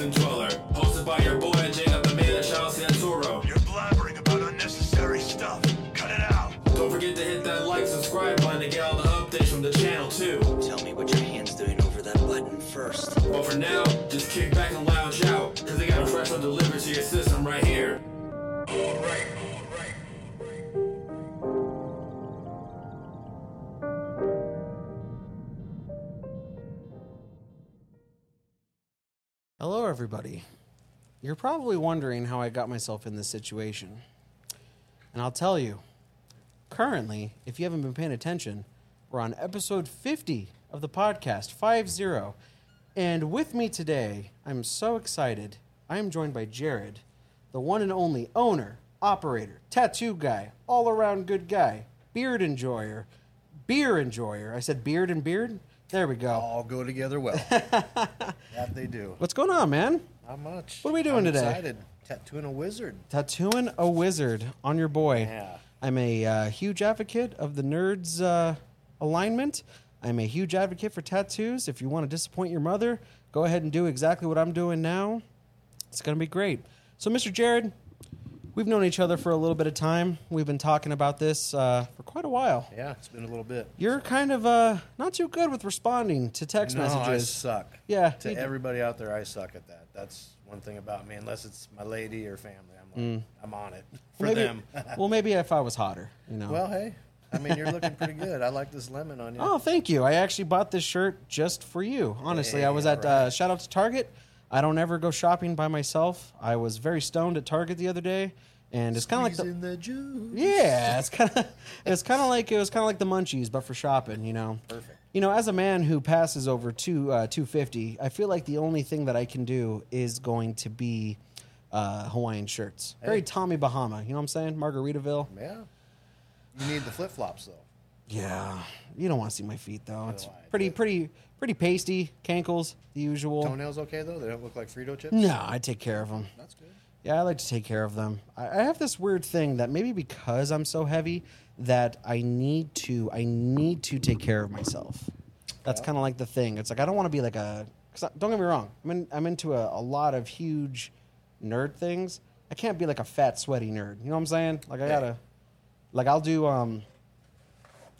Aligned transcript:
and 0.00 0.16
12. 0.16 0.39
You're 31.22 31.36
probably 31.36 31.76
wondering 31.76 32.24
how 32.26 32.40
I 32.40 32.48
got 32.48 32.70
myself 32.70 33.06
in 33.06 33.14
this 33.14 33.28
situation. 33.28 34.00
And 35.12 35.20
I'll 35.20 35.30
tell 35.30 35.58
you. 35.58 35.80
Currently, 36.70 37.34
if 37.44 37.58
you 37.58 37.64
haven't 37.64 37.82
been 37.82 37.92
paying 37.92 38.12
attention, 38.12 38.64
we're 39.10 39.20
on 39.20 39.34
episode 39.38 39.86
50 39.86 40.48
of 40.72 40.80
the 40.80 40.88
podcast, 40.88 41.52
5 41.52 41.90
And 42.96 43.30
with 43.30 43.52
me 43.52 43.68
today, 43.68 44.30
I'm 44.46 44.64
so 44.64 44.96
excited. 44.96 45.58
I 45.90 45.98
am 45.98 46.08
joined 46.08 46.32
by 46.32 46.46
Jared, 46.46 47.00
the 47.52 47.60
one 47.60 47.82
and 47.82 47.92
only 47.92 48.30
owner, 48.34 48.78
operator, 49.02 49.60
tattoo 49.68 50.14
guy, 50.14 50.52
all 50.66 50.88
around 50.88 51.26
good 51.26 51.48
guy, 51.48 51.84
beard 52.14 52.40
enjoyer, 52.40 53.06
beer 53.66 53.98
enjoyer. 53.98 54.54
I 54.54 54.60
said 54.60 54.82
beard 54.82 55.10
and 55.10 55.22
beard? 55.22 55.60
There 55.90 56.06
we 56.08 56.14
go. 56.14 56.30
all 56.30 56.62
go 56.62 56.82
together 56.84 57.20
well. 57.20 57.34
that 57.50 58.74
they 58.74 58.86
do. 58.86 59.16
What's 59.18 59.34
going 59.34 59.50
on, 59.50 59.68
man? 59.68 60.00
Not 60.30 60.38
much. 60.38 60.78
What 60.82 60.92
are 60.92 60.94
we 60.94 61.02
doing 61.02 61.16
I'm 61.16 61.24
today? 61.24 61.48
Excited. 61.48 61.76
Tattooing 62.06 62.44
a 62.44 62.50
wizard. 62.52 62.94
Tattooing 63.08 63.68
a 63.76 63.90
wizard 63.90 64.44
on 64.62 64.78
your 64.78 64.86
boy. 64.86 65.26
Yeah. 65.28 65.56
I'm 65.82 65.98
a 65.98 66.24
uh, 66.24 66.50
huge 66.50 66.82
advocate 66.82 67.34
of 67.34 67.56
the 67.56 67.62
nerds 67.62 68.22
uh, 68.22 68.54
alignment. 69.00 69.64
I'm 70.04 70.20
a 70.20 70.26
huge 70.28 70.54
advocate 70.54 70.92
for 70.92 71.02
tattoos. 71.02 71.66
If 71.66 71.82
you 71.82 71.88
want 71.88 72.04
to 72.04 72.08
disappoint 72.08 72.52
your 72.52 72.60
mother, 72.60 73.00
go 73.32 73.44
ahead 73.44 73.64
and 73.64 73.72
do 73.72 73.86
exactly 73.86 74.28
what 74.28 74.38
I'm 74.38 74.52
doing 74.52 74.80
now. 74.80 75.20
It's 75.88 76.00
going 76.00 76.14
to 76.14 76.20
be 76.20 76.28
great. 76.28 76.60
So, 76.96 77.10
Mr. 77.10 77.32
Jared, 77.32 77.72
we've 78.54 78.68
known 78.68 78.84
each 78.84 79.00
other 79.00 79.16
for 79.16 79.32
a 79.32 79.36
little 79.36 79.56
bit 79.56 79.66
of 79.66 79.74
time. 79.74 80.16
We've 80.28 80.46
been 80.46 80.58
talking 80.58 80.92
about 80.92 81.18
this 81.18 81.54
uh, 81.54 81.86
for 81.96 82.04
quite 82.04 82.24
a 82.24 82.28
while. 82.28 82.70
Yeah, 82.76 82.92
it's 82.92 83.08
been 83.08 83.24
a 83.24 83.28
little 83.28 83.42
bit. 83.42 83.68
You're 83.78 84.00
kind 84.00 84.30
of 84.30 84.46
uh, 84.46 84.76
not 84.96 85.12
too 85.12 85.26
good 85.26 85.50
with 85.50 85.64
responding 85.64 86.30
to 86.32 86.46
text 86.46 86.76
no, 86.76 86.84
I 86.84 86.86
messages. 86.86 87.28
suck. 87.30 87.78
Yeah, 87.88 88.10
To 88.10 88.32
everybody 88.32 88.80
out 88.80 88.96
there, 88.96 89.12
I 89.12 89.24
suck 89.24 89.56
at 89.56 89.66
that. 89.66 89.88
That's 90.00 90.30
one 90.46 90.60
thing 90.60 90.78
about 90.78 91.06
me. 91.06 91.16
Unless 91.16 91.44
it's 91.44 91.68
my 91.76 91.84
lady 91.84 92.26
or 92.26 92.38
family, 92.38 92.58
I'm 92.80 93.14
like, 93.14 93.22
I'm 93.44 93.54
on 93.54 93.74
it 93.74 93.84
for 94.16 94.24
well, 94.24 94.34
maybe, 94.34 94.46
them. 94.46 94.62
well, 94.98 95.08
maybe 95.08 95.32
if 95.32 95.52
I 95.52 95.60
was 95.60 95.74
hotter, 95.74 96.10
you 96.30 96.38
know. 96.38 96.50
well, 96.50 96.68
hey, 96.68 96.94
I 97.32 97.38
mean, 97.38 97.56
you're 97.56 97.70
looking 97.70 97.94
pretty 97.94 98.14
good. 98.14 98.40
I 98.40 98.48
like 98.48 98.70
this 98.70 98.90
lemon 98.90 99.20
on 99.20 99.34
you. 99.34 99.40
Oh, 99.42 99.58
thank 99.58 99.90
you. 99.90 100.02
I 100.02 100.14
actually 100.14 100.44
bought 100.44 100.70
this 100.70 100.82
shirt 100.82 101.28
just 101.28 101.62
for 101.62 101.82
you. 101.82 102.16
Honestly, 102.20 102.64
I 102.64 102.70
was 102.70 102.86
at 102.86 103.04
uh, 103.04 103.28
shout 103.28 103.50
out 103.50 103.60
to 103.60 103.68
Target. 103.68 104.10
I 104.50 104.62
don't 104.62 104.78
ever 104.78 104.98
go 104.98 105.10
shopping 105.10 105.54
by 105.54 105.68
myself. 105.68 106.32
I 106.40 106.56
was 106.56 106.78
very 106.78 107.02
stoned 107.02 107.36
at 107.36 107.44
Target 107.44 107.76
the 107.76 107.88
other 107.88 108.00
day, 108.00 108.32
and 108.72 108.96
it's 108.96 109.06
kind 109.06 109.20
of 109.20 109.38
like 109.38 109.46
the 109.46 109.52
the 109.52 109.76
juice. 109.76 110.32
yeah, 110.34 110.98
it's 110.98 111.10
kind 111.10 111.30
of 111.36 111.46
it's 111.86 112.02
kind 112.02 112.22
of 112.22 112.28
like 112.28 112.50
it 112.50 112.58
was 112.58 112.70
kind 112.70 112.82
of 112.82 112.86
like 112.86 112.98
the 112.98 113.06
munchies, 113.06 113.52
but 113.52 113.64
for 113.64 113.74
shopping. 113.74 114.24
You 114.24 114.32
know. 114.32 114.58
Perfect. 114.66 114.96
You 115.12 115.20
know, 115.20 115.32
as 115.32 115.48
a 115.48 115.52
man 115.52 115.82
who 115.82 116.00
passes 116.00 116.46
over 116.46 116.70
two 116.72 117.10
uh, 117.10 117.26
two 117.26 117.44
fifty, 117.46 117.98
I 118.00 118.08
feel 118.10 118.28
like 118.28 118.44
the 118.44 118.58
only 118.58 118.82
thing 118.82 119.06
that 119.06 119.16
I 119.16 119.24
can 119.24 119.44
do 119.44 119.82
is 119.90 120.18
going 120.20 120.54
to 120.56 120.70
be 120.70 121.18
uh, 121.72 122.08
Hawaiian 122.08 122.46
shirts. 122.46 122.94
Very 123.04 123.16
Hey. 123.18 123.22
Tommy 123.22 123.56
Bahama. 123.56 124.02
You 124.02 124.10
know 124.10 124.14
what 124.16 124.20
I'm 124.20 124.28
saying? 124.28 124.56
Margaritaville. 124.56 125.26
Yeah. 125.38 125.56
You 126.60 126.66
need 126.74 126.82
the 126.84 126.90
flip 126.90 127.10
flops 127.10 127.46
though. 127.46 127.52
Yeah, 128.08 128.58
you 128.96 129.08
don't 129.08 129.18
want 129.18 129.30
to 129.30 129.36
see 129.36 129.44
my 129.44 129.56
feet 129.56 129.82
though. 129.86 130.08
It's 130.10 130.26
I 130.26 130.30
pretty, 130.50 130.68
pretty, 130.70 131.10
pretty 131.38 131.54
pasty. 131.54 132.10
Cankles, 132.24 132.74
the 132.94 133.00
usual. 133.00 133.44
Toenails 133.44 133.78
okay 133.78 134.02
though? 134.02 134.18
They 134.18 134.26
don't 134.28 134.42
look 134.42 134.56
like 134.56 134.68
Frito 134.68 134.98
chips. 134.98 135.12
No, 135.12 135.44
I 135.46 135.58
take 135.58 135.78
care 135.78 136.02
of 136.02 136.08
them. 136.08 136.26
That's 136.36 136.54
good. 136.54 136.68
Yeah, 137.04 137.18
I 137.18 137.22
like 137.22 137.38
to 137.38 137.48
take 137.48 137.64
care 137.64 137.84
of 137.84 137.94
them. 137.94 138.20
I, 138.36 138.48
I 138.48 138.62
have 138.64 138.78
this 138.78 138.98
weird 138.98 139.24
thing 139.24 139.56
that 139.58 139.70
maybe 139.70 139.92
because 139.92 140.50
I'm 140.50 140.64
so 140.64 140.84
heavy 140.84 141.22
that 141.60 141.98
I 142.04 142.22
need 142.22 142.74
to, 142.76 143.10
I 143.12 143.24
need 143.24 143.82
to 143.84 143.98
take 143.98 144.18
care 144.18 144.42
of 144.42 144.50
myself. 144.50 145.08
That's 145.64 145.80
kind 145.80 145.96
of 145.96 146.02
like 146.02 146.16
the 146.16 146.26
thing. 146.26 146.58
It's 146.58 146.70
like 146.70 146.80
I 146.80 146.86
don't 146.86 146.96
want 146.96 147.06
to 147.06 147.10
be 147.10 147.20
like 147.20 147.36
a. 147.36 147.66
Cause 147.92 148.04
I, 148.04 148.10
don't 148.18 148.30
get 148.30 148.38
me 148.38 148.46
wrong. 148.46 148.70
I'm 148.84 148.90
in, 148.90 149.08
I'm 149.12 149.26
into 149.26 149.54
a, 149.54 149.78
a 149.78 149.80
lot 149.80 150.14
of 150.14 150.28
huge 150.28 150.92
nerd 151.44 151.74
things. 151.74 152.20
I 152.50 152.54
can't 152.54 152.78
be 152.78 152.86
like 152.86 153.00
a 153.00 153.04
fat, 153.04 153.38
sweaty 153.38 153.70
nerd. 153.70 153.98
You 154.00 154.06
know 154.06 154.12
what 154.12 154.18
I'm 154.18 154.26
saying? 154.26 154.60
Like 154.68 154.80
I 154.80 154.88
gotta, 154.88 155.16
like 155.92 156.06
I'll 156.06 156.20
do. 156.20 156.46
um 156.46 156.82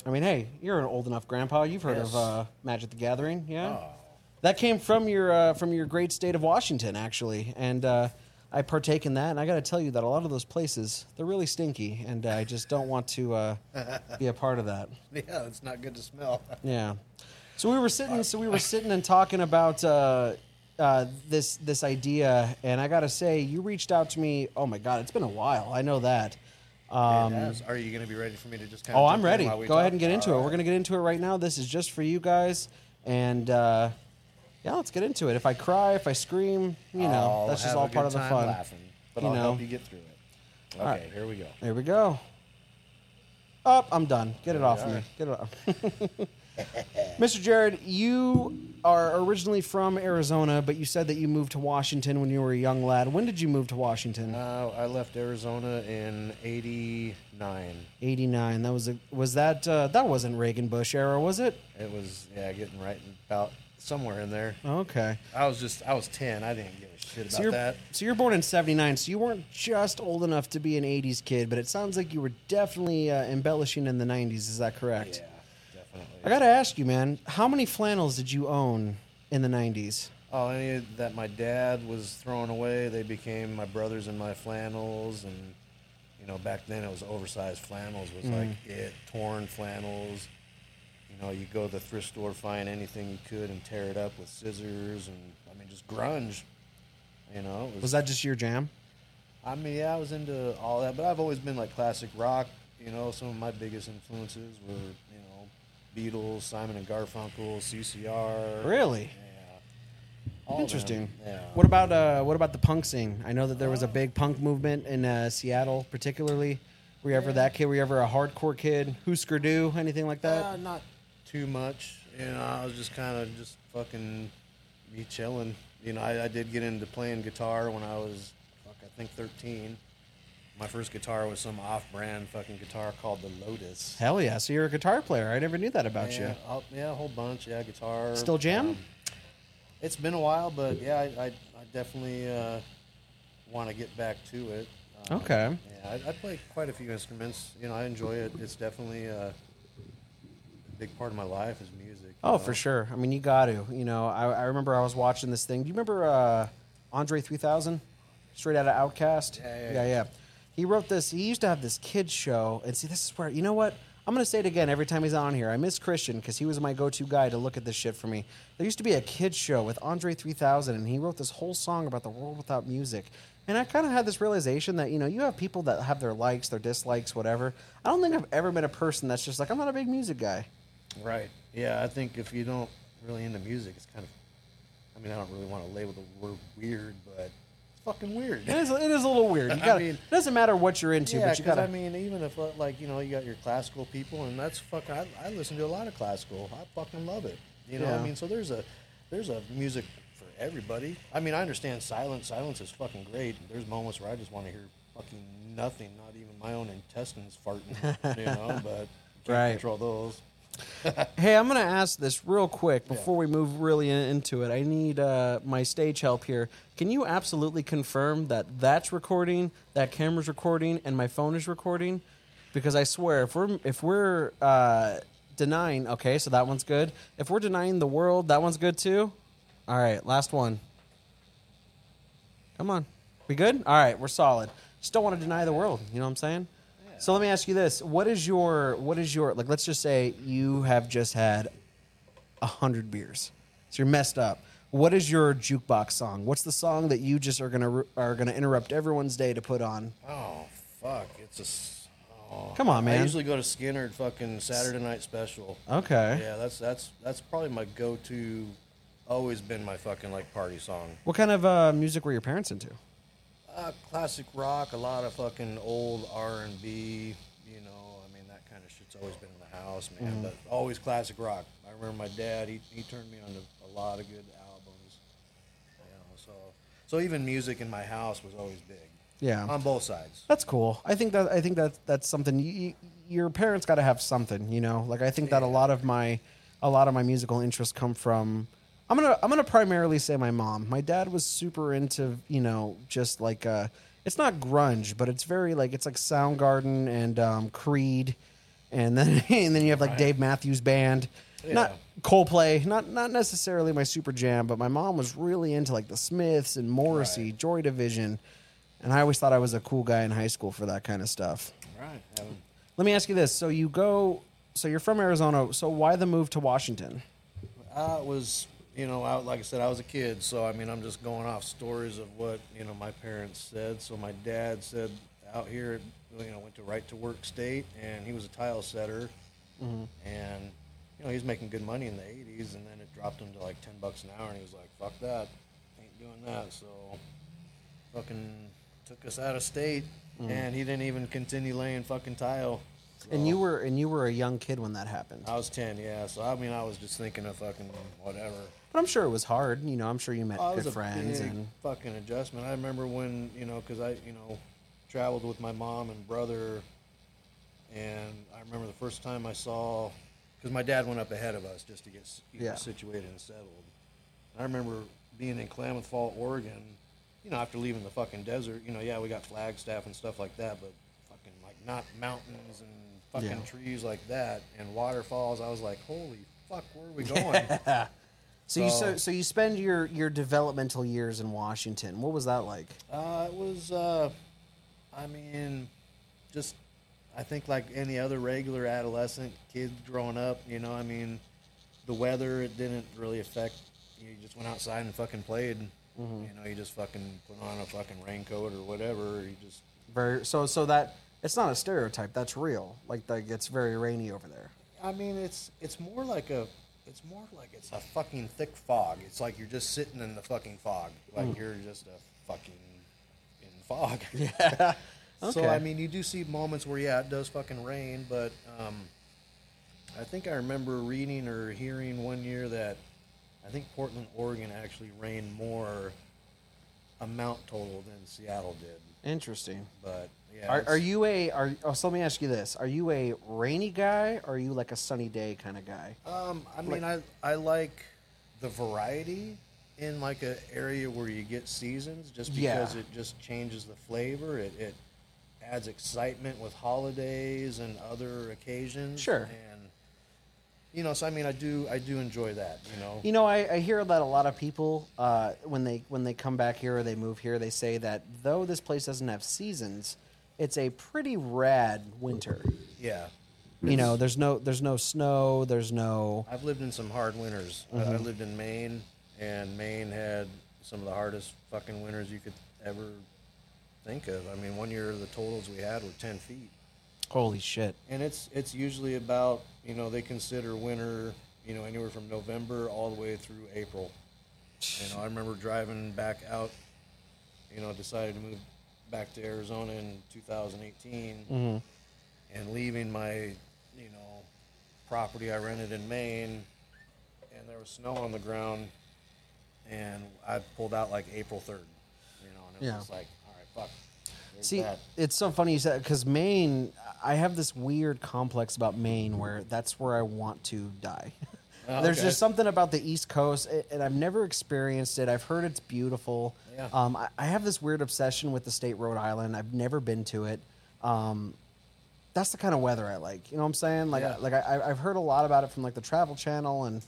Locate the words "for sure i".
152.38-152.96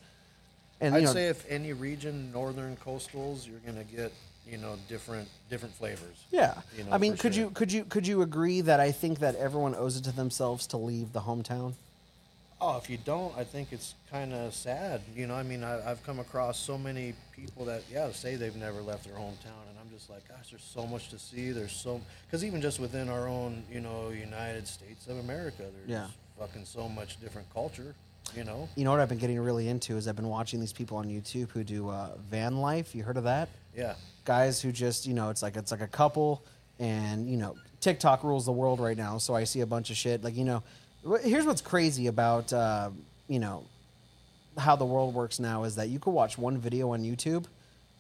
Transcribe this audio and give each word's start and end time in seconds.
and 0.81 0.97
I'd 0.97 1.05
know, 1.05 1.13
say 1.13 1.29
if 1.29 1.45
any 1.49 1.73
region, 1.73 2.33
northern 2.33 2.77
coastals, 2.85 3.47
you're 3.47 3.61
gonna 3.65 3.85
get 3.85 4.13
you 4.49 4.59
know 4.59 4.77
different 4.89 5.29
different 5.49 5.73
flavors. 5.77 6.25
Yeah, 6.33 6.55
You 6.77 6.83
know, 6.83 6.91
I 6.93 6.99
mean, 6.99 7.17
could 7.17 7.35
sure. 7.37 7.45
you 7.45 7.51
could 7.51 7.71
you 7.71 7.85
could 7.85 8.05
you 8.05 8.23
agree 8.23 8.63
that 8.63 8.81
I 8.81 8.91
think 8.91 9.21
that 9.21 9.37
everyone 9.37 9.77
owes 9.77 9.97
it 9.97 10.03
to 10.05 10.13
themselves 10.13 10.67
to 10.69 10.77
leave 10.77 11.13
the 11.13 11.21
hometown? 11.21 11.75
Oh, 12.65 12.77
if 12.77 12.89
you 12.89 12.97
don't, 12.97 13.37
I 13.37 13.43
think 13.43 13.73
it's 13.73 13.97
kind 14.09 14.33
of 14.33 14.55
sad. 14.55 15.01
You 15.17 15.27
know, 15.27 15.35
I 15.35 15.43
mean, 15.43 15.65
I, 15.65 15.91
I've 15.91 16.01
come 16.05 16.21
across 16.21 16.61
so 16.61 16.79
many 16.79 17.13
people 17.33 17.65
that, 17.65 17.83
yeah, 17.93 18.13
say 18.13 18.37
they've 18.37 18.55
never 18.55 18.81
left 18.81 19.03
their 19.05 19.15
hometown, 19.17 19.67
and 19.69 19.77
I'm 19.81 19.91
just 19.93 20.09
like, 20.09 20.29
gosh, 20.29 20.51
there's 20.51 20.63
so 20.63 20.87
much 20.87 21.09
to 21.09 21.19
see. 21.19 21.51
There's 21.51 21.73
so, 21.73 22.01
because 22.25 22.45
even 22.45 22.61
just 22.63 22.79
within 22.79 23.09
our 23.09 23.27
own, 23.27 23.65
you 23.69 23.81
know, 23.81 24.11
United 24.11 24.69
States 24.69 25.09
of 25.09 25.19
America, 25.19 25.65
there's 25.75 25.89
Yeah. 25.89 26.07
fucking 26.39 26.65
so 26.65 26.89
much 26.89 27.21
different 27.21 27.53
culture. 27.53 27.97
You 28.37 28.45
know, 28.45 28.69
You 28.77 28.85
know 28.85 28.93
what 28.93 29.01
I've 29.01 29.09
been 29.09 29.19
getting 29.19 29.41
really 29.41 29.67
into 29.69 29.97
is 29.97 30.07
I've 30.07 30.15
been 30.15 30.29
watching 30.29 30.61
these 30.61 30.73
people 30.73 30.97
on 30.99 31.07
YouTube 31.07 31.51
who 31.51 31.65
do 31.65 31.89
uh, 31.89 32.11
van 32.31 32.59
life. 32.59 32.95
You 32.95 33.03
heard 33.03 33.17
of 33.17 33.25
that? 33.25 33.49
yeah, 33.77 33.95
Guys 34.25 34.61
who 34.63 34.71
just 34.71 35.05
you 35.05 35.15
know 35.15 35.31
it's 35.31 35.43
like 35.43 35.57
it's 35.57 35.73
like 35.73 35.81
a 35.81 35.89
couple, 35.89 36.45
and 36.79 37.29
you 37.29 37.37
know 37.37 37.57
TikTok 37.81 38.23
rules 38.23 38.47
the 38.47 38.53
world 38.53 38.79
right 38.79 38.97
now. 38.97 39.19
So 39.19 39.35
I 39.35 39.43
see 39.43 39.63
a 39.63 39.67
bunch 39.67 39.91
of 39.91 39.97
shit 39.97 40.23
like 40.23 40.37
you 40.37 40.45
know. 40.45 40.63
Here's 41.23 41.45
what's 41.47 41.61
crazy 41.61 42.07
about 42.07 42.53
uh, 42.53 42.91
you 43.29 43.39
know 43.39 43.65
how 44.59 44.77
the 44.77 44.85
world 44.85 45.15
works 45.15 45.41
now 45.41 45.65
is 45.65 45.77
that 45.77 45.89
you 45.89 45.99
could 45.99 46.11
watch 46.13 46.37
one 46.39 46.59
video 46.59 46.91
on 46.93 47.03
YouTube 47.03 47.47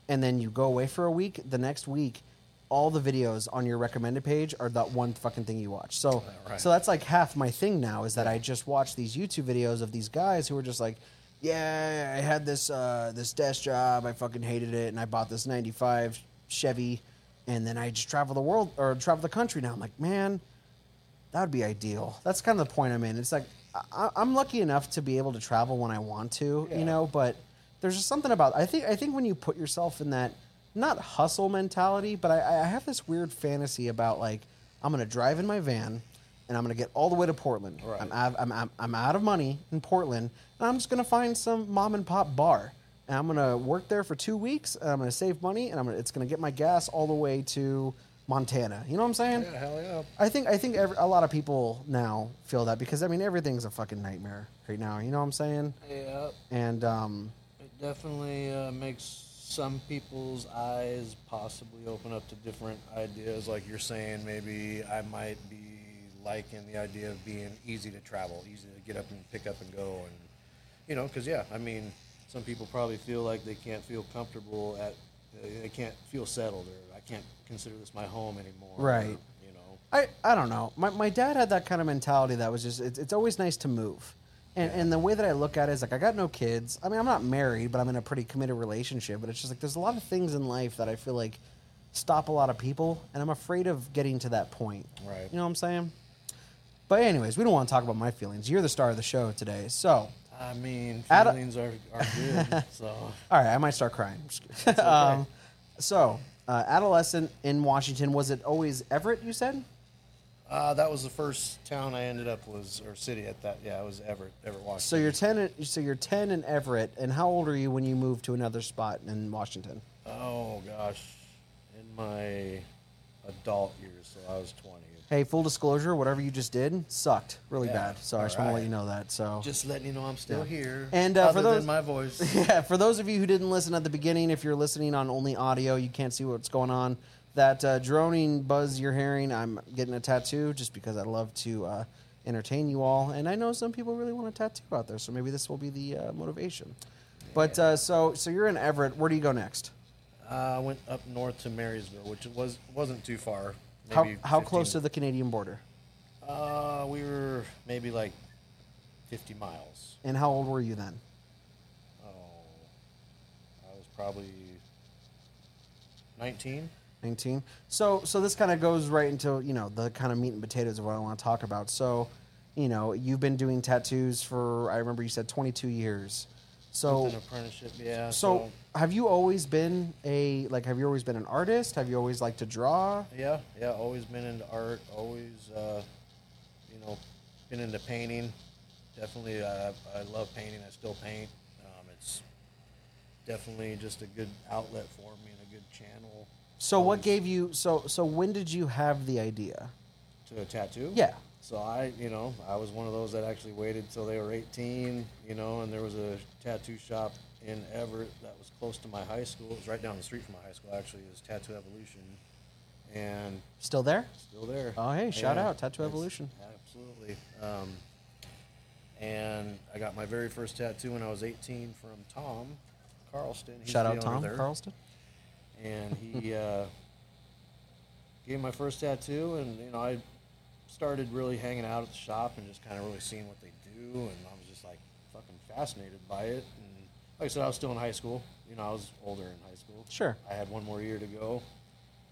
and 0.08 0.22
then 0.22 0.38
you 0.40 0.50
go 0.50 0.64
away 0.64 0.86
for 0.86 1.06
a 1.06 1.10
week. 1.10 1.40
The 1.48 1.58
next 1.58 1.88
week, 1.88 2.20
all 2.68 2.90
the 2.90 3.00
videos 3.00 3.48
on 3.52 3.64
your 3.66 3.78
recommended 3.78 4.22
page 4.24 4.54
are 4.60 4.68
that 4.70 4.90
one 4.92 5.14
fucking 5.14 5.44
thing 5.44 5.58
you 5.58 5.70
watch. 5.70 5.96
So, 5.98 6.22
Right. 6.48 6.60
so 6.60 6.68
that's 6.70 6.88
like 6.88 7.02
half 7.02 7.34
my 7.36 7.50
thing 7.50 7.80
now 7.80 8.04
is 8.04 8.14
that 8.16 8.26
I 8.26 8.38
just 8.38 8.66
watch 8.66 8.94
these 8.96 9.16
YouTube 9.16 9.44
videos 9.44 9.80
of 9.82 9.92
these 9.92 10.08
guys 10.08 10.46
who 10.48 10.56
are 10.58 10.62
just 10.62 10.80
like, 10.80 10.96
yeah, 11.40 12.14
I 12.16 12.20
had 12.20 12.46
this 12.46 12.70
uh, 12.70 13.12
this 13.14 13.32
desk 13.32 13.62
job, 13.62 14.06
I 14.06 14.12
fucking 14.12 14.42
hated 14.42 14.74
it, 14.74 14.88
and 14.88 15.00
I 15.00 15.06
bought 15.06 15.28
this 15.28 15.44
'95 15.46 16.20
Chevy, 16.48 17.00
and 17.48 17.66
then 17.66 17.76
I 17.76 17.90
just 17.90 18.08
travel 18.08 18.34
the 18.34 18.40
world 18.40 18.72
or 18.76 18.94
travel 18.94 19.22
the 19.22 19.28
country 19.28 19.60
now. 19.60 19.72
I'm 19.72 19.80
like, 19.80 19.98
man, 19.98 20.40
that 21.32 21.40
would 21.40 21.50
be 21.50 21.64
ideal. 21.64 22.20
That's 22.24 22.40
kind 22.40 22.60
of 22.60 22.68
the 22.68 22.74
point 22.74 22.92
I'm 22.92 23.04
in. 23.04 23.18
It's 23.18 23.32
like 23.32 23.44
I, 23.92 24.10
I'm 24.16 24.34
lucky 24.34 24.60
enough 24.60 24.90
to 24.92 25.02
be 25.02 25.18
able 25.18 25.32
to 25.32 25.40
travel 25.40 25.78
when 25.78 25.90
I 25.90 25.98
want 25.98 26.32
to, 26.32 26.68
you 26.70 26.84
know. 26.84 27.08
But 27.10 27.36
there's 27.80 27.96
just 27.96 28.08
something 28.08 28.30
about 28.30 28.54
I 28.54 28.66
think 28.66 28.84
I 28.84 28.96
think 28.96 29.14
when 29.14 29.24
you 29.24 29.34
put 29.34 29.56
yourself 29.56 30.00
in 30.00 30.10
that 30.10 30.32
not 30.74 30.98
hustle 30.98 31.48
mentality, 31.48 32.16
but 32.16 32.30
I, 32.30 32.62
I 32.62 32.66
have 32.66 32.84
this 32.86 33.06
weird 33.08 33.32
fantasy 33.32 33.88
about 33.88 34.18
like 34.18 34.40
I'm 34.82 34.92
gonna 34.92 35.06
drive 35.06 35.38
in 35.38 35.46
my 35.46 35.60
van 35.60 36.02
and 36.48 36.56
I'm 36.56 36.64
gonna 36.64 36.74
get 36.74 36.90
all 36.92 37.08
the 37.08 37.14
way 37.16 37.26
to 37.26 37.34
Portland. 37.34 37.80
Right. 37.84 38.00
I'm, 38.00 38.12
out, 38.12 38.34
I'm, 38.38 38.52
I'm 38.52 38.70
I'm 38.78 38.94
out 38.94 39.16
of 39.16 39.22
money 39.22 39.58
in 39.70 39.80
Portland, 39.80 40.30
and 40.58 40.68
I'm 40.68 40.76
just 40.76 40.90
gonna 40.90 41.04
find 41.04 41.36
some 41.36 41.70
mom 41.72 41.94
and 41.94 42.06
pop 42.06 42.36
bar. 42.36 42.72
And 43.08 43.16
I'm 43.16 43.26
gonna 43.26 43.56
work 43.56 43.88
there 43.88 44.04
for 44.04 44.14
two 44.14 44.36
weeks, 44.36 44.76
and 44.76 44.90
I'm 44.90 44.98
gonna 44.98 45.10
save 45.10 45.42
money, 45.42 45.70
and 45.70 45.80
I'm 45.80 45.86
gonna, 45.86 45.98
it's 45.98 46.10
gonna 46.10 46.26
get 46.26 46.40
my 46.40 46.50
gas 46.50 46.88
all 46.88 47.06
the 47.06 47.14
way 47.14 47.42
to 47.48 47.94
Montana. 48.32 48.82
You 48.88 48.96
know 48.96 49.02
what 49.02 49.08
I'm 49.08 49.14
saying? 49.14 49.42
yeah, 49.42 49.58
hell 49.58 49.82
yeah. 49.82 50.02
I 50.18 50.30
think 50.30 50.48
I 50.48 50.56
think 50.56 50.74
every, 50.74 50.96
a 50.98 51.06
lot 51.06 51.22
of 51.22 51.30
people 51.30 51.84
now 51.86 52.30
feel 52.44 52.64
that 52.64 52.78
because 52.78 53.02
I 53.02 53.08
mean 53.08 53.20
everything's 53.20 53.66
a 53.66 53.70
fucking 53.70 54.00
nightmare 54.00 54.48
right 54.68 54.78
now. 54.78 55.00
You 55.00 55.10
know 55.10 55.18
what 55.18 55.24
I'm 55.24 55.32
saying? 55.32 55.74
Yeah, 55.90 56.30
And 56.50 56.82
um, 56.82 57.32
it 57.60 57.70
definitely 57.78 58.50
uh, 58.50 58.72
makes 58.72 59.04
some 59.42 59.82
people's 59.86 60.46
eyes 60.46 61.14
possibly 61.28 61.86
open 61.86 62.14
up 62.14 62.26
to 62.30 62.34
different 62.36 62.80
ideas. 62.96 63.48
Like 63.48 63.68
you're 63.68 63.78
saying, 63.78 64.24
maybe 64.24 64.82
I 64.82 65.02
might 65.02 65.36
be 65.50 65.58
liking 66.24 66.60
the 66.72 66.78
idea 66.78 67.10
of 67.10 67.22
being 67.26 67.52
easy 67.66 67.90
to 67.90 68.00
travel, 68.00 68.42
easy 68.50 68.68
to 68.74 68.80
get 68.86 68.96
up 68.96 69.10
and 69.10 69.20
pick 69.30 69.46
up 69.46 69.60
and 69.60 69.70
go, 69.76 70.00
and 70.06 70.16
you 70.88 70.94
know, 70.94 71.06
because 71.06 71.26
yeah, 71.26 71.44
I 71.52 71.58
mean, 71.58 71.92
some 72.28 72.42
people 72.42 72.66
probably 72.72 72.96
feel 72.96 73.22
like 73.22 73.44
they 73.44 73.56
can't 73.56 73.84
feel 73.84 74.06
comfortable 74.14 74.78
at, 74.80 74.94
they 75.62 75.68
can't 75.68 75.94
feel 76.10 76.24
settled, 76.24 76.66
or 76.66 76.91
can't 77.08 77.24
consider 77.46 77.74
this 77.76 77.94
my 77.94 78.04
home 78.04 78.38
anymore. 78.38 78.74
or, 78.78 78.84
Right. 78.86 79.06
you 79.08 79.52
know. 79.54 79.78
I, 79.92 80.06
I 80.24 80.34
don't 80.34 80.48
know. 80.48 80.72
My, 80.76 80.90
my 80.90 81.10
dad 81.10 81.36
had 81.36 81.50
that 81.50 81.66
kind 81.66 81.80
of 81.80 81.86
mentality 81.86 82.36
that 82.36 82.50
was 82.50 82.62
just 82.62 82.80
it's, 82.80 82.98
it's 82.98 83.12
always 83.12 83.38
nice 83.38 83.56
to 83.58 83.68
move. 83.68 84.14
And, 84.54 84.70
and 84.72 84.92
the 84.92 84.98
way 84.98 85.14
that 85.14 85.24
I 85.24 85.32
look 85.32 85.56
at 85.56 85.68
it 85.68 85.72
is 85.72 85.82
like 85.82 85.92
I 85.94 85.98
got 85.98 86.14
no 86.14 86.28
kids. 86.28 86.78
I 86.82 86.88
mean 86.88 86.98
I'm 86.98 87.06
not 87.06 87.22
married, 87.24 87.72
but 87.72 87.80
I'm 87.80 87.88
in 87.88 87.96
a 87.96 88.02
pretty 88.02 88.24
committed 88.24 88.56
relationship. 88.56 89.20
But 89.20 89.30
it's 89.30 89.40
just 89.40 89.50
like 89.50 89.60
there's 89.60 89.76
a 89.76 89.80
lot 89.80 89.96
of 89.96 90.02
things 90.04 90.34
in 90.34 90.46
life 90.46 90.76
that 90.76 90.88
I 90.88 90.96
feel 90.96 91.14
like 91.14 91.38
stop 91.92 92.28
a 92.28 92.32
lot 92.32 92.48
of 92.50 92.56
people, 92.58 93.02
and 93.12 93.22
I'm 93.22 93.30
afraid 93.30 93.66
of 93.66 93.92
getting 93.92 94.18
to 94.20 94.30
that 94.30 94.50
point. 94.50 94.86
Right. 95.06 95.28
You 95.30 95.36
know 95.36 95.42
what 95.44 95.48
I'm 95.48 95.54
saying? 95.54 95.92
But 96.88 97.02
anyways, 97.02 97.38
we 97.38 97.44
don't 97.44 97.52
want 97.52 97.68
to 97.68 97.72
talk 97.72 97.82
about 97.84 97.96
my 97.96 98.10
feelings. 98.10 98.48
You're 98.50 98.60
the 98.62 98.68
star 98.68 98.90
of 98.90 98.96
the 98.96 99.02
show 99.02 99.32
today, 99.32 99.66
so 99.68 100.08
I 100.38 100.52
mean, 100.54 101.04
Ad- 101.10 101.26
feelings 101.28 101.56
are, 101.56 101.72
are 101.94 102.02
good. 102.16 102.64
so 102.72 102.86
All 102.88 103.12
right, 103.30 103.54
I 103.54 103.56
might 103.58 103.70
start 103.70 103.92
crying. 103.92 104.20
Kidding. 104.64 104.80
um, 104.84 105.26
so, 105.78 106.20
uh, 106.48 106.64
adolescent 106.66 107.30
in 107.42 107.62
Washington 107.64 108.12
was 108.12 108.30
it 108.30 108.42
always 108.44 108.84
Everett? 108.90 109.22
You 109.22 109.32
said. 109.32 109.62
uh, 110.50 110.74
that 110.74 110.90
was 110.90 111.02
the 111.02 111.08
first 111.10 111.64
town 111.64 111.94
I 111.94 112.04
ended 112.04 112.28
up 112.28 112.46
was 112.46 112.82
or 112.86 112.94
city 112.94 113.26
at 113.26 113.40
that. 113.42 113.58
Yeah, 113.64 113.80
it 113.80 113.84
was 113.86 114.00
Everett, 114.06 114.32
Everett, 114.44 114.62
Washington. 114.64 114.80
So 114.80 114.96
you're 114.96 115.12
ten. 115.12 115.38
in- 115.38 115.64
So 115.64 115.80
you're 115.80 115.94
ten 115.94 116.30
in 116.30 116.44
Everett, 116.44 116.90
and 116.98 117.12
how 117.12 117.28
old 117.28 117.48
are 117.48 117.56
you 117.56 117.70
when 117.70 117.84
you 117.84 117.94
moved 117.96 118.24
to 118.26 118.34
another 118.34 118.60
spot 118.60 119.00
in 119.06 119.30
Washington? 119.30 119.80
Oh 120.06 120.62
gosh, 120.66 121.02
in 121.78 121.94
my 121.96 122.60
adult 123.28 123.72
years, 123.80 124.14
so 124.14 124.32
I 124.32 124.36
was 124.38 124.52
20. 124.62 124.76
Hey, 125.12 125.24
full 125.24 125.42
disclosure, 125.42 125.94
whatever 125.94 126.22
you 126.22 126.30
just 126.30 126.52
did 126.52 126.90
sucked 126.90 127.36
really 127.50 127.68
Yeah, 127.68 127.92
bad. 127.92 127.98
So 127.98 128.18
I 128.18 128.22
just 128.24 128.38
want 128.38 128.48
to 128.48 128.54
let 128.54 128.62
you 128.62 128.70
know 128.70 128.86
that. 128.86 129.12
So 129.12 129.42
Just 129.44 129.66
letting 129.66 129.86
you 129.86 129.92
know 129.92 130.06
I'm 130.06 130.16
still 130.16 130.42
here. 130.42 130.88
And, 130.90 131.18
uh, 131.18 131.24
for 131.32 131.40
other 131.40 131.42
those- 131.42 131.56
than 131.58 131.66
my 131.66 131.82
voice. 131.82 132.34
yeah, 132.34 132.62
for 132.62 132.78
those 132.78 132.98
of 132.98 133.10
you 133.10 133.18
who 133.18 133.26
didn't 133.26 133.50
listen 133.50 133.74
at 133.74 133.84
the 133.84 133.90
beginning, 133.90 134.30
if 134.30 134.42
you're 134.42 134.54
listening 134.54 134.94
on 134.94 135.10
only 135.10 135.36
audio, 135.36 135.76
you 135.76 135.90
can't 135.90 136.14
see 136.14 136.24
what's 136.24 136.48
going 136.48 136.70
on. 136.70 136.96
That 137.34 137.62
uh, 137.62 137.78
droning 137.80 138.40
buzz 138.40 138.80
you're 138.80 138.94
hearing, 138.94 139.34
I'm 139.34 139.60
getting 139.76 139.92
a 139.92 140.00
tattoo 140.00 140.54
just 140.54 140.72
because 140.72 140.96
I 140.96 141.02
love 141.02 141.34
to 141.34 141.66
uh, 141.66 141.84
entertain 142.24 142.70
you 142.70 142.82
all, 142.82 143.10
and 143.10 143.28
I 143.28 143.34
know 143.34 143.52
some 143.52 143.70
people 143.70 143.94
really 143.94 144.14
want 144.14 144.28
a 144.28 144.32
tattoo 144.32 144.62
out 144.72 144.88
there, 144.88 144.96
so 144.98 145.12
maybe 145.12 145.30
this 145.30 145.46
will 145.46 145.58
be 145.58 145.68
the 145.68 145.98
uh, 145.98 146.12
motivation. 146.14 146.74
But 147.34 147.58
uh, 147.58 147.76
so 147.76 148.14
so 148.14 148.30
you're 148.30 148.48
in 148.48 148.56
Everett. 148.56 148.96
Where 148.96 149.10
do 149.10 149.14
you 149.14 149.20
go 149.20 149.32
next? 149.32 149.72
Uh, 150.30 150.34
I 150.56 150.58
went 150.60 150.78
up 150.88 151.06
north 151.06 151.38
to 151.42 151.50
Marysville, 151.50 152.08
which 152.08 152.24
was 152.28 152.56
wasn't 152.74 153.04
too 153.04 153.18
far. 153.18 153.54
How 153.92 154.08
how 154.24 154.40
close 154.40 154.72
to 154.72 154.80
the 154.80 154.90
Canadian 154.90 155.30
border? 155.30 155.60
Uh, 156.26 156.84
we 156.88 157.02
were 157.02 157.44
maybe 157.66 157.90
like 157.90 158.12
50 159.10 159.34
miles. 159.34 159.96
And 160.04 160.16
how 160.16 160.30
old 160.30 160.46
were 160.46 160.60
you 160.60 160.74
then? 160.74 160.98
Oh, 162.04 162.08
I 163.64 163.76
was 163.76 163.86
probably 163.96 164.30
19. 166.18 166.68
19 167.02 167.42
so 167.66 168.00
so 168.04 168.20
this 168.20 168.36
kind 168.36 168.52
of 168.52 168.60
goes 168.60 168.86
right 168.86 169.08
into 169.08 169.40
you 169.40 169.52
know 169.52 169.68
the 169.70 169.90
kind 169.90 170.12
of 170.12 170.18
meat 170.18 170.32
and 170.32 170.40
potatoes 170.40 170.78
of 170.78 170.84
what 170.84 170.92
i 170.92 170.98
want 170.98 171.18
to 171.18 171.22
talk 171.22 171.42
about 171.42 171.68
so 171.68 172.06
you 172.54 172.68
know 172.68 172.92
you've 172.92 173.18
been 173.18 173.36
doing 173.36 173.60
tattoos 173.60 174.22
for 174.22 174.70
i 174.70 174.76
remember 174.76 175.02
you 175.02 175.08
said 175.08 175.26
22 175.26 175.66
years 175.66 176.28
so 176.70 177.06
An 177.06 177.16
apprenticeship, 177.16 177.72
yeah. 177.76 178.10
so 178.10 178.52
have 178.74 178.92
you 178.92 179.06
always 179.08 179.44
been 179.46 179.92
a 180.04 180.46
like 180.48 180.64
have 180.64 180.78
you 180.78 180.86
always 180.86 181.02
been 181.02 181.16
an 181.16 181.26
artist 181.26 181.74
have 181.74 181.88
you 181.88 181.96
always 181.96 182.20
liked 182.20 182.38
to 182.38 182.46
draw 182.46 183.04
Yeah, 183.16 183.38
yeah, 183.60 183.72
always 183.72 184.04
been 184.04 184.24
into 184.24 184.44
art. 184.50 184.80
Always, 184.96 185.50
uh, 185.54 185.82
you 186.72 186.80
know, 186.86 186.96
been 187.50 187.60
into 187.60 187.78
painting. 187.80 188.32
Definitely, 188.98 189.42
uh, 189.42 189.72
I 189.96 190.02
love 190.02 190.28
painting. 190.34 190.60
I 190.66 190.70
still 190.70 190.96
paint. 191.02 191.28
Um, 191.64 191.86
it's 191.98 192.22
definitely 193.26 193.76
just 193.80 194.02
a 194.02 194.06
good 194.06 194.28
outlet 194.50 194.86
for 194.96 195.10
me 195.24 195.30
and 195.30 195.48
a 195.48 195.54
good 195.54 195.64
channel. 195.70 196.26
so 196.58 196.80
what 196.80 197.02
gave 197.02 197.26
you 197.26 197.52
so 197.52 197.84
so 197.86 198.04
when 198.04 198.32
did 198.32 198.50
you 198.50 198.66
have 198.66 199.06
the 199.06 199.20
idea 199.20 199.68
to 200.28 200.40
a 200.40 200.44
tattoo? 200.44 200.90
yeah 200.94 201.12
So 201.40 201.56
I, 201.58 201.92
you 201.98 202.08
know, 202.08 202.34
I 202.48 202.56
was 202.56 202.70
one 202.70 202.86
of 202.86 202.92
those 202.92 203.12
that 203.12 203.24
actually 203.24 203.52
waited 203.52 203.90
till 203.90 204.06
they 204.06 204.18
were 204.18 204.32
18, 204.32 205.04
you 205.28 205.34
know, 205.34 205.60
and 205.62 205.72
there 205.72 205.82
was 205.82 205.94
a 205.96 206.16
tattoo 206.42 206.78
shop 206.78 207.12
in 207.46 207.64
Everett 207.72 208.10
that 208.22 208.34
was 208.38 208.50
close 208.58 208.76
to 208.78 208.88
my 208.88 209.02
high 209.04 209.24
school. 209.24 209.48
It 209.52 209.58
was 209.58 209.68
right 209.68 209.82
down 209.82 209.96
the 209.96 210.02
street 210.02 210.22
from 210.24 210.34
my 210.34 210.46
high 210.46 210.52
school, 210.54 210.70
actually. 210.74 211.00
It 211.00 211.10
was 211.10 211.20
Tattoo 211.20 211.54
Evolution, 211.54 212.00
and 212.94 213.40
still 213.58 213.82
there 213.82 214.06
still 214.30 214.46
there. 214.46 214.74
Oh, 214.76 214.92
hey, 214.92 215.10
shout 215.10 215.38
out, 215.38 215.58
Tattoo 215.58 215.82
it's- 215.82 215.88
Evolution. 215.92 216.30
Absolutely. 216.66 217.16
Um, 217.42 217.68
and 219.00 219.58
I 219.74 219.78
got 219.78 219.96
my 219.96 220.06
very 220.06 220.28
first 220.28 220.56
tattoo 220.56 220.92
when 220.92 221.02
I 221.02 221.10
was 221.10 221.24
18 221.24 221.74
from 221.80 221.90
Tom 222.14 222.46
Carlston. 223.12 223.54
He's 223.62 223.70
shout 223.70 223.84
the 223.84 223.90
out 223.98 224.06
owner 224.06 224.14
tom 224.14 224.22
there. 224.22 224.36
carlston 224.36 224.72
And 225.62 225.96
he 225.96 226.34
uh, 226.34 226.64
gave 228.26 228.36
me 228.38 228.42
my 228.42 228.52
first 228.52 228.80
tattoo, 228.80 229.36
and 229.36 229.58
you 229.58 229.70
know 229.72 229.80
I 229.82 229.98
started 230.68 231.12
really 231.12 231.36
hanging 231.36 231.64
out 231.64 231.82
at 231.82 231.88
the 231.90 231.96
shop 231.96 232.34
and 232.38 232.46
just 232.46 232.64
kind 232.66 232.78
of 232.78 232.86
really 232.86 233.00
seeing 233.00 233.26
what 233.26 233.40
they 233.42 233.50
do, 233.76 233.90
and 233.98 234.16
I 234.30 234.32
was 234.38 234.48
just 234.48 234.64
like 234.64 234.78
fucking 235.12 235.34
fascinated 235.54 235.98
by 236.08 236.24
it. 236.24 236.44
Like 237.22 237.30
I 237.30 237.34
said, 237.34 237.44
I 237.44 237.46
was 237.46 237.54
still 237.54 237.70
in 237.70 237.78
high 237.78 237.92
school. 237.92 238.20
You 238.50 238.56
know, 238.56 238.64
I 238.64 238.72
was 238.72 238.90
older 239.06 239.22
in 239.22 239.28
high 239.48 239.54
school. 239.54 239.86
Sure. 239.88 240.16
I 240.28 240.34
had 240.34 240.50
one 240.50 240.64
more 240.64 240.82
year 240.82 240.98
to 240.98 241.06
go. 241.06 241.40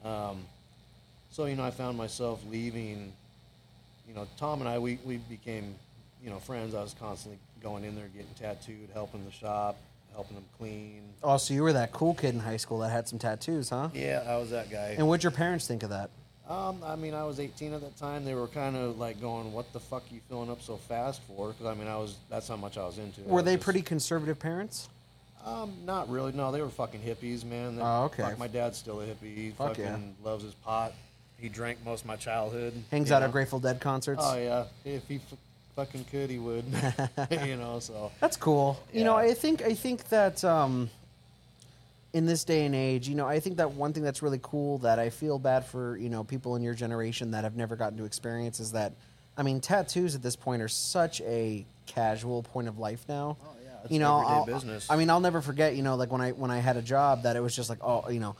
Um, 0.05 0.45
so 1.33 1.47
you 1.47 1.57
know, 1.57 1.65
I 1.65 1.73
found 1.73 1.99
myself 1.99 2.41
leaving. 2.49 3.13
You 4.07 4.15
know, 4.15 4.29
Tom 4.37 4.61
and 4.61 4.69
I 4.69 4.79
we, 4.79 5.01
we 5.05 5.17
became 5.17 5.75
you 6.23 6.31
know 6.31 6.39
friends. 6.39 6.77
I 6.77 6.81
was 6.83 6.95
constantly 6.95 7.41
going 7.61 7.83
in 7.83 7.97
there 7.97 8.07
getting 8.07 8.33
tattooed, 8.39 8.89
helping 8.95 9.25
the 9.25 9.33
shop, 9.33 9.79
helping 10.15 10.37
them 10.37 10.45
clean. 10.59 11.03
oh 11.25 11.39
so 11.39 11.55
you 11.55 11.65
were 11.65 11.73
that 11.73 11.91
cool 11.91 12.15
kid 12.15 12.33
in 12.35 12.39
high 12.41 12.57
school 12.57 12.79
that 12.79 12.91
had 12.91 13.09
some 13.09 13.19
tattoos 13.19 13.69
huh 13.71 13.89
Yeah, 13.93 14.23
I 14.29 14.37
was 14.37 14.51
that 14.51 14.71
guy. 14.71 14.95
and 14.97 15.09
what'd 15.09 15.25
your 15.25 15.33
parents 15.33 15.67
think 15.67 15.83
of 15.83 15.91
that 15.91 16.11
Um, 16.49 16.83
I 16.85 16.95
mean, 16.95 17.15
I 17.15 17.25
was 17.25 17.39
18 17.41 17.75
at 17.75 17.81
that 17.81 17.97
time. 17.97 18.25
They 18.25 18.35
were 18.35 18.47
kind 18.49 18.77
of 18.77 18.97
like 18.97 19.21
going, 19.21 19.53
"What 19.53 19.73
the 19.73 19.81
fuck 19.81 20.05
are 20.09 20.15
you 20.15 20.21
filling 20.29 20.51
up 20.51 20.63
so 20.63 20.77
fast 20.77 21.21
for?" 21.27 21.49
Because 21.49 21.67
I 21.67 21.75
mean, 21.75 21.89
I 21.89 21.97
was 21.97 22.17
that's 22.29 22.47
how 22.47 22.57
much 22.57 22.79
I 22.79 22.87
was 22.87 22.99
into. 22.99 23.23
were 23.23 23.35
was 23.37 23.45
they 23.45 23.55
just- 23.57 23.65
pretty 23.65 23.83
conservative 23.83 24.39
parents 24.39 24.89
Um, 25.45 25.73
not 25.87 26.09
really. 26.11 26.33
No, 26.33 26.53
they 26.53 26.61
were 26.61 26.69
fucking 26.69 27.01
hippies, 27.01 27.45
man. 27.45 27.77
They- 27.77 27.83
Oh, 27.83 28.05
okay. 28.05 28.23
Fuck, 28.23 28.39
my 28.39 28.47
dad's 28.49 28.77
still 28.79 29.01
a 29.01 29.07
hippie. 29.07 29.35
He 29.35 29.51
Fuck 29.51 29.69
fucking 29.77 29.85
yeah. 29.85 30.25
loves 30.29 30.45
his 30.45 30.55
pot. 30.55 30.93
He 31.39 31.49
drank 31.49 31.79
most 31.85 32.03
of 32.03 32.07
my 32.07 32.17
childhood. 32.17 32.75
hangs 32.91 33.09
you 33.09 33.15
out 33.15 33.21
know? 33.21 33.27
at 33.27 33.33
grateful 33.33 33.61
dead 33.61 33.81
concerts 33.81 34.21
Oh 34.23 34.37
yeah, 34.37 34.65
if 34.85 35.09
he 35.09 35.17
f- 35.17 35.39
fucking 35.75 36.05
could, 36.11 36.29
he 36.29 36.39
would. 36.39 36.65
you 37.47 37.57
know, 37.57 37.79
so 37.81 38.13
That's 38.21 38.37
cool. 38.37 38.79
You 38.93 39.05
know, 39.05 39.19
Yeah. 39.19 39.31
I 39.31 39.35
think 39.35 39.63
I 39.63 39.73
think 39.75 40.09
that 40.11 40.45
um, 40.45 40.91
in 42.13 42.27
this 42.27 42.45
day 42.45 42.67
and 42.67 42.75
age, 42.75 43.09
you 43.09 43.15
know, 43.15 43.27
I 43.27 43.41
think 43.41 43.57
that 43.57 43.73
one 43.73 43.93
thing 43.95 44.03
that's 44.03 44.21
really 44.21 44.41
cool 44.43 44.79
that 44.79 44.99
I 44.99 45.09
feel 45.11 45.39
bad 45.39 45.65
for, 45.65 45.97
you 45.97 46.11
know, 46.11 46.25
people 46.25 46.57
in 46.57 46.63
your 46.63 46.75
generation 46.75 47.31
that 47.31 47.45
have 47.45 47.57
never 47.57 47.77
gotten 47.77 47.97
to 47.99 48.05
experience 48.05 48.61
is 48.61 48.73
that, 48.73 48.93
I 49.39 49.43
mean, 49.43 49.61
tattoos 49.61 50.15
at 50.15 50.23
this 50.23 50.37
point 50.37 50.61
are 50.61 50.69
such 50.69 51.21
a 51.23 51.65
casual 51.87 52.43
point 52.43 52.69
of 52.69 52.79
life 52.79 53.05
now. 53.09 53.37
Oh, 53.43 53.47
you 53.89 53.99
know, 53.99 54.17
I'll- 54.19 54.47
business. 54.47 54.87
I 54.91 54.97
mean, 54.97 55.09
I'll 55.11 55.21
never 55.21 55.41
forget. 55.41 55.75
You 55.77 55.83
know, 55.83 55.97
like 55.97 56.11
when 56.13 56.21
I 56.21 56.33
when 56.33 56.51
I 56.51 56.59
had 56.59 56.77
a 56.77 56.83
job 56.83 57.23
that 57.23 57.37
it 57.37 57.41
was 57.41 57.55
just 57.57 57.71
like, 57.71 57.79
oh, 57.83 58.09
you 58.11 58.21
know, 58.21 58.37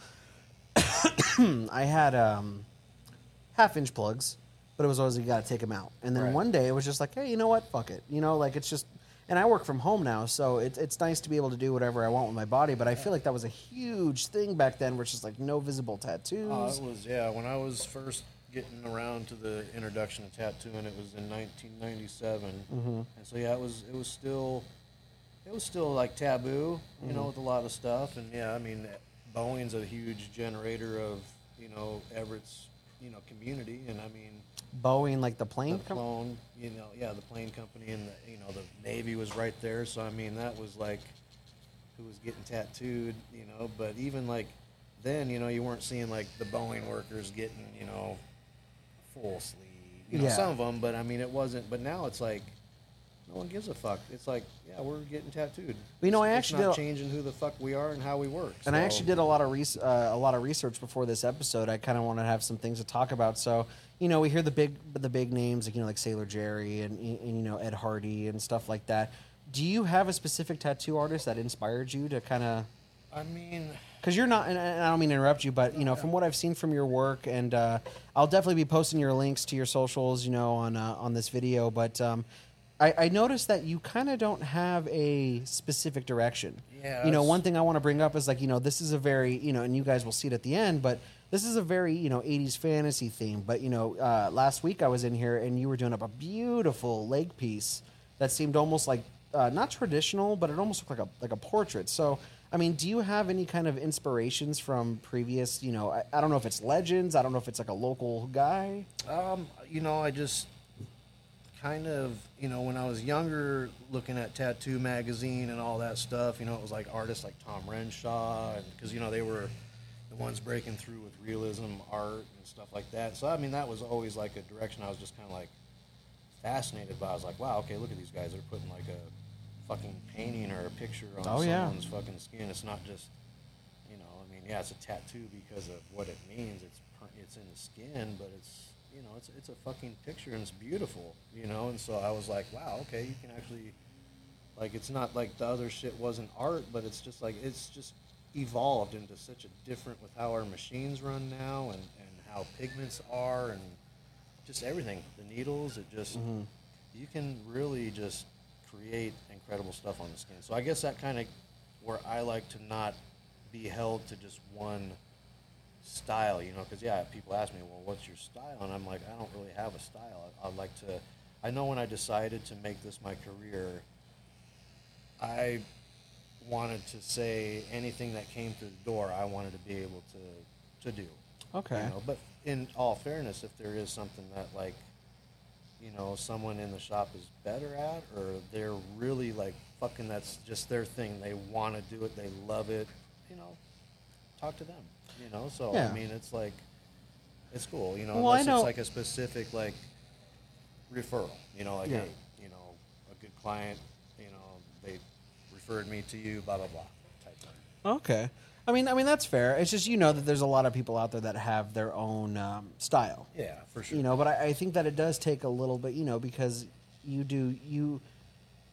I 1.73 1.85
had 1.85 2.15
um, 2.15 2.65
half 3.55 3.77
inch 3.77 3.95
plugs, 3.95 4.37
but 4.77 4.85
it 4.85 4.89
was 4.89 4.99
always 4.99 5.17
you 5.19 5.25
got 5.25 5.43
to 5.43 5.49
take 5.49 5.61
them 5.61 5.73
out. 5.73 5.93
And 6.03 6.15
then 6.17 6.25
Right. 6.25 6.33
one 6.33 6.51
day 6.51 6.67
it 6.69 6.73
was 6.73 6.85
just 6.85 7.01
like, 7.01 7.15
hey, 7.15 7.29
you 7.31 7.37
know 7.37 7.49
what? 7.49 7.71
Fuck 7.71 7.91
it. 7.91 8.03
You 8.11 8.21
know, 8.21 8.37
like 8.37 8.57
it's 8.57 8.69
just. 8.69 8.87
And 9.29 9.39
I 9.39 9.45
work 9.45 9.65
from 9.65 9.79
home 9.79 10.03
now, 10.03 10.27
so 10.27 10.59
it's 10.59 10.77
it's 10.77 10.99
nice 10.99 11.21
to 11.21 11.31
be 11.31 11.37
able 11.37 11.51
to 11.51 11.57
do 11.57 11.73
whatever 11.73 12.05
I 12.05 12.09
want 12.09 12.27
with 12.27 12.35
my 12.35 12.47
body. 12.47 12.75
But 12.75 12.89
I 12.89 12.97
feel 12.97 13.13
like 13.13 13.23
that 13.25 13.33
was 13.33 13.45
a 13.45 13.49
huge 13.49 14.27
thing 14.27 14.57
back 14.57 14.79
then, 14.81 14.97
where 14.97 15.03
it's 15.03 15.13
just 15.13 15.23
like 15.23 15.39
no 15.39 15.61
visible 15.61 15.99
tattoos. 15.99 16.51
Uh, 16.51 16.83
it 16.83 16.83
was 16.89 17.07
yeah. 17.07 17.31
When 17.31 17.47
I 17.47 17.57
was 17.57 17.85
first 17.85 18.25
getting 18.53 18.85
around 18.85 19.29
to 19.29 19.37
the 19.37 19.65
introduction 19.73 20.25
of 20.25 20.37
tattooing, 20.37 20.85
it 20.85 20.93
was 20.99 21.15
in 21.15 21.31
1997, 21.31 22.65
Mm-hmm. 22.75 22.89
and 22.89 23.07
so 23.23 23.37
yeah, 23.37 23.53
it 23.55 23.61
was 23.61 23.85
it 23.89 23.95
was 23.97 24.09
still 24.09 24.65
it 25.47 25.53
was 25.53 25.65
still 25.65 25.93
like 25.93 26.17
taboo, 26.17 26.81
you 27.03 27.07
Mm-hmm. 27.09 27.17
know, 27.17 27.27
with 27.27 27.37
a 27.39 27.41
lot 27.41 27.65
of 27.65 27.73
stuff. 27.73 28.17
And 28.17 28.33
yeah, 28.33 28.55
I 28.55 28.59
mean, 28.59 28.87
Boeing's 29.35 29.75
a 29.75 29.85
huge 29.85 30.33
generator 30.33 30.99
of 31.01 31.21
you 31.59 31.69
know 31.69 32.03
Everett's 32.15 32.67
you 33.03 33.11
know 33.11 33.19
community, 33.29 33.81
and 33.89 34.01
I 34.01 34.09
mean 34.09 34.31
Boeing, 34.83 35.21
like 35.21 35.39
the 35.39 35.45
the 35.45 35.51
plane. 35.51 35.81
com- 35.89 35.97
plane, 35.97 36.39
you 36.61 36.71
know, 36.71 36.87
yeah, 36.99 37.13
the 37.13 37.23
plane 37.23 37.51
company 37.51 37.91
and 37.91 38.09
the, 38.09 38.31
you 38.31 38.39
know 38.39 38.53
the 38.53 38.63
Navy 38.89 39.17
was 39.17 39.35
right 39.37 39.55
there. 39.63 39.85
So 39.87 40.03
I 40.03 40.11
mean, 40.11 40.37
that 40.37 40.57
was 40.59 40.77
like 40.77 41.01
who 41.97 42.05
was 42.05 42.17
getting 42.25 42.43
tattooed, 42.45 43.15
you 43.35 43.45
know. 43.59 43.71
But 43.79 43.95
even 43.99 44.27
like 44.27 44.47
then, 45.03 45.31
you 45.31 45.39
know, 45.39 45.49
you 45.49 45.63
weren't 45.63 45.83
seeing 45.83 46.11
like 46.11 46.27
the 46.39 46.45
Boeing 46.45 46.87
workers 46.87 47.31
getting, 47.35 47.67
you 47.79 47.87
know, 47.87 48.19
full 49.15 49.41
sleeve. 49.41 49.67
You 50.11 50.19
know, 50.19 50.25
Yeah. 50.25 50.31
some 50.37 50.51
of 50.51 50.59
them, 50.59 50.81
but 50.81 50.95
I 50.95 51.03
mean, 51.03 51.21
it 51.21 51.31
wasn't. 51.31 51.71
But 51.71 51.81
now 51.81 52.05
it's 52.07 52.21
like 52.21 52.43
no 53.33 53.39
one 53.39 53.49
gives 53.49 53.69
a 53.69 53.75
fuck. 53.75 54.01
It's 54.13 54.27
like, 54.27 54.45
yeah, 54.69 54.81
we're 54.81 54.99
getting 55.01 55.31
tattooed. 55.31 55.77
You 56.03 56.11
know, 56.11 56.23
I 56.23 56.29
It's- 56.29 56.39
actually 56.39 56.59
it's 56.65 56.67
not 56.67 56.77
did 56.77 56.83
a- 56.83 56.87
changing 56.87 57.11
who 57.11 57.23
the 57.23 57.33
fuck 57.33 57.55
we 57.61 57.75
are 57.75 57.91
and 57.91 58.03
how 58.03 58.17
we 58.17 58.27
work. 58.29 58.55
And 58.67 58.75
I 58.75 58.81
actually 58.81 59.07
did 59.07 59.19
a 59.19 59.25
lot 59.25 59.41
of 59.41 59.51
res- 59.51 59.77
uh, 59.77 60.11
a 60.13 60.17
lot 60.17 60.35
of 60.35 60.43
research 60.43 60.81
before 60.81 61.07
this 61.07 61.23
episode. 61.25 61.69
I 61.69 61.77
kind 61.77 61.97
of 61.97 62.05
want 62.05 62.19
to 62.19 62.25
have 62.25 62.43
some 62.43 62.57
things 62.57 62.79
to 62.79 62.85
talk 62.85 63.13
about. 63.13 63.39
So, 63.39 63.67
you 63.99 64.09
know, 64.09 64.21
we 64.21 64.31
hear 64.31 64.43
the 64.43 64.51
big 64.51 64.75
the 64.95 65.09
big 65.09 65.33
names 65.33 65.67
like 65.67 65.75
you 65.75 65.81
know 65.81 65.87
like 65.87 65.99
Sailor 65.99 66.27
Jerry 66.27 66.81
and, 66.81 66.99
and 66.99 67.37
you 67.37 67.43
know 67.43 67.59
Ed 67.59 67.75
Hardy 67.75 68.27
and 68.29 68.41
stuff 68.43 68.69
like 68.69 68.87
that. 68.87 69.13
Do 69.53 69.65
you 69.65 69.85
have 69.85 70.09
a 70.09 70.13
specific 70.13 70.59
tattoo 70.61 70.97
artist 70.97 71.25
that 71.27 71.37
inspired 71.39 71.93
you 71.93 72.09
to 72.09 72.21
kind 72.21 72.43
of? 72.43 72.65
I 73.15 73.23
mean, 73.25 73.71
Because 74.01 74.17
you're 74.17 74.27
not, 74.27 74.49
and 74.49 74.59
I 74.59 74.89
don't 74.89 74.99
mean 74.99 75.11
to 75.11 75.15
interrupt 75.17 75.45
you, 75.45 75.53
but 75.53 75.77
you 75.77 75.85
know, 75.85 75.95
from 75.95 76.11
what 76.11 76.23
I've 76.23 76.35
seen 76.35 76.55
from 76.55 76.73
your 76.73 76.87
work, 76.87 77.27
and 77.27 77.53
uh, 77.53 77.81
I'll 78.17 78.27
definitely 78.27 78.55
be 78.55 78.65
posting 78.65 78.99
your 78.99 79.13
links 79.13 79.45
to 79.47 79.57
your 79.57 79.67
socials, 79.67 80.25
you 80.25 80.31
know, 80.33 80.55
on 80.55 80.75
uh, 80.75 80.97
on 80.99 81.13
this 81.13 81.29
video. 81.29 81.71
But 81.71 82.01
um, 82.01 82.25
I, 82.81 82.95
I 82.97 83.09
noticed 83.11 83.49
that 83.49 83.65
you 83.65 83.79
kind 83.79 84.09
of 84.09 84.19
don't 84.19 84.43
have 84.43 84.89
a 84.89 85.43
specific 85.45 86.07
direction. 86.07 86.63
Yeah, 86.83 87.05
You 87.05 87.13
know, 87.13 87.23
one 87.23 87.43
thing 87.43 87.57
I 87.57 87.61
want 87.61 87.77
to 87.77 87.81
bring 87.81 88.01
up 88.01 88.17
is 88.17 88.27
like, 88.27 88.41
you 88.41 88.47
know, 88.47 88.59
this 88.59 88.81
is 88.81 88.93
a 88.93 88.99
very, 88.99 89.37
you 89.37 89.53
know, 89.53 89.63
and 89.63 89.77
you 89.77 89.85
guys 89.85 90.05
will 90.05 90.13
see 90.13 90.29
it 90.29 90.33
at 90.33 90.43
the 90.43 90.55
end, 90.55 90.81
but 90.81 90.99
this 91.31 91.45
is 91.45 91.57
a 91.57 91.63
very, 91.63 91.95
you 91.95 92.09
know, 92.09 92.21
80s 92.21 92.57
fantasy 92.57 93.11
theme. 93.11 93.43
But 93.47 93.61
you 93.61 93.69
know, 93.69 93.97
uh, 93.97 94.31
last 94.33 94.63
week 94.63 94.83
I 94.83 94.89
was 94.89 95.05
in 95.05 95.15
here 95.15 95.37
and 95.37 95.61
you 95.61 95.69
were 95.69 95.77
doing 95.77 95.93
up 95.93 96.01
a 96.03 96.09
beautiful 96.09 97.07
leg 97.07 97.37
piece 97.37 97.83
that 98.19 98.33
seemed 98.33 98.57
almost 98.57 98.89
like 98.89 99.05
uh, 99.35 99.51
not 99.51 99.71
traditional, 99.71 100.35
but 100.35 100.49
it 100.51 100.59
almost 100.59 100.81
looked 100.83 100.99
like 100.99 101.07
a 101.07 101.11
like 101.21 101.33
a 101.33 101.37
portrait. 101.37 101.89
So, 101.89 102.19
I 102.51 102.57
mean, 102.57 102.73
do 102.73 102.89
you 102.89 103.01
have 103.01 103.29
any 103.29 103.45
kind 103.45 103.69
of 103.69 103.77
inspirations 103.79 104.59
from 104.59 104.99
previous? 105.03 105.63
You 105.63 105.73
know, 105.73 105.91
I, 105.91 106.03
I 106.13 106.21
don't 106.21 106.31
know 106.31 106.37
if 106.37 106.47
it's 106.47 106.63
legends. 106.63 107.15
I 107.15 107.23
don't 107.23 107.33
know 107.33 107.39
if 107.39 107.47
it's 107.47 107.59
like 107.59 107.69
a 107.69 107.75
local 107.75 108.27
guy. 108.29 108.87
Um, 109.09 109.47
you 109.71 109.83
know, 109.83 110.01
I 110.01 110.11
just 110.11 110.49
kind 111.63 111.87
of, 111.87 112.17
you 112.39 112.49
know, 112.49 112.63
when 112.63 112.77
I 112.77 112.87
was 112.89 113.03
younger, 113.03 113.69
looking 113.91 114.17
at 114.17 114.35
Tattoo 114.35 114.79
Magazine 114.79 115.51
and 115.51 115.61
all 115.61 115.79
that 115.79 115.99
stuff, 115.99 116.41
you 116.41 116.47
know, 116.47 116.55
it 116.55 116.63
was 116.63 116.73
like 116.73 116.87
artists 116.93 117.25
like 117.25 117.35
Tom 117.45 117.63
Renshaw, 117.69 118.55
because 118.75 118.93
you 118.93 119.01
know 119.01 119.11
they 119.11 119.23
were 119.23 119.49
the 120.11 120.17
ones 120.17 120.41
breaking 120.41 120.77
through 120.77 121.01
with 121.01 121.13
realism 121.25 121.67
art 121.93 122.15
and 122.37 122.45
stuff 122.47 122.69
like 122.73 122.91
that. 122.93 123.17
So 123.17 123.29
I 123.29 123.37
mean, 123.37 123.51
that 123.53 123.69
was 123.69 123.83
always 123.83 124.17
like 124.17 124.37
a 124.37 124.43
direction 124.55 124.83
I 124.83 124.89
was 124.89 124.97
just 124.99 125.17
kind 125.17 125.29
of 125.29 125.35
like 125.35 125.49
fascinated 126.43 126.99
by. 126.99 127.09
I 127.09 127.15
was 127.15 127.25
like, 127.25 127.39
wow, 127.39 127.59
okay, 127.59 127.77
look 127.77 127.91
at 127.91 127.99
these 127.99 128.11
guys. 128.11 128.33
They're 128.33 128.41
putting 128.51 128.69
like 128.71 128.89
a 128.89 129.69
fucking 129.69 129.95
painting 130.17 130.51
or 130.51 130.67
a 130.67 130.71
picture 130.71 131.07
on 131.19 131.25
Oh, 131.29 131.43
yeah. 131.43 131.67
someone's 131.67 131.85
fucking 131.85 132.19
skin. 132.19 132.49
It's 132.51 132.65
not 132.65 132.83
just 132.85 133.05
you 133.91 133.99
know, 133.99 134.05
I 134.27 134.33
mean, 134.33 134.43
yeah, 134.49 134.61
it's 134.61 134.71
a 134.71 134.75
tattoo 134.75 135.25
because 135.47 135.69
of 135.69 135.77
what 135.93 136.09
it 136.09 136.17
means. 136.35 136.63
It's 136.63 136.81
it's 137.23 137.37
in 137.37 137.43
the 137.53 137.59
skin, 137.59 138.17
but 138.19 138.31
it's 138.37 138.60
you 139.01 139.09
know, 139.09 139.15
it's 139.17 139.31
it's 139.37 139.49
a 139.49 139.55
fucking 139.65 139.97
picture 140.05 140.33
and 140.33 140.43
it's 140.43 140.51
beautiful, 140.51 141.15
you 141.35 141.47
know. 141.47 141.69
And 141.69 141.81
so 141.81 141.95
I 141.95 142.11
was 142.11 142.29
like, 142.29 142.47
wow, 142.53 142.81
okay, 142.83 143.05
you 143.05 143.15
can 143.23 143.31
actually 143.37 143.73
like 144.59 144.75
it's 144.75 144.91
not 144.91 145.17
like 145.17 145.39
the 145.39 145.47
other 145.47 145.71
shit 145.71 145.99
wasn't 145.99 146.31
art, 146.39 146.65
but 146.73 146.85
it's 146.85 147.01
just 147.01 147.23
like 147.23 147.35
it's 147.43 147.69
just 147.69 147.95
evolved 148.37 148.95
into 148.95 149.17
such 149.17 149.45
a 149.45 149.69
different 149.69 150.01
with 150.03 150.11
how 150.17 150.33
our 150.33 150.45
machines 150.45 151.01
run 151.01 151.31
now 151.31 151.71
and 151.71 151.81
and 151.81 152.09
how 152.31 152.47
pigments 152.59 153.01
are 153.11 153.51
and 153.51 153.61
just 154.47 154.63
everything. 154.63 155.03
The 155.17 155.35
needles, 155.35 155.79
it 155.79 155.87
just 155.95 156.19
mm-hmm. 156.19 156.43
you 156.95 157.07
can 157.13 157.39
really 157.49 157.91
just 157.91 158.27
create 158.71 159.15
incredible 159.33 159.73
stuff 159.73 160.01
on 160.01 160.13
the 160.13 160.19
skin. 160.19 160.37
So 160.41 160.55
I 160.55 160.61
guess 160.61 160.83
that 160.83 161.01
kind 161.01 161.19
of 161.19 161.27
where 161.83 162.01
I 162.07 162.21
like 162.21 162.49
to 162.51 162.63
not 162.69 162.95
be 163.51 163.67
held 163.67 164.07
to 164.09 164.17
just 164.17 164.41
one 164.55 164.93
style, 165.83 166.43
you 166.43 166.53
know, 166.53 166.65
because 166.65 166.83
yeah, 166.83 167.03
people 167.13 167.35
ask 167.35 167.53
me, 167.53 167.61
well, 167.63 167.83
what's 167.85 168.07
your 168.07 168.17
style? 168.17 168.59
And 168.61 168.73
I'm 168.73 168.87
like, 168.87 169.01
I 169.09 169.19
don't 169.19 169.31
really 169.35 169.53
have 169.57 169.75
a 169.75 169.81
style. 169.81 170.31
I, 170.43 170.49
I'd 170.49 170.57
like 170.57 170.75
to. 170.81 171.01
I 171.43 171.51
know 171.51 171.67
when 171.67 171.79
I 171.79 171.87
decided 171.87 172.45
to 172.47 172.55
make 172.57 172.83
this 172.83 172.99
my 173.03 173.15
career, 173.15 173.83
I 175.23 175.61
wanted 176.49 176.87
to 176.89 177.01
say 177.01 177.63
anything 177.73 178.15
that 178.15 178.29
came 178.31 178.53
through 178.55 178.71
the 178.85 178.91
door, 178.91 179.13
I 179.13 179.25
wanted 179.25 179.53
to 179.53 179.59
be 179.59 179.77
able 179.77 180.03
to 180.13 180.91
to 180.91 180.97
do. 180.97 181.07
Okay. 181.55 181.83
You 181.83 181.91
know, 181.91 182.03
but 182.07 182.19
in 182.45 182.69
all 182.77 182.95
fairness, 182.95 183.45
if 183.45 183.57
there 183.59 183.75
is 183.75 183.91
something 183.91 184.25
that 184.35 184.49
like, 184.55 184.75
you 185.83 185.91
know, 185.97 186.15
someone 186.15 186.59
in 186.59 186.71
the 186.73 186.79
shop 186.79 187.11
is 187.15 187.27
better 187.45 187.75
at, 187.75 188.03
or 188.17 188.35
they're 188.53 188.75
really 188.99 189.33
like 189.33 189.55
fucking, 189.81 190.09
that's 190.09 190.39
just 190.47 190.69
their 190.69 190.85
thing. 190.85 191.21
They 191.21 191.35
want 191.35 191.77
to 191.77 191.83
do 191.95 192.05
it. 192.05 192.17
They 192.17 192.31
love 192.47 192.71
it. 192.71 192.87
You 193.31 193.37
know, 193.37 193.57
talk 194.41 194.57
to 194.59 194.65
them. 194.65 194.83
You 195.23 195.29
know, 195.31 195.51
so 195.55 195.73
Yeah. 195.75 195.89
I 195.89 195.93
mean, 195.93 196.11
it's 196.11 196.33
like, 196.33 196.53
it's 197.53 197.67
cool. 197.67 197.97
You 197.99 198.07
know, 198.07 198.15
Well, 198.17 198.33
unless 198.33 198.47
know- 198.47 198.57
it's 198.57 198.65
like 198.65 198.79
a 198.79 198.85
specific 198.85 199.53
like 199.53 199.75
referral. 200.95 201.31
You 201.57 201.65
know, 201.65 201.77
like 201.77 201.91
Yeah. 201.91 202.01
hey, 202.01 202.11
you 202.43 202.49
know, 202.49 202.75
a 203.11 203.15
good 203.21 203.35
client. 203.43 203.79
You 204.19 204.27
know, 204.27 204.63
they 204.85 204.99
referred 205.53 205.89
me 205.89 206.03
to 206.11 206.17
you. 206.17 206.41
Blah 206.43 206.57
blah 206.59 206.67
blah. 206.69 206.81
Type 207.25 207.37
thing. 207.39 207.51
Okay. 207.85 208.31
I 208.67 208.73
mean, 208.73 208.89
I 208.89 208.95
mean 208.95 209.07
that's 209.07 209.25
fair. 209.27 209.57
It's 209.57 209.71
just 209.71 209.87
you 209.87 209.97
know 209.97 210.13
that 210.13 210.23
there's 210.27 210.43
a 210.43 210.47
lot 210.47 210.65
of 210.67 210.73
people 210.73 210.97
out 210.97 211.13
there 211.13 211.21
that 211.23 211.37
have 211.37 211.75
their 211.75 211.93
own 211.93 212.37
um, 212.37 212.71
style. 212.79 213.27
Yeah, 213.37 213.57
for 213.73 213.83
sure. 213.83 213.97
You 213.97 214.03
know, 214.03 214.17
but 214.17 214.27
I, 214.27 214.47
I 214.47 214.53
think 214.53 214.75
that 214.75 214.87
it 214.87 214.97
does 214.97 215.19
take 215.19 215.45
a 215.45 215.49
little 215.49 215.79
bit, 215.79 215.95
you 215.95 216.05
know, 216.05 216.19
because 216.19 216.67
you 217.05 217.25
do 217.25 217.57
you. 217.65 218.01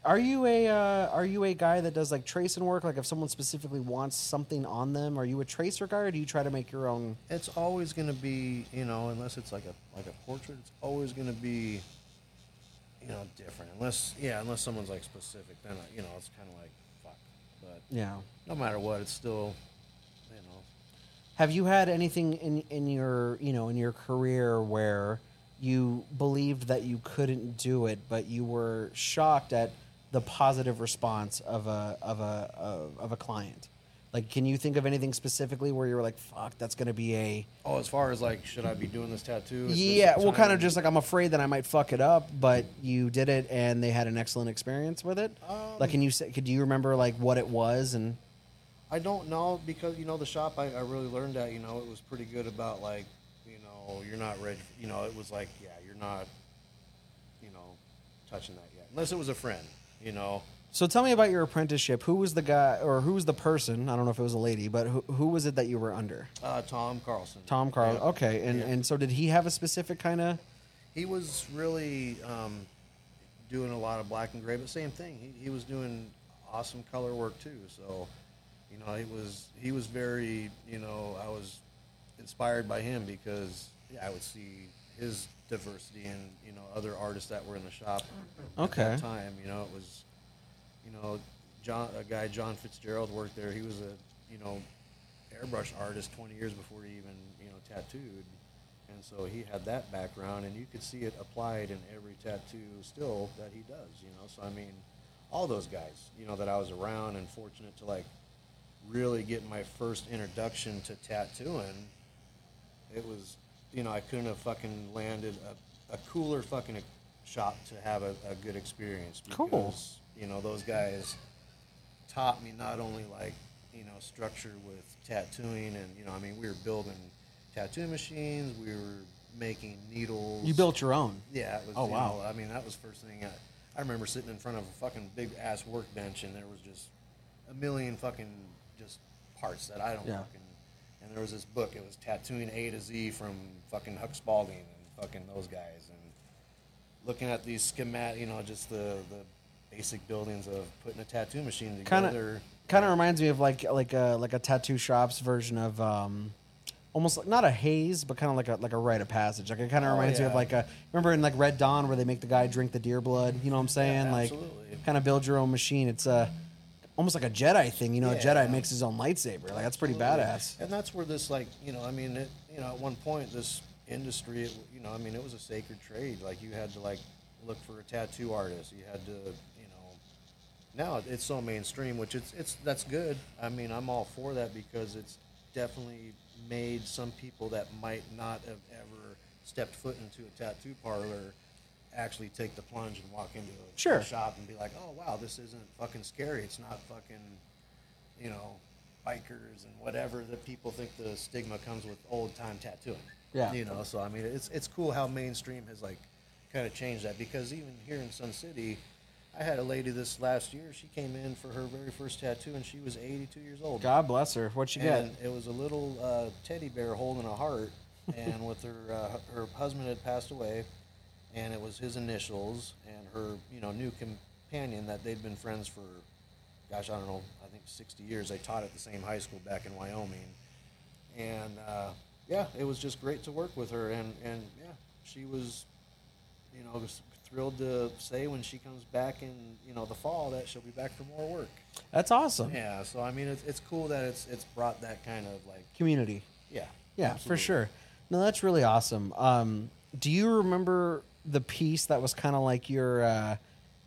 Are 0.08 0.18
you 0.18 0.46
a 0.46 0.70
uh, 0.70 1.10
are 1.10 1.26
you 1.26 1.44
a 1.44 1.54
guy 1.54 1.82
that 1.82 1.94
does 1.94 2.14
like 2.14 2.24
tracing 2.24 2.64
work? 2.64 2.86
Like 2.86 2.98
if 2.98 3.06
someone 3.06 3.28
specifically 3.28 3.82
wants 3.82 4.16
something 4.16 4.66
on 4.66 4.94
them, 4.94 5.20
are 5.20 5.26
you 5.26 5.42
a 5.42 5.46
tracer 5.46 5.86
guy, 5.86 5.98
or 5.98 6.12
do 6.12 6.18
you 6.18 6.26
try 6.26 6.44
to 6.44 6.50
make 6.50 6.72
your 6.72 6.88
own? 6.88 7.18
it's 7.30 7.50
always 7.50 7.92
going 7.92 8.08
to 8.08 8.14
be 8.14 8.66
you 8.72 8.86
know 8.86 9.10
unless 9.10 9.38
it's 9.38 9.52
like 9.52 9.66
a 9.66 9.98
like 9.98 10.06
a 10.08 10.14
portrait 10.26 10.58
it's 10.62 10.72
always 10.80 11.12
going 11.12 11.28
to 11.28 11.34
be 11.42 11.82
you 13.02 13.10
know 13.10 13.28
different 13.36 13.70
unless 13.78 14.16
yeah 14.18 14.40
unless 14.40 14.62
someone's 14.62 14.90
like 14.90 15.04
specific 15.04 15.58
then 15.66 15.76
you 15.94 16.02
know 16.02 16.08
it's 16.18 16.30
kind 16.38 16.50
of 16.50 16.62
like 16.62 16.72
fuck 17.04 17.18
but 17.62 17.82
Yeah. 17.92 18.16
no 18.48 18.56
matter 18.56 18.80
what 18.80 19.02
it's 19.02 19.12
still 19.12 19.54
you 20.30 20.36
know 20.50 20.60
Have 21.36 21.52
you 21.52 21.66
had 21.66 21.90
anything 21.90 22.36
in 22.36 22.64
in 22.70 22.88
your 22.90 23.38
you 23.42 23.52
know 23.52 23.68
in 23.68 23.76
your 23.76 23.92
career 23.92 24.62
where 24.62 25.20
you 25.60 26.06
believed 26.18 26.68
that 26.70 26.84
you 26.84 27.02
couldn't 27.04 27.58
do 27.58 27.88
it, 27.88 27.98
but 28.08 28.28
you 28.28 28.46
were 28.46 28.92
shocked 28.94 29.52
at 29.54 29.72
the 30.12 30.22
positive 30.22 30.80
response 30.80 31.40
of 31.42 31.68
a 31.68 31.98
of 32.02 32.20
a 32.20 32.54
of, 32.58 33.00
of 33.00 33.12
a 33.12 33.18
client? 33.18 33.70
Like, 34.14 34.30
can 34.30 34.46
you 34.46 34.58
think 34.58 34.78
of 34.78 34.86
anything 34.86 35.14
specifically 35.14 35.72
where 35.72 35.86
you 35.86 35.96
were 35.96 36.02
like, 36.02 36.18
"Fuck, 36.18 36.58
that's 36.58 36.76
going 36.76 36.88
to 36.88 36.94
be 36.94 37.16
a 37.16 37.46
oh 37.66 37.78
as 37.78 37.88
far 37.88 38.12
as 38.12 38.22
like 38.22 38.46
should 38.46 38.66
i 38.66 38.74
be 38.74 38.88
doing 38.88 39.12
this 39.12 39.22
tattoo 39.22 39.66
at 39.66 39.70
this 39.70 39.78
yeah"? 39.78 40.18
Well, 40.18 40.32
kind 40.32 40.52
of 40.52 40.60
just 40.60 40.76
like 40.76 40.86
I'm 40.86 40.98
afraid 40.98 41.32
that 41.32 41.42
I 41.42 41.46
might 41.46 41.66
fuck 41.66 41.94
it 41.94 42.02
up, 42.02 42.30
but 42.40 42.66
you 42.82 43.10
did 43.10 43.30
it 43.30 43.48
and 43.52 43.84
they 43.84 43.92
had 43.92 44.08
an 44.08 44.18
excellent 44.18 44.50
experience 44.50 45.04
with 45.04 45.20
it. 45.20 45.36
Um, 45.48 45.78
like, 45.80 45.92
can 45.92 46.02
you 46.02 46.10
say? 46.10 46.32
Could 46.32 46.48
you 46.48 46.62
remember 46.62 46.96
like 46.96 47.16
what 47.16 47.38
it 47.38 47.48
was 47.48 47.94
and? 47.94 48.18
I 48.90 49.00
don't 49.00 49.30
know 49.30 49.60
because 49.66 50.00
you 50.00 50.06
know 50.06 50.16
the 50.16 50.26
shop 50.26 50.58
I, 50.58 50.74
I 50.74 50.80
really 50.80 51.08
learned 51.08 51.36
at 51.36 51.52
you 51.52 51.60
know 51.60 51.80
it 51.80 51.88
was 51.88 52.00
pretty 52.00 52.24
good 52.24 52.48
about 52.48 52.82
like 52.82 53.06
you 53.46 53.58
know 53.62 54.02
you're 54.08 54.18
not 54.18 54.42
ready 54.42 54.60
you 54.80 54.88
know 54.88 55.04
it 55.04 55.14
was 55.14 55.30
like 55.30 55.50
yeah 55.62 55.70
you're 55.86 55.96
not 55.96 56.26
you 57.44 57.50
know 57.50 57.76
touching 58.32 58.56
that 58.56 58.70
yet 58.76 58.88
unless 58.92 59.12
it 59.12 59.18
was 59.18 59.28
a 59.28 59.36
friend 59.36 59.68
you 60.08 60.14
know 60.14 60.42
So 60.72 60.88
tell 60.88 61.04
me 61.04 61.12
about 61.12 61.30
your 61.32 61.42
apprenticeship. 61.44 62.04
Who 62.04 62.16
was 62.16 62.34
the 62.34 62.42
guy, 62.42 62.78
or 62.82 63.02
who 63.02 63.14
was 63.14 63.26
the 63.26 63.34
person? 63.34 63.90
I 63.90 63.96
don't 63.96 64.06
know 64.06 64.12
if 64.12 64.20
it 64.20 64.24
was 64.24 64.36
a 64.36 64.38
lady, 64.52 64.68
but 64.70 64.86
who, 64.88 65.02
who 65.20 65.28
was 65.28 65.46
it 65.46 65.56
that 65.56 65.68
you 65.68 65.78
were 65.80 65.94
under? 65.94 66.28
uh, 66.44 66.62
Tom 66.62 67.02
Carlson 67.04 67.42
Tom 67.46 67.72
Carl. 67.72 67.94
Yeah. 67.96 68.10
Okay, 68.12 68.36
and 68.48 68.60
Yeah. 68.60 68.66
and 68.72 68.86
so 68.86 68.96
did 68.96 69.12
he 69.12 69.28
have 69.28 69.46
a 69.46 69.52
specific 69.52 70.00
kind 70.00 70.22
of? 70.22 70.40
he 70.96 71.06
was 71.06 71.46
really 71.54 72.16
um, 72.24 72.66
doing 73.52 73.72
a 73.72 73.78
lot 73.78 74.00
of 74.00 74.08
black 74.10 74.34
and 74.34 74.44
gray, 74.44 74.56
but 74.58 74.68
same 74.70 74.90
thing. 74.92 75.14
He, 75.22 75.44
he 75.46 75.50
was 75.52 75.64
doing 75.64 76.10
awesome 76.52 76.84
color 76.92 77.14
work 77.14 77.36
too. 77.44 77.60
So, 77.78 78.08
you 78.72 78.78
know, 78.80 78.96
he 78.96 79.06
was 79.06 79.48
he 79.62 79.72
was 79.72 79.86
very 79.88 80.50
you 80.72 80.80
know 80.80 81.18
I 81.26 81.28
was 81.30 81.58
inspired 82.20 82.68
by 82.68 82.80
him 82.82 83.04
because 83.06 83.68
yeah, 83.94 84.06
I 84.08 84.10
would 84.14 84.24
see 84.24 84.68
his 85.00 85.28
diversity 85.50 86.06
and 86.06 86.30
you 86.46 86.52
know 86.52 86.62
other 86.76 86.96
artists 86.96 87.30
that 87.30 87.46
were 87.46 87.56
in 87.56 87.64
the 87.64 87.72
shop 87.72 88.04
Okay. 88.58 88.82
at 88.82 89.00
that 89.00 89.02
time. 89.02 89.34
You 89.42 89.50
know, 89.50 89.62
it 89.64 89.74
was 89.74 90.04
you 90.86 90.92
know 90.92 91.20
John 91.64 91.90
a 92.00 92.04
guy 92.04 92.28
John 92.28 92.56
Fitzgerald 92.56 93.12
worked 93.12 93.36
there. 93.36 93.52
He 93.52 93.62
was 93.62 93.80
a 93.82 93.92
you 94.32 94.38
know 94.44 94.62
airbrush 95.44 95.72
artist 95.80 96.16
20 96.16 96.34
years 96.36 96.52
before 96.54 96.80
he 96.84 96.92
even 96.94 97.16
you 97.40 97.46
know 97.46 97.56
tattooed 97.70 98.24
and 98.90 99.04
so 99.04 99.26
he 99.26 99.44
had 99.52 99.64
that 99.66 99.92
background 99.92 100.46
and 100.46 100.56
you 100.56 100.66
could 100.72 100.82
see 100.82 101.00
it 101.00 101.14
applied 101.20 101.70
in 101.70 101.78
every 101.96 102.14
tattoo 102.24 102.58
still 102.82 103.30
that 103.38 103.50
he 103.54 103.60
does 103.70 103.88
you 104.02 104.08
know 104.20 104.26
so 104.28 104.42
i 104.42 104.50
mean 104.50 104.72
all 105.32 105.46
those 105.46 105.68
guys 105.68 106.10
you 106.20 106.26
know 106.26 106.36
that 106.36 106.50
i 106.50 106.58
was 106.58 106.72
around 106.72 107.18
and 107.18 107.28
fortunate 107.30 107.78
to 107.78 107.86
like 107.86 108.06
really 108.90 109.22
get 109.22 109.48
my 109.48 109.62
first 109.78 110.06
introduction 110.12 110.82
to 110.82 110.96
tattooing 111.08 111.86
it 112.96 113.06
was 113.06 113.36
you 113.78 113.84
know 113.84 113.92
i 113.92 114.00
couldn't 114.00 114.26
have 114.26 114.38
fucking 114.38 114.90
landed 114.96 115.36
a, 115.92 115.94
a 115.94 115.98
cooler 116.10 116.42
fucking 116.42 116.78
shop 117.26 117.56
to 117.68 117.76
have 117.84 118.02
a, 118.02 118.16
a 118.30 118.34
good 118.44 118.56
experience 118.56 119.22
because 119.24 119.38
Cool. 119.50 119.76
you 120.20 120.26
know 120.28 120.42
those 120.42 120.64
guys 120.64 121.16
taught 122.12 122.44
me 122.44 122.52
not 122.58 122.80
only 122.80 123.06
like 123.20 123.34
you 123.74 123.84
know 123.84 123.92
structure 124.00 124.54
with 124.66 124.84
tattooing 125.08 125.76
and 125.76 125.88
you 125.98 126.04
know 126.06 126.12
I 126.12 126.20
mean 126.20 126.36
we 126.42 126.48
were 126.48 126.56
building 126.66 126.98
tattoo 127.54 127.86
machines 127.88 128.56
we 128.66 128.74
were 128.74 128.98
making 129.40 129.78
needles 129.94 130.44
You 130.44 130.56
built 130.56 130.82
your 130.82 130.94
own. 130.94 131.22
yeah 131.32 131.58
it 131.60 131.68
was, 131.68 131.76
Oh, 131.78 131.86
wow. 131.86 132.16
know, 132.18 132.22
I 132.28 132.34
mean 132.34 132.50
that 132.50 132.66
was 132.66 132.74
first 132.76 133.02
thing 133.04 133.24
I, 133.24 133.28
I 133.78 133.82
remember 133.82 134.08
sitting 134.08 134.32
in 134.32 134.38
front 134.38 134.58
of 134.58 134.64
a 134.64 134.72
fucking 134.80 135.12
big 135.16 135.30
ass 135.40 135.68
workbench 135.68 136.24
and 136.24 136.34
there 136.36 136.48
was 136.50 136.60
just 136.62 136.86
a 137.52 137.54
million 137.54 137.96
fucking 137.98 138.34
just 138.80 138.98
parts 139.40 139.68
that 139.68 139.82
I 139.82 139.94
don't 139.94 140.08
Yeah. 140.08 140.18
fucking 140.20 140.42
and 141.08 141.16
there 141.16 141.22
was 141.22 141.32
this 141.32 141.46
book 141.46 141.76
it 141.76 141.84
was 141.86 141.96
tattooing 141.98 142.50
A 142.54 142.70
to 142.72 142.80
Z 142.80 143.12
from 143.12 143.36
fucking 143.72 143.98
Huck 143.98 144.14
Spaulding 144.16 144.56
and 144.58 145.02
fucking 145.02 145.28
those 145.34 145.48
guys 145.48 145.90
and 145.90 145.98
looking 147.06 147.30
at 147.30 147.44
these 147.44 147.64
schematic 147.64 148.20
you 148.20 148.26
know 148.26 148.42
just 148.42 148.70
the 148.70 148.98
the 149.10 149.76
basic 149.76 150.06
buildings 150.08 150.48
of 150.48 150.66
putting 150.84 151.00
a 151.02 151.06
tattoo 151.06 151.42
machine 151.44 151.82
Kind 151.86 152.06
together 152.06 152.36
of, 152.38 152.68
kind 152.68 152.84
of 152.86 152.92
reminds 152.92 153.22
me 153.22 153.28
of 153.28 153.40
like 153.40 153.64
like 153.64 153.94
a 153.94 154.18
like 154.20 154.34
a 154.34 154.40
tattoo 154.40 154.78
shop's 154.78 155.20
version 155.20 155.58
of 155.58 155.80
um, 155.82 156.34
almost 156.94 157.18
like, 157.18 157.28
not 157.28 157.44
a 157.44 157.52
haze, 157.52 158.04
but 158.04 158.18
kind 158.18 158.30
of 158.30 158.36
like 158.38 158.48
a 158.48 158.56
like 158.56 158.74
a 158.74 158.78
rite 158.78 159.02
of 159.02 159.08
passage. 159.08 159.50
Like 159.50 159.60
it 159.60 159.70
kind 159.70 159.86
of 159.86 159.92
Oh, 159.92 159.96
reminds 160.00 160.20
me 160.20 160.26
of 160.26 160.34
like 160.34 160.52
a 160.54 160.66
remember 160.92 161.14
in 161.14 161.22
like 161.22 161.34
Red 161.38 161.58
Dawn 161.58 161.88
where 161.88 161.96
they 161.98 162.06
make 162.06 162.22
the 162.22 162.28
guy 162.28 162.48
drink 162.48 162.72
the 162.72 162.80
deer 162.80 163.02
blood. 163.02 163.36
You 163.44 163.52
know 163.52 163.58
what 163.58 163.62
I'm 163.62 163.68
saying? 163.68 164.06
Yeah, 164.08 164.12
like 164.12 164.32
kind 164.86 164.98
of 164.98 165.04
build 165.04 165.26
your 165.26 165.38
own 165.38 165.52
machine. 165.52 165.88
It's 165.90 166.08
a 166.08 166.32
almost 166.98 167.16
like 167.16 167.24
a 167.24 167.30
Jedi 167.30 167.72
thing. 167.72 167.94
You 167.94 168.02
know, 168.02 168.12
a 168.12 168.16
Jedi 168.16 168.50
makes 168.50 168.70
his 168.70 168.84
own 168.84 168.98
lightsaber. 168.98 169.52
Like 169.54 169.64
that's 169.64 169.78
pretty 169.78 169.94
Absolutely. 169.94 170.26
badass. 170.26 170.60
And 170.60 170.70
that's 170.70 170.94
where 170.94 171.06
this, 171.06 171.30
like, 171.30 171.48
you 171.64 171.72
know, 171.72 171.84
I 171.84 171.92
mean, 171.92 172.18
it, 172.18 172.30
you 172.54 172.60
know, 172.60 172.68
at 172.68 172.80
one 172.80 172.96
point, 172.98 173.32
this 173.32 173.62
industry, 173.88 174.44
it, 174.44 174.56
you 174.74 174.82
know, 174.82 174.92
I 174.92 174.98
mean, 174.98 175.16
it 175.16 175.24
was 175.24 175.34
a 175.34 175.40
sacred 175.40 175.80
trade. 175.88 176.22
Like, 176.22 176.42
you 176.42 176.52
had 176.52 176.74
to 176.74 176.80
like 176.80 177.00
look 177.46 177.58
for 177.66 177.80
a 177.80 177.84
tattoo 177.84 178.34
artist. 178.34 178.74
You 178.74 178.84
had 178.92 179.06
to, 179.06 179.12
you 179.12 179.68
know. 179.70 179.96
Now 180.76 181.02
it's 181.08 181.24
so 181.24 181.42
mainstream, 181.42 181.98
which 181.98 182.16
it's 182.16 182.34
it's 182.38 182.58
that's 182.64 182.84
good. 182.84 183.18
I 183.42 183.50
mean, 183.50 183.72
I'm 183.72 183.90
all 183.90 184.06
for 184.16 184.34
that 184.34 184.54
because 184.54 184.96
it's 184.96 185.18
definitely 185.54 186.14
made 186.50 186.86
some 186.86 187.12
people 187.12 187.50
that 187.50 187.68
might 187.82 188.04
not 188.16 188.42
have 188.46 188.60
ever 188.74 189.16
stepped 189.44 189.76
foot 189.76 189.96
into 190.00 190.28
a 190.28 190.38
tattoo 190.38 190.76
parlor 190.84 191.34
actually 191.98 192.30
take 192.30 192.56
the 192.56 192.62
plunge 192.62 193.00
and 193.00 193.12
walk 193.12 193.32
into 193.36 193.50
a 193.52 193.78
Sure. 193.78 194.02
shop 194.02 194.36
and 194.38 194.48
be 194.48 194.54
like, 194.56 194.72
oh 194.80 194.92
wow, 194.98 195.18
this 195.20 195.40
isn't 195.40 195.62
fucking 195.80 196.04
scary. 196.04 196.44
It's 196.44 196.60
not 196.60 196.80
fucking 196.84 197.18
you 198.22 198.30
know, 198.30 198.56
bikers 199.06 199.64
and 199.64 199.74
whatever 199.80 200.24
that 200.24 200.44
people 200.46 200.72
think 200.72 200.90
the 200.98 201.16
stigma 201.16 201.58
comes 201.60 201.86
with 201.86 201.98
old 202.10 202.36
time 202.36 202.58
tattooing. 202.62 202.98
Yeah. 203.34 203.52
You 203.54 203.66
know, 203.66 203.84
so 203.84 204.00
I 204.00 204.10
mean, 204.10 204.24
it's 204.26 204.48
it's 204.50 204.68
cool 204.68 204.92
how 204.92 205.08
mainstream 205.08 205.64
has 205.68 205.82
like 205.82 206.00
kind 206.54 206.66
of 206.66 206.74
changed 206.74 207.04
that 207.06 207.18
because 207.18 207.54
even 207.54 207.74
here 207.86 207.98
in 207.98 208.12
Sun 208.12 208.34
City, 208.34 208.78
I 209.40 209.44
had 209.44 209.60
a 209.60 209.64
lady 209.64 209.92
this 209.92 210.20
last 210.20 210.54
year. 210.54 210.74
She 210.74 210.88
came 210.96 211.16
in 211.16 211.36
for 211.36 211.50
her 211.50 211.64
very 211.64 211.92
first 211.92 212.20
tattoo 212.20 212.56
and 212.56 212.66
she 212.66 212.80
was 212.80 212.98
82 212.98 213.40
years 213.40 213.60
old. 213.62 213.82
God 213.84 214.08
bless 214.08 214.34
her. 214.34 214.50
What 214.56 214.70
get? 214.70 214.84
and 215.04 215.16
it 215.24 215.32
was 215.32 215.46
a 215.48 215.52
little 215.52 215.98
uh, 216.02 216.30
teddy 216.44 216.70
bear 216.70 216.96
holding 216.96 217.26
a 217.28 217.36
heart, 217.36 217.70
and 218.16 218.46
with 218.48 218.64
her 218.64 218.94
uh, 218.94 219.18
her 219.36 219.46
husband 219.54 219.88
had 219.88 220.04
passed 220.04 220.32
away, 220.32 220.64
and 221.36 221.54
it 221.54 221.62
was 221.62 221.78
his 221.78 221.96
initials 221.96 222.74
and 222.88 223.08
her 223.14 223.36
you 223.54 223.62
know 223.62 223.72
new 223.72 223.92
companion 224.00 224.88
that 224.88 225.04
they'd 225.04 225.22
been 225.22 225.36
friends 225.36 225.68
for, 225.68 225.82
gosh 226.70 226.90
I 226.90 226.94
don't 226.98 227.08
know 227.08 227.22
I 227.44 227.48
think 227.48 227.64
60 227.66 228.04
years. 228.04 228.30
They 228.30 228.38
taught 228.38 228.64
at 228.64 228.74
the 228.74 228.80
same 228.80 229.02
high 229.02 229.20
school 229.20 229.42
back 229.46 229.66
in 229.66 229.76
Wyoming, 229.76 230.26
and 231.18 231.58
uh, 231.68 231.90
yeah, 232.30 232.46
it 232.58 232.64
was 232.64 232.80
just 232.80 233.02
great 233.02 233.24
to 233.24 233.32
work 233.32 233.56
with 233.56 233.72
her, 233.72 233.92
and 233.92 234.14
and 234.24 234.44
yeah, 234.58 234.74
she 235.04 235.26
was 235.26 235.66
you 236.58 236.64
know 236.64 236.82
thrilled 237.30 237.58
to 237.58 237.92
say 238.00 238.28
when 238.28 238.42
she 238.42 238.58
comes 238.58 238.84
back 238.86 239.22
in 239.22 239.34
you 239.68 239.74
know 239.74 239.86
the 239.86 239.94
fall 239.94 240.32
that 240.32 240.48
she'll 240.48 240.62
be 240.62 240.72
back 240.72 240.96
for 240.96 241.04
more 241.04 241.40
work. 241.40 241.50
That's 241.92 242.12
awesome. 242.12 242.52
Yeah, 242.54 242.84
so 242.84 243.02
I 243.02 243.12
mean, 243.12 243.28
it's, 243.28 243.44
it's 243.46 243.60
cool 243.70 243.88
that 243.90 244.04
it's 244.06 244.28
it's 244.32 244.44
brought 244.44 244.82
that 244.82 245.06
kind 245.06 245.26
of 245.28 245.34
like 245.48 245.64
Community. 245.78 246.22
yeah, 246.52 246.66
Yeah, 246.96 247.16
for 247.16 247.38
sure. 247.38 247.70
No, 248.10 248.20
that's 248.22 248.42
really 248.42 248.64
awesome. 248.64 249.14
Um, 249.18 249.70
do 249.98 250.10
you 250.10 250.30
remember 250.30 251.02
the 251.28 251.42
piece 251.42 251.88
that 251.88 252.02
was 252.02 252.14
kind 252.14 252.36
of 252.36 252.42
like 252.42 252.70
your 252.70 253.04
uh, 253.04 253.38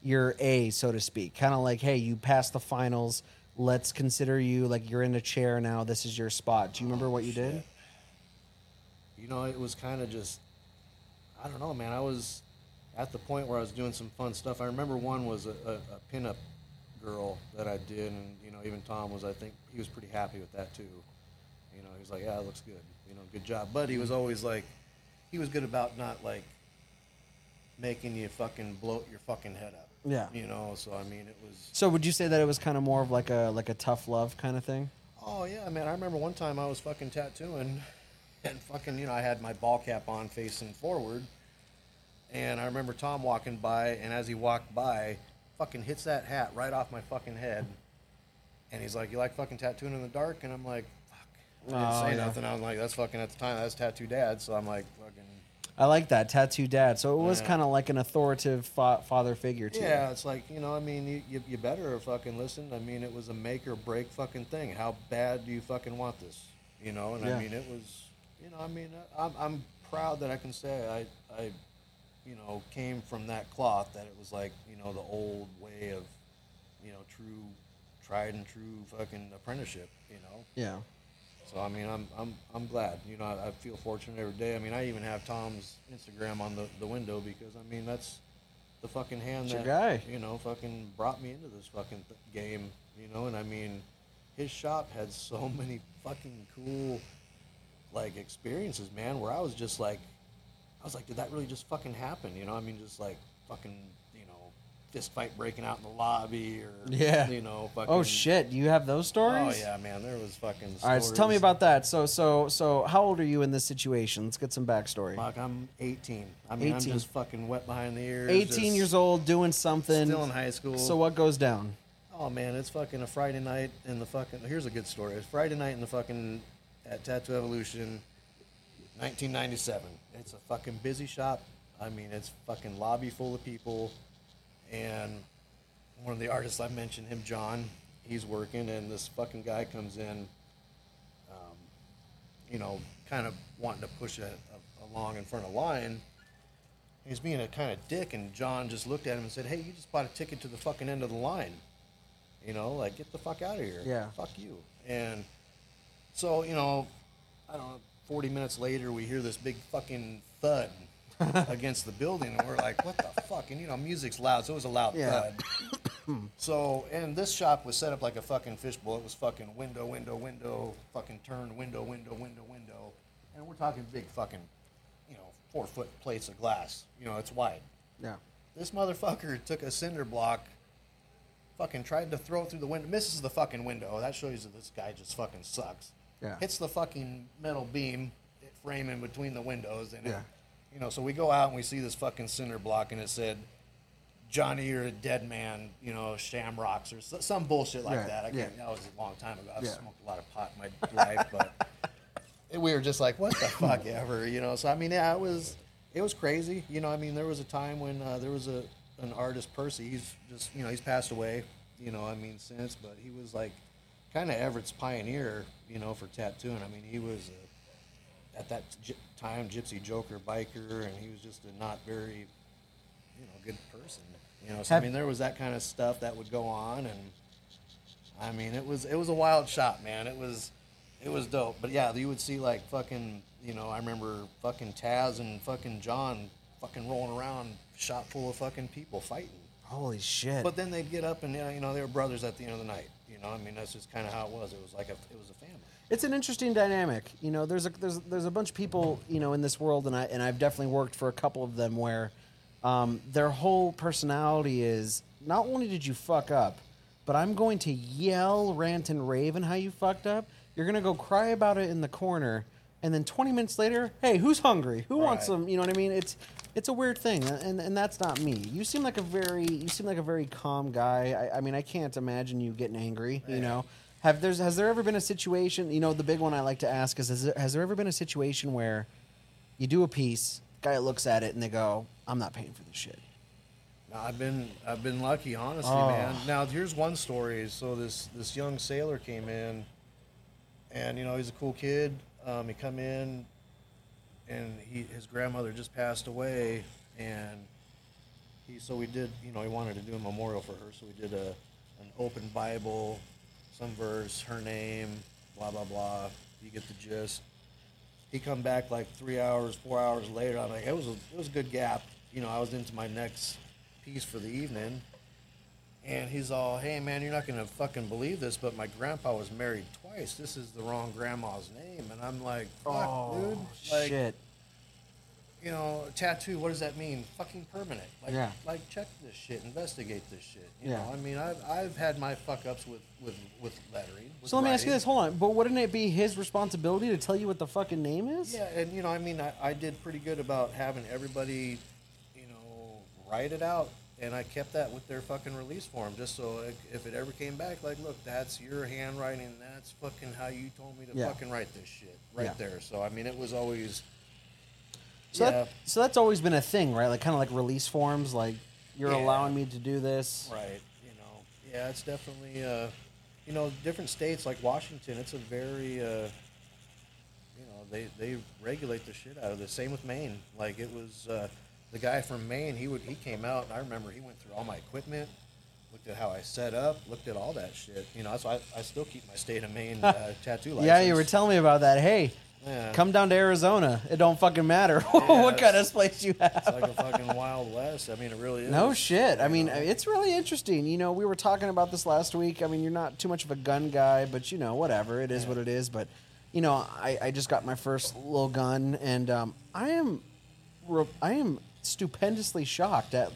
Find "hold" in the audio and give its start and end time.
334.84-334.98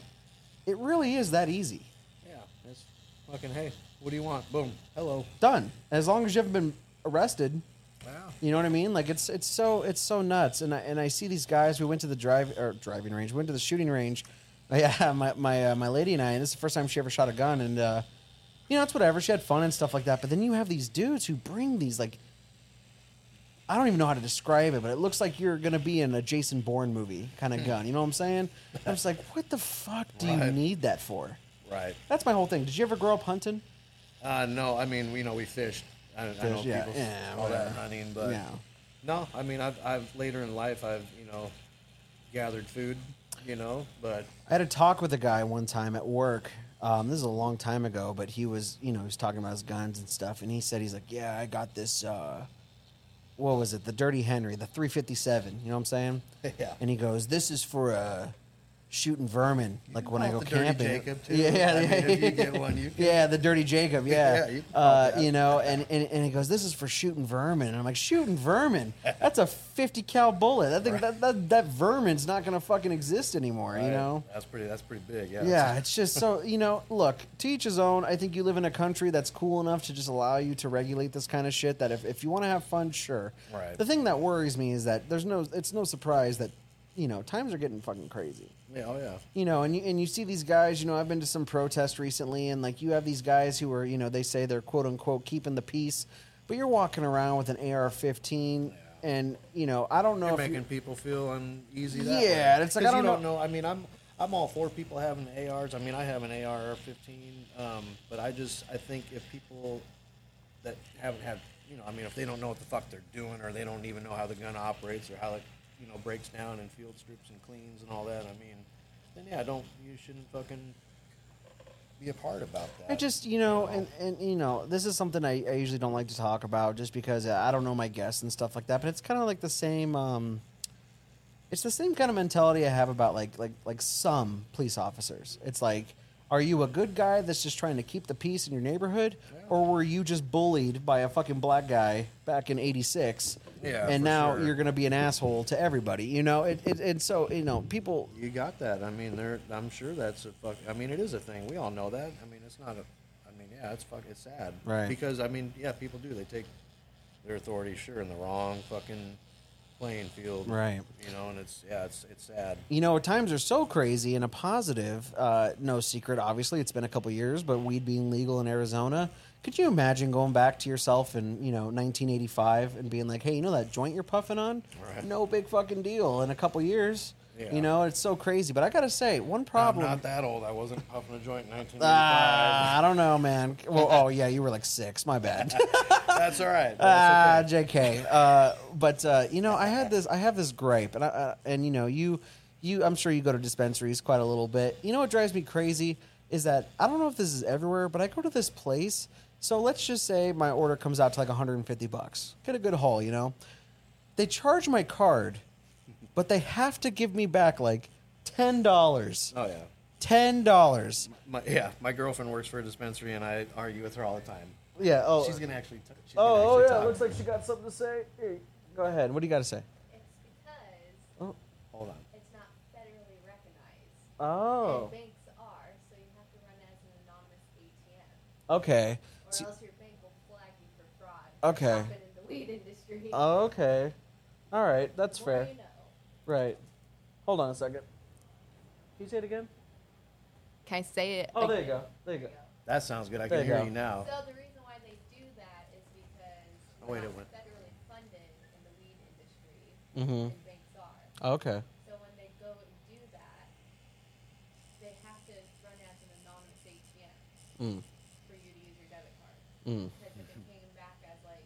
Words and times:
It 0.67 0.77
really 0.77 1.15
is 1.15 1.31
that 1.31 1.49
easy. 1.49 1.81
yeah, 2.29 2.35
it's 2.69 2.83
fucking. 3.31 3.51
Hey, 3.51 3.71
what 4.01 4.11
do 4.11 4.15
you 4.17 4.23
want? 4.23 4.51
Boom. 4.51 4.71
Hello. 4.93 5.25
Done. 5.39 5.71
As 5.89 6.07
long 6.07 6.25
as 6.25 6.35
you 6.35 6.39
haven't 6.39 6.53
been 6.53 6.73
arrested. 7.05 7.59
Wow. 8.05 8.11
You 8.41 8.51
know 8.51 8.57
what 8.57 8.65
I 8.65 8.69
mean? 8.69 8.93
Like 8.93 9.09
it's 9.09 9.29
it's 9.29 9.47
so 9.47 9.81
it's 9.83 10.01
so 10.01 10.21
nuts. 10.21 10.61
And 10.61 10.73
I 10.73 10.79
and 10.79 10.99
I 10.99 11.07
see 11.07 11.27
these 11.27 11.45
guys. 11.45 11.79
We 11.79 11.85
went 11.85 12.01
to 12.01 12.07
the 12.07 12.15
drive 12.15 12.57
or 12.57 12.73
driving 12.73 13.13
range. 13.13 13.31
We 13.31 13.37
went 13.37 13.47
to 13.47 13.53
the 13.53 13.59
shooting 13.59 13.89
range. 13.89 14.25
Yeah, 14.71 15.13
my 15.15 15.33
my 15.35 15.67
uh, 15.71 15.75
my 15.75 15.87
lady 15.89 16.13
and 16.13 16.21
I. 16.21 16.31
And 16.31 16.41
this 16.41 16.49
is 16.49 16.55
the 16.55 16.61
first 16.61 16.73
time 16.73 16.87
she 16.87 16.99
ever 16.99 17.11
shot 17.11 17.29
a 17.29 17.33
gun. 17.33 17.61
And 17.61 17.77
uh, 17.77 18.01
you 18.67 18.75
know, 18.75 18.81
it's 18.81 18.95
whatever. 18.95 19.21
She 19.21 19.31
had 19.31 19.43
fun 19.43 19.61
and 19.61 19.71
stuff 19.71 19.93
like 19.93 20.05
that. 20.05 20.21
But 20.21 20.31
then 20.31 20.41
you 20.41 20.53
have 20.53 20.67
these 20.67 20.89
dudes 20.89 21.25
who 21.27 21.35
bring 21.35 21.77
these 21.77 21.99
like. 21.99 22.17
I 23.67 23.77
don't 23.77 23.87
even 23.87 23.97
know 23.99 24.05
how 24.07 24.13
to 24.13 24.19
describe 24.21 24.73
it, 24.75 24.81
but 24.81 24.91
it 24.91 24.97
looks 24.97 25.19
like 25.21 25.39
you're 25.39 25.57
gonna 25.57 25.79
be 25.79 26.01
in 26.01 26.13
a 26.15 26.21
Jason 26.21 26.61
Bourne 26.61 26.93
movie 26.93 27.29
kind 27.37 27.53
of 27.53 27.63
gun. 27.65 27.85
You 27.87 27.93
know 27.93 27.99
what 27.99 28.05
I'm 28.07 28.13
saying? 28.13 28.49
I 28.85 28.91
was 28.91 29.05
like, 29.05 29.19
what 29.35 29.49
the 29.49 29.57
fuck 29.57 30.07
do 30.19 30.27
you 30.27 30.33
Right. 30.39 30.53
need 30.53 30.81
that 30.83 30.99
for? 31.01 31.37
Right. 31.71 31.95
That's 32.07 32.25
my 32.25 32.33
whole 32.33 32.45
thing. 32.47 32.65
Did 32.65 32.77
you 32.77 32.85
ever 32.85 32.95
grow 32.95 33.15
up 33.15 33.23
hunting? 33.23 33.61
Uh, 34.23 34.45
no, 34.47 34.77
I 34.77 34.85
mean, 34.85 35.11
you 35.15 35.23
know, 35.23 35.33
we 35.33 35.45
fished. 35.45 35.83
I, 36.17 36.23
I 36.29 36.49
know 36.49 36.61
yeah, 36.63 36.83
people 36.85 36.93
yeah, 36.99 37.35
all 37.37 37.49
that 37.49 37.71
hunting, 37.73 38.11
but 38.13 38.31
Yeah. 38.31 38.47
no, 39.03 39.27
I 39.33 39.43
mean, 39.43 39.61
I've, 39.61 39.77
I've 39.83 40.15
later 40.15 40.41
in 40.43 40.55
life, 40.55 40.83
I've 40.83 41.05
you 41.19 41.25
know, 41.31 41.51
gathered 42.33 42.67
food, 42.67 42.97
you 43.45 43.55
know, 43.55 43.85
but 44.01 44.25
I 44.49 44.53
had 44.53 44.61
a 44.61 44.65
talk 44.65 45.01
with 45.01 45.13
a 45.13 45.17
guy 45.17 45.43
one 45.43 45.65
time 45.65 45.95
at 45.95 46.05
work. 46.07 46.51
Um, 46.81 47.07
this 47.07 47.17
is 47.17 47.23
a 47.23 47.29
long 47.29 47.57
time 47.57 47.85
ago, 47.85 48.13
but 48.15 48.29
he 48.29 48.45
was, 48.45 48.77
you 48.81 48.91
know, 48.91 48.99
he 48.99 49.05
was 49.05 49.17
talking 49.17 49.39
about 49.39 49.51
his 49.51 49.63
guns 49.63 49.99
and 49.99 50.07
stuff, 50.07 50.41
and 50.41 50.51
he 50.51 50.61
said 50.61 50.81
he's 50.81 50.93
like, 50.93 51.09
"Yeah, 51.11 51.37
I 51.39 51.45
got 51.47 51.73
this. 51.73 52.03
Uh, 52.03 52.45
what 53.37 53.53
was 53.57 53.73
it? 53.73 53.83
The 53.85 53.91
Dirty 53.91 54.21
Henry, 54.21 54.55
the 54.55 54.67
357. 54.67 55.59
You 55.61 55.67
know 55.67 55.71
what 55.71 55.77
I'm 55.79 55.85
saying? 55.85 56.21
Yeah. 56.59 56.73
And 56.79 56.89
he 56.89 56.95
goes, 56.95 57.27
"This 57.27 57.49
is 57.49 57.63
for 57.63 57.93
uh, 57.93 58.27
shooting 58.95 59.27
vermin, 59.27 59.79
like 59.93 60.09
when 60.09 60.21
I 60.21 60.27
go 60.27 60.39
call 60.39 60.41
it 60.43 60.49
Dirty 60.49 60.65
camping." 60.65 60.87
Jacob, 60.87 61.23
too. 61.23 61.35
Yeah, 61.35 61.49
yeah, 61.49 62.01
I 62.01 62.07
mean, 62.07 62.23
you 62.23 62.31
get 62.31 62.53
one, 62.53 62.77
you 62.77 62.89
can- 62.95 63.05
yeah, 63.05 63.27
the 63.27 63.37
Dirty 63.37 63.63
Jacob. 63.63 64.07
Yeah, 64.15 64.45
Yeah, 64.45 64.49
you 64.49 64.63
uh, 64.73 65.11
you 65.19 65.31
know, 65.31 65.59
and, 65.65 65.85
and 65.89 66.07
and 66.11 66.23
he 66.25 66.31
goes, 66.31 66.47
"This 66.47 66.63
is 66.63 66.73
for 66.73 66.87
shooting 66.87 67.25
vermin," 67.25 67.67
and 67.69 67.77
I'm 67.77 67.83
like, 67.83 67.95
"Shooting 67.95 68.37
vermin? 68.37 68.93
That's 69.03 69.37
a 69.39 69.45
50 69.47 70.01
cal 70.03 70.31
bullet. 70.31 70.73
I 70.75 70.79
think 70.79 71.01
that, 71.01 71.19
that 71.21 71.49
that 71.49 71.65
vermin's 71.65 72.25
not 72.25 72.45
gonna 72.45 72.59
fucking 72.59 72.91
exist 72.91 73.35
anymore." 73.35 73.77
You 73.77 73.89
know? 73.91 74.23
that's 74.33 74.45
pretty, 74.45 74.67
that's 74.67 74.81
pretty 74.81 75.03
big. 75.07 75.29
Yeah. 75.31 75.43
Yeah, 75.43 75.77
it's 75.77 75.93
just 75.93 76.15
so 76.15 76.41
you 76.41 76.57
know. 76.57 76.83
Look, 76.89 77.17
to 77.39 77.47
each 77.47 77.63
his 77.65 77.77
own. 77.79 78.05
I 78.05 78.15
think 78.15 78.35
you 78.35 78.43
live 78.43 78.57
in 78.57 78.65
a 78.65 78.71
country 78.71 79.09
that's 79.09 79.29
cool 79.29 79.59
enough 79.61 79.83
to 79.83 79.93
just 79.93 80.07
allow 80.07 80.37
you 80.37 80.55
to 80.55 80.69
regulate 80.69 81.11
this 81.11 81.27
kind 81.27 81.45
of 81.47 81.53
shit. 81.53 81.79
That 81.79 81.91
if, 81.91 82.05
if 82.05 82.23
you 82.23 82.29
want 82.29 82.43
to 82.43 82.47
have 82.47 82.63
fun, 82.63 82.91
sure. 82.91 83.33
Right. 83.53 83.77
The 83.77 83.85
thing 83.85 84.05
that 84.05 84.19
worries 84.19 84.57
me 84.57 84.71
is 84.71 84.85
that 84.85 85.09
there's 85.09 85.25
no. 85.25 85.45
It's 85.53 85.73
no 85.73 85.83
surprise 85.83 86.37
that 86.37 86.51
you 86.95 87.07
know 87.07 87.21
times 87.23 87.53
are 87.53 87.57
getting 87.57 87.81
fucking 87.81 88.09
crazy. 88.09 88.54
Yeah. 88.75 88.83
Oh 88.87 88.97
yeah. 88.97 89.17
You 89.33 89.45
know, 89.45 89.63
and 89.63 89.75
you, 89.75 89.81
and 89.83 89.99
you 89.99 90.05
see 90.05 90.23
these 90.25 90.43
guys. 90.43 90.81
You 90.81 90.87
know, 90.87 90.95
I've 90.95 91.07
been 91.07 91.21
to 91.21 91.25
some 91.25 91.45
protests 91.45 91.97
recently, 91.99 92.49
and 92.49 92.61
like 92.61 92.81
you 92.81 92.91
have 92.91 93.05
these 93.05 93.21
guys 93.21 93.57
who 93.57 93.71
are, 93.73 93.85
you 93.85 93.97
know, 93.97 94.09
they 94.09 94.23
say 94.23 94.45
they're 94.45 94.61
quote 94.61 94.85
unquote 94.85 95.25
keeping 95.25 95.55
the 95.55 95.61
peace, 95.61 96.07
but 96.47 96.57
you're 96.57 96.67
walking 96.67 97.05
around 97.05 97.37
with 97.37 97.49
an 97.49 97.57
AR-15, 97.57 98.73
and 99.03 99.37
you 99.53 99.65
know, 99.65 99.87
I 99.89 100.01
don't 100.01 100.19
know 100.19 100.25
You're 100.27 100.33
if 100.33 100.39
making 100.39 100.55
you, 100.55 100.61
people 100.63 100.95
feel 100.95 101.31
uneasy. 101.33 102.01
That 102.01 102.21
Yeah, 102.21 102.29
way. 102.29 102.41
and 102.55 102.63
it's 102.63 102.75
like 102.75 102.85
I 102.85 102.91
don't 102.91 103.05
know- 103.05 103.13
don't 103.13 103.23
know. 103.23 103.37
I 103.37 103.47
mean, 103.47 103.63
I'm 103.65 103.85
I'm 104.19 104.33
all 104.33 104.47
for 104.47 104.69
people 104.69 104.97
having 104.99 105.27
ARs. 105.49 105.73
I 105.73 105.79
mean, 105.79 105.95
I 105.95 106.03
have 106.03 106.23
an 106.23 106.31
AR-15, 106.31 107.59
um, 107.59 107.85
but 108.09 108.19
I 108.19 108.31
just 108.31 108.63
I 108.71 108.77
think 108.77 109.05
if 109.13 109.23
people 109.31 109.81
that 110.63 110.75
haven't 110.99 111.21
had, 111.21 111.39
you 111.69 111.77
know, 111.77 111.83
I 111.87 111.91
mean, 111.91 112.05
if 112.05 112.15
they 112.15 112.25
don't 112.25 112.41
know 112.41 112.47
what 112.49 112.59
the 112.59 112.65
fuck 112.65 112.89
they're 112.89 113.01
doing, 113.13 113.39
or 113.41 113.51
they 113.53 113.63
don't 113.63 113.85
even 113.85 114.03
know 114.03 114.13
how 114.13 114.25
the 114.27 114.35
gun 114.35 114.55
operates, 114.57 115.09
or 115.11 115.17
how 115.17 115.35
it, 115.35 115.43
you 115.79 115.87
know, 115.87 115.97
breaks 116.03 116.29
down 116.29 116.59
and 116.59 116.71
field 116.71 116.97
strips 116.97 117.29
and 117.29 117.41
cleans 117.47 117.81
and 117.81 117.91
all 117.91 118.05
that. 118.05 118.23
I 118.23 118.33
mean, 118.39 118.55
then 119.15 119.25
yeah, 119.29 119.43
don't 119.43 119.65
you 119.85 119.97
shouldn't 119.97 120.31
fucking 120.31 120.73
be 122.03 122.09
a 122.09 122.13
part 122.13 122.43
about 122.43 122.69
that. 122.79 122.91
I 122.91 122.95
just, 122.95 123.25
you 123.25 123.39
know, 123.39 123.67
and, 123.67 123.87
and 123.99 124.19
you 124.19 124.35
know, 124.35 124.65
this 124.65 124.85
is 124.85 124.95
something 124.95 125.23
I, 125.23 125.43
I 125.45 125.53
usually 125.53 125.79
don't 125.79 125.93
like 125.93 126.07
to 126.09 126.17
talk 126.17 126.43
about 126.43 126.75
just 126.75 126.93
because 126.93 127.27
I 127.27 127.51
don't 127.51 127.63
know 127.63 127.75
my 127.75 127.87
guests 127.87 128.21
and 128.21 128.31
stuff 128.31 128.55
like 128.55 128.67
that. 128.67 128.81
But 128.81 128.89
it's 128.89 129.01
kind 129.01 129.19
of 129.19 129.25
like 129.25 129.39
the 129.39 129.49
same. 129.49 129.95
Um, 129.95 130.41
it's 131.51 131.63
the 131.63 131.71
same 131.71 131.95
kind 131.95 132.09
of 132.09 132.15
mentality 132.15 132.65
I 132.65 132.69
have 132.69 132.89
about 132.89 133.13
like 133.13 133.37
like 133.37 133.51
like 133.65 133.81
some 133.81 134.45
police 134.53 134.77
officers. 134.77 135.39
It's 135.45 135.61
like, 135.61 135.85
are 136.29 136.41
you 136.41 136.63
a 136.63 136.67
good 136.67 136.95
guy 136.95 137.21
that's 137.21 137.43
just 137.43 137.57
trying 137.57 137.77
to 137.77 137.83
keep 137.83 138.07
the 138.07 138.15
peace 138.15 138.47
in 138.47 138.53
your 138.53 138.61
neighborhood, 138.61 139.15
or 139.47 139.65
were 139.65 139.83
you 139.83 140.03
just 140.03 140.29
bullied 140.29 140.85
by 140.85 140.99
a 140.99 141.09
fucking 141.09 141.39
black 141.39 141.67
guy 141.67 142.07
back 142.25 142.49
in 142.49 142.59
'86? 142.59 143.37
Yeah, 143.65 143.87
and 143.87 144.01
for 144.01 144.05
now 144.05 144.35
sure. 144.35 144.45
you're 144.45 144.55
gonna 144.55 144.71
be 144.71 144.85
an 144.85 144.93
asshole 144.93 145.43
to 145.45 145.59
everybody. 145.59 146.05
You 146.05 146.23
know, 146.23 146.43
it, 146.43 146.59
it 146.65 146.79
and 146.79 147.01
so 147.01 147.29
you 147.29 147.43
know 147.43 147.61
people. 147.61 148.09
You 148.17 148.29
got 148.29 148.59
that. 148.59 148.83
I 148.83 148.89
mean, 148.91 149.15
there. 149.15 149.39
I'm 149.51 149.69
sure 149.69 149.93
that's 149.93 150.25
a 150.25 150.31
fuck. 150.43 150.57
I 150.69 150.73
mean, 150.73 150.89
it 150.89 150.99
is 150.99 151.13
a 151.13 151.19
thing. 151.19 151.47
We 151.47 151.57
all 151.57 151.71
know 151.71 151.89
that. 151.89 152.11
I 152.21 152.25
mean, 152.31 152.41
it's 152.45 152.59
not 152.59 152.77
a. 152.77 152.83
I 153.27 153.37
mean, 153.37 153.47
yeah, 153.61 153.73
it's 153.73 153.83
fuck. 153.83 154.03
It's 154.09 154.21
sad. 154.21 154.53
Right. 154.63 154.87
Because 154.87 155.19
I 155.19 155.27
mean, 155.27 155.53
yeah, 155.59 155.71
people 155.71 155.99
do. 155.99 156.13
They 156.13 156.25
take 156.25 156.45
their 157.25 157.35
authority, 157.35 157.75
sure, 157.75 158.01
in 158.01 158.09
the 158.09 158.15
wrong 158.15 158.61
fucking 158.69 159.17
playing 159.79 160.07
field. 160.09 160.49
Right. 160.49 160.81
You 161.05 161.13
know, 161.13 161.29
and 161.29 161.39
it's 161.39 161.63
yeah, 161.69 161.85
it's 161.85 162.05
it's 162.09 162.25
sad. 162.25 162.57
you 162.69 162.81
know, 162.81 162.97
times 162.99 163.31
are 163.31 163.39
so 163.39 163.65
crazy 163.65 164.15
and 164.15 164.23
a 164.23 164.27
positive. 164.27 165.13
Uh, 165.17 165.51
no 165.59 165.79
secret, 165.79 166.19
obviously, 166.19 166.59
it's 166.59 166.71
been 166.71 166.83
a 166.83 166.89
couple 166.89 167.11
years, 167.11 167.43
but 167.43 167.59
weed 167.59 167.85
being 167.85 168.09
legal 168.09 168.39
in 168.39 168.47
Arizona. 168.47 169.09
Could 169.45 169.59
you 169.59 169.67
imagine 169.67 170.09
going 170.09 170.33
back 170.33 170.57
to 170.61 170.69
yourself 170.69 171.15
in 171.15 171.43
you 171.43 171.51
know 171.51 171.65
1985 171.65 172.77
and 172.77 172.89
being 172.89 173.07
like, 173.07 173.21
"Hey, 173.21 173.35
you 173.35 173.43
know 173.43 173.51
that 173.51 173.71
joint 173.71 173.93
you're 173.93 174.01
puffing 174.01 174.39
on? 174.39 174.63
Right. 174.83 175.05
No 175.05 175.27
big 175.27 175.47
fucking 175.47 175.83
deal." 175.83 176.23
In 176.23 176.31
a 176.31 176.35
couple 176.35 176.59
years, 176.63 177.13
Yeah. 177.37 177.53
You 177.53 177.61
know, 177.61 177.83
it's 177.83 177.99
so 177.99 178.15
crazy. 178.15 178.53
But 178.53 178.63
I 178.63 178.69
gotta 178.69 178.89
say, 178.89 179.19
one 179.19 179.45
problem. 179.45 179.85
I'm 179.85 179.91
not 179.91 180.01
that 180.01 180.23
old. 180.23 180.43
I 180.43 180.51
wasn't 180.51 180.87
puffing 180.89 181.13
a 181.13 181.19
joint 181.19 181.45
in 181.45 181.51
1985. 181.51 181.81
Ah, 181.83 182.79
I 182.79 182.81
don't 182.81 182.97
know, 182.97 183.19
man. 183.19 183.57
Well, 183.69 183.87
oh 183.91 184.07
yeah, 184.07 184.25
you 184.27 184.41
were 184.41 184.49
like 184.49 184.65
six. 184.65 185.05
My 185.05 185.19
bad. 185.19 185.53
That's 186.07 186.41
all 186.41 186.47
right. 186.47 186.75
Ah, 186.79 187.41
okay. 187.41 187.65
Jk. 187.65 188.07
Uh, 188.09 188.53
but 188.73 189.05
uh, 189.05 189.27
you 189.29 189.43
know, 189.43 189.53
I 189.53 189.67
had 189.67 189.91
this. 189.91 190.07
I 190.07 190.15
have 190.15 190.35
this 190.35 190.53
gripe, 190.53 190.95
and 190.95 191.03
I, 191.03 191.07
uh, 191.07 191.35
and 191.45 191.63
you 191.63 191.69
know, 191.69 191.85
you, 191.85 192.19
you. 192.61 192.83
I'm 192.83 192.95
sure 192.95 193.11
you 193.11 193.21
go 193.21 193.31
to 193.31 193.37
dispensaries 193.37 194.01
quite 194.01 194.21
a 194.21 194.25
little 194.25 194.47
bit. 194.47 194.79
You 194.81 194.91
know 194.91 195.01
what 195.01 195.11
drives 195.11 195.35
me 195.35 195.43
crazy 195.43 195.97
is 196.31 196.45
that 196.45 196.69
I 196.79 196.87
don't 196.87 196.97
know 196.97 197.07
if 197.07 197.15
this 197.17 197.33
is 197.33 197.43
everywhere, 197.43 197.87
but 197.87 198.01
I 198.01 198.07
go 198.07 198.23
to 198.23 198.31
this 198.31 198.49
place. 198.49 199.07
So 199.39 199.59
let's 199.61 199.85
just 199.85 200.05
say 200.05 200.31
my 200.31 200.51
order 200.51 200.75
comes 200.75 200.99
out 200.99 201.13
to 201.13 201.19
like 201.19 201.29
150 201.29 201.87
bucks. 201.87 202.35
Get 202.45 202.55
a 202.55 202.59
good 202.59 202.73
haul, 202.73 203.01
you 203.01 203.11
know. 203.11 203.33
They 204.15 204.25
charge 204.25 204.67
my 204.67 204.83
card, 204.83 205.39
but 206.15 206.29
they 206.29 206.39
have 206.39 206.79
to 206.81 206.89
give 206.89 207.13
me 207.13 207.25
back 207.25 207.59
like 207.59 207.89
ten 208.23 208.63
dollars. 208.63 209.33
Oh 209.35 209.45
yeah. 209.45 209.55
Ten 209.99 210.43
dollars. 210.43 211.09
My, 211.27 211.41
yeah, 211.47 211.71
my 211.81 211.91
girlfriend 211.91 212.31
works 212.31 212.47
for 212.47 212.59
a 212.59 212.63
dispensary, 212.63 213.13
and 213.13 213.23
I 213.25 213.45
argue 213.57 213.83
with 213.83 213.95
her 213.95 214.03
all 214.03 214.15
the 214.15 214.21
time. 214.21 214.47
Yeah. 214.79 215.03
Oh. 215.05 215.25
She's 215.25 215.37
gonna 215.39 215.53
actually. 215.53 215.79
T- 215.79 215.93
she's 216.05 216.15
oh, 216.17 216.35
gonna 216.35 216.43
Oh, 216.43 216.49
oh 216.55 216.59
yeah. 216.61 216.67
talk. 216.67 216.85
Looks 216.85 217.01
like 217.01 217.13
she 217.13 217.23
got 217.23 217.45
something 217.45 217.65
to 217.65 217.71
say. 217.71 218.03
Here, 218.19 218.37
go 218.75 218.83
ahead. 218.85 219.11
What 219.13 219.19
do 219.21 219.27
you 219.27 219.29
got 219.29 219.39
to 219.39 219.43
say? 219.43 219.57
It's 219.93 220.03
because 220.23 220.55
Oh. 221.21 221.35
Hold 221.73 221.89
on. 221.89 221.95
it's 222.13 222.31
not 222.33 222.47
federally 222.73 223.19
recognized. 223.27 224.19
Oh. 224.19 224.83
And 224.83 224.91
banks 224.91 225.27
are, 225.39 225.69
so 225.89 225.95
you 225.97 226.07
have 226.15 226.27
to 226.31 226.39
run 226.47 226.55
as 226.63 226.79
an 226.83 226.91
anonymous 227.03 227.43
ATM. 227.59 228.55
Okay. 228.57 228.99
Or 229.41 229.47
else 229.47 229.61
your 229.61 229.71
bank 229.79 229.93
will 230.01 230.11
flag 230.29 230.49
you 230.59 230.67
for 230.77 231.03
fraud. 231.03 231.53
Okay. 231.55 231.65
Happen 231.65 231.91
in 231.93 232.15
the 232.15 232.27
weed 232.33 232.49
industry. 232.49 233.09
okay. 233.13 233.93
All 234.53 234.63
right. 234.63 234.95
That's 234.95 235.19
more 235.19 235.25
fair. 235.29 235.47
You 235.49 235.57
know. 235.57 235.63
Right. 236.25 236.57
Hold 237.25 237.39
on 237.41 237.49
a 237.49 237.55
second. 237.55 237.81
Can 238.97 239.05
you 239.05 239.07
say 239.09 239.17
it 239.17 239.23
again? 239.23 239.47
Can 240.65 240.79
I 240.79 240.81
say 240.81 241.19
it? 241.19 241.31
Oh, 241.35 241.47
there 241.47 241.59
you 241.61 241.67
go. 241.67 241.81
There 242.05 242.13
you 242.15 242.21
go. 242.21 242.29
That 242.65 242.81
sounds 242.83 243.09
good. 243.09 243.21
I 243.21 243.27
There 243.27 243.39
can 243.39 243.47
you 243.47 243.53
hear 243.53 243.59
go. 243.61 243.65
you 243.65 243.71
now. 243.71 244.05
So 244.09 244.25
the 244.25 244.33
reason 244.33 244.61
why 244.63 244.77
they 244.81 244.97
do 245.13 245.21
that 245.37 245.69
is 245.77 245.83
because 245.93 246.49
Oh, 246.81 246.87
wait, 246.89 247.03
you're 247.03 247.05
it 247.05 247.13
not 247.13 247.17
went- 247.17 247.33
federally 247.33 247.73
funded 247.85 248.25
in 248.41 248.61
the 248.65 248.73
weed 248.81 248.97
industry, 249.05 249.61
Mhm. 249.93 250.31
and 250.33 250.45
banks 250.45 250.73
are. 250.73 251.33
Okay. 251.37 251.61
So 251.85 251.93
when 252.01 252.13
they 252.17 252.31
go 252.41 252.49
and 252.57 252.73
do 252.89 252.97
that, 253.13 253.45
they 254.81 254.93
have 255.05 255.21
to 255.29 255.35
run 255.61 255.77
as 255.85 255.97
an 256.01 256.09
anonymous 256.25 256.61
ATM 256.65 257.13
Mm. 257.61 257.83
for 258.25 258.33
you 258.33 258.49
to 258.49 258.59
use 258.65 258.77
your 258.81 258.89
debit 258.89 259.13
card. 259.21 259.37
Mm. 259.65 259.89
Because 259.97 260.15
if 260.15 260.29
it 260.29 260.45
came 260.45 260.69
back 260.77 260.97
as 261.03 261.17
like, 261.25 261.45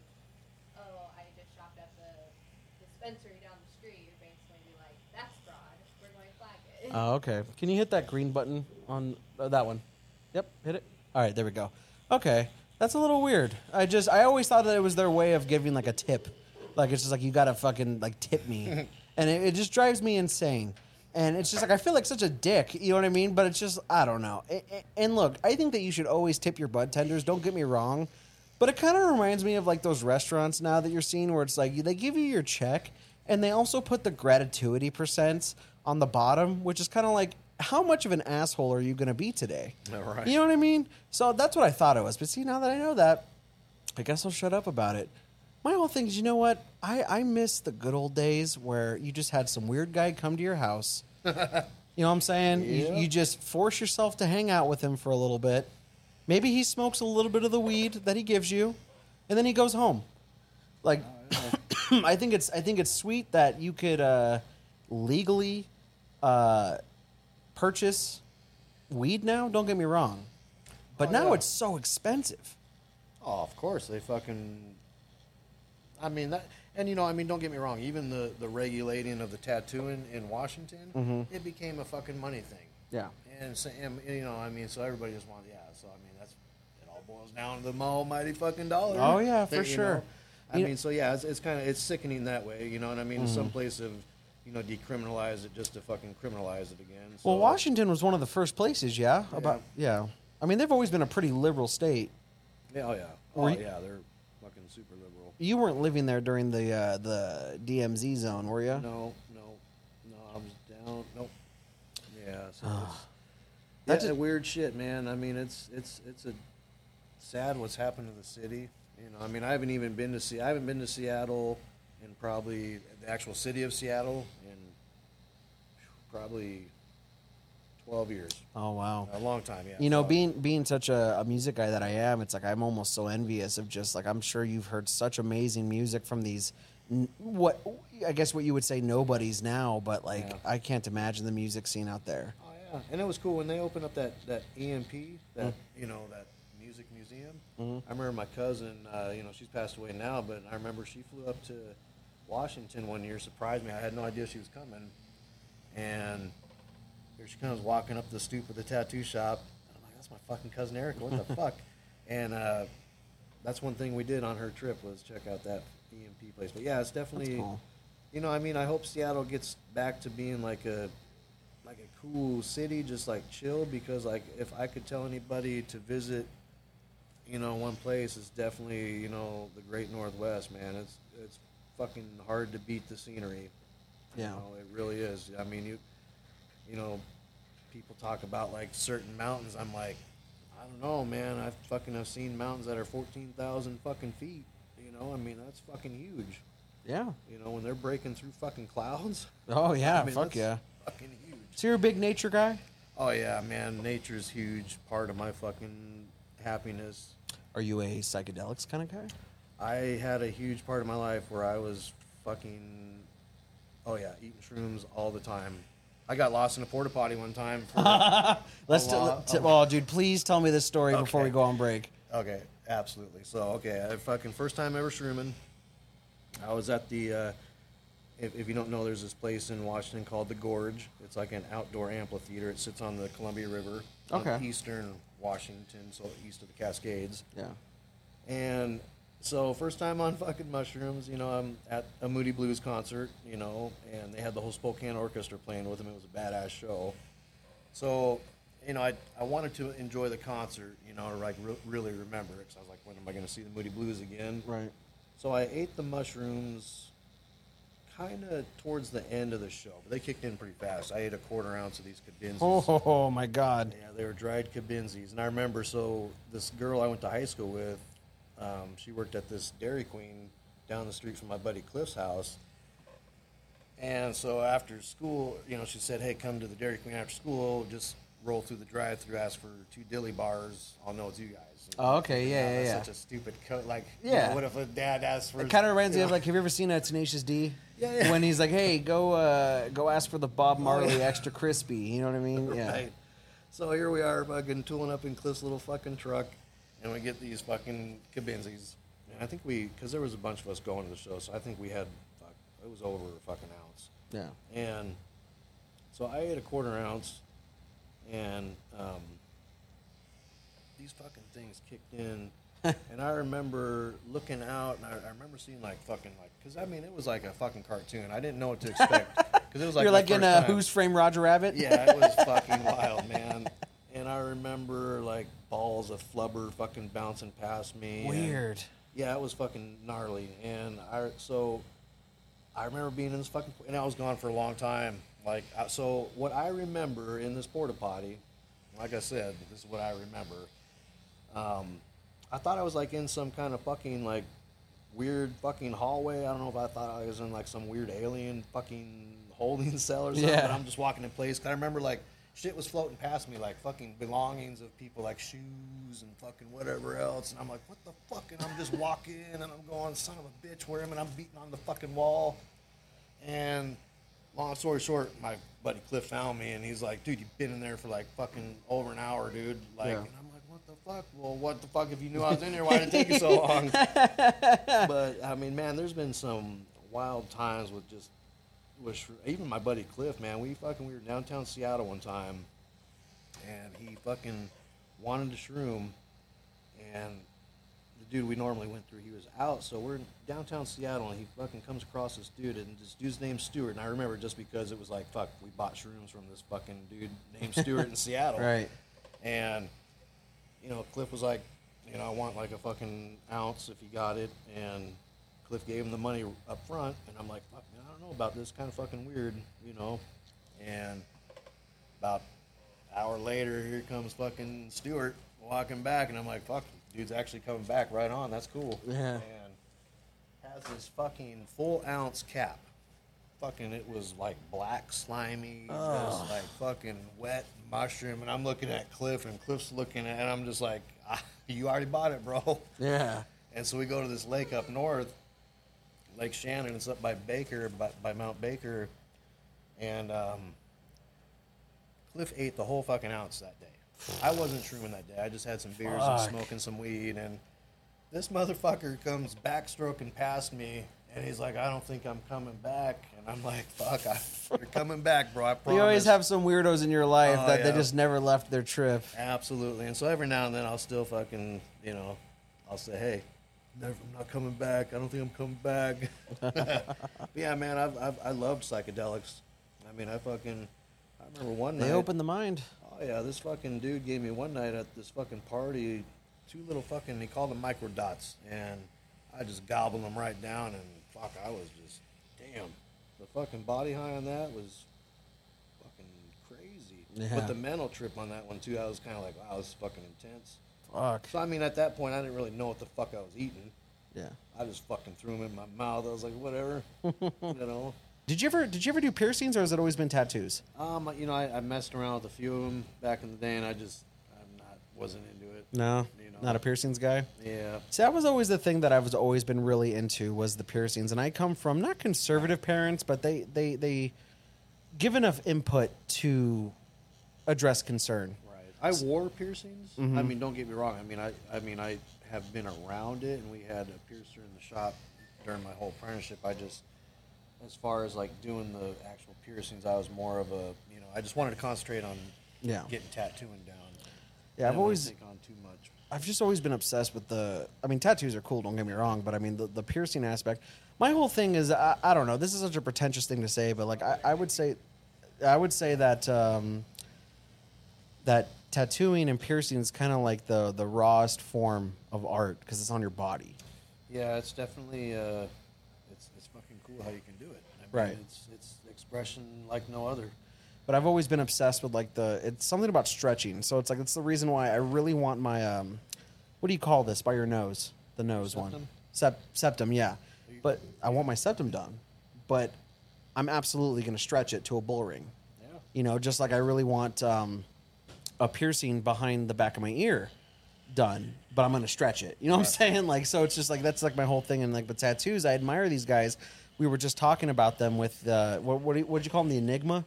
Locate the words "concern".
517.82-518.36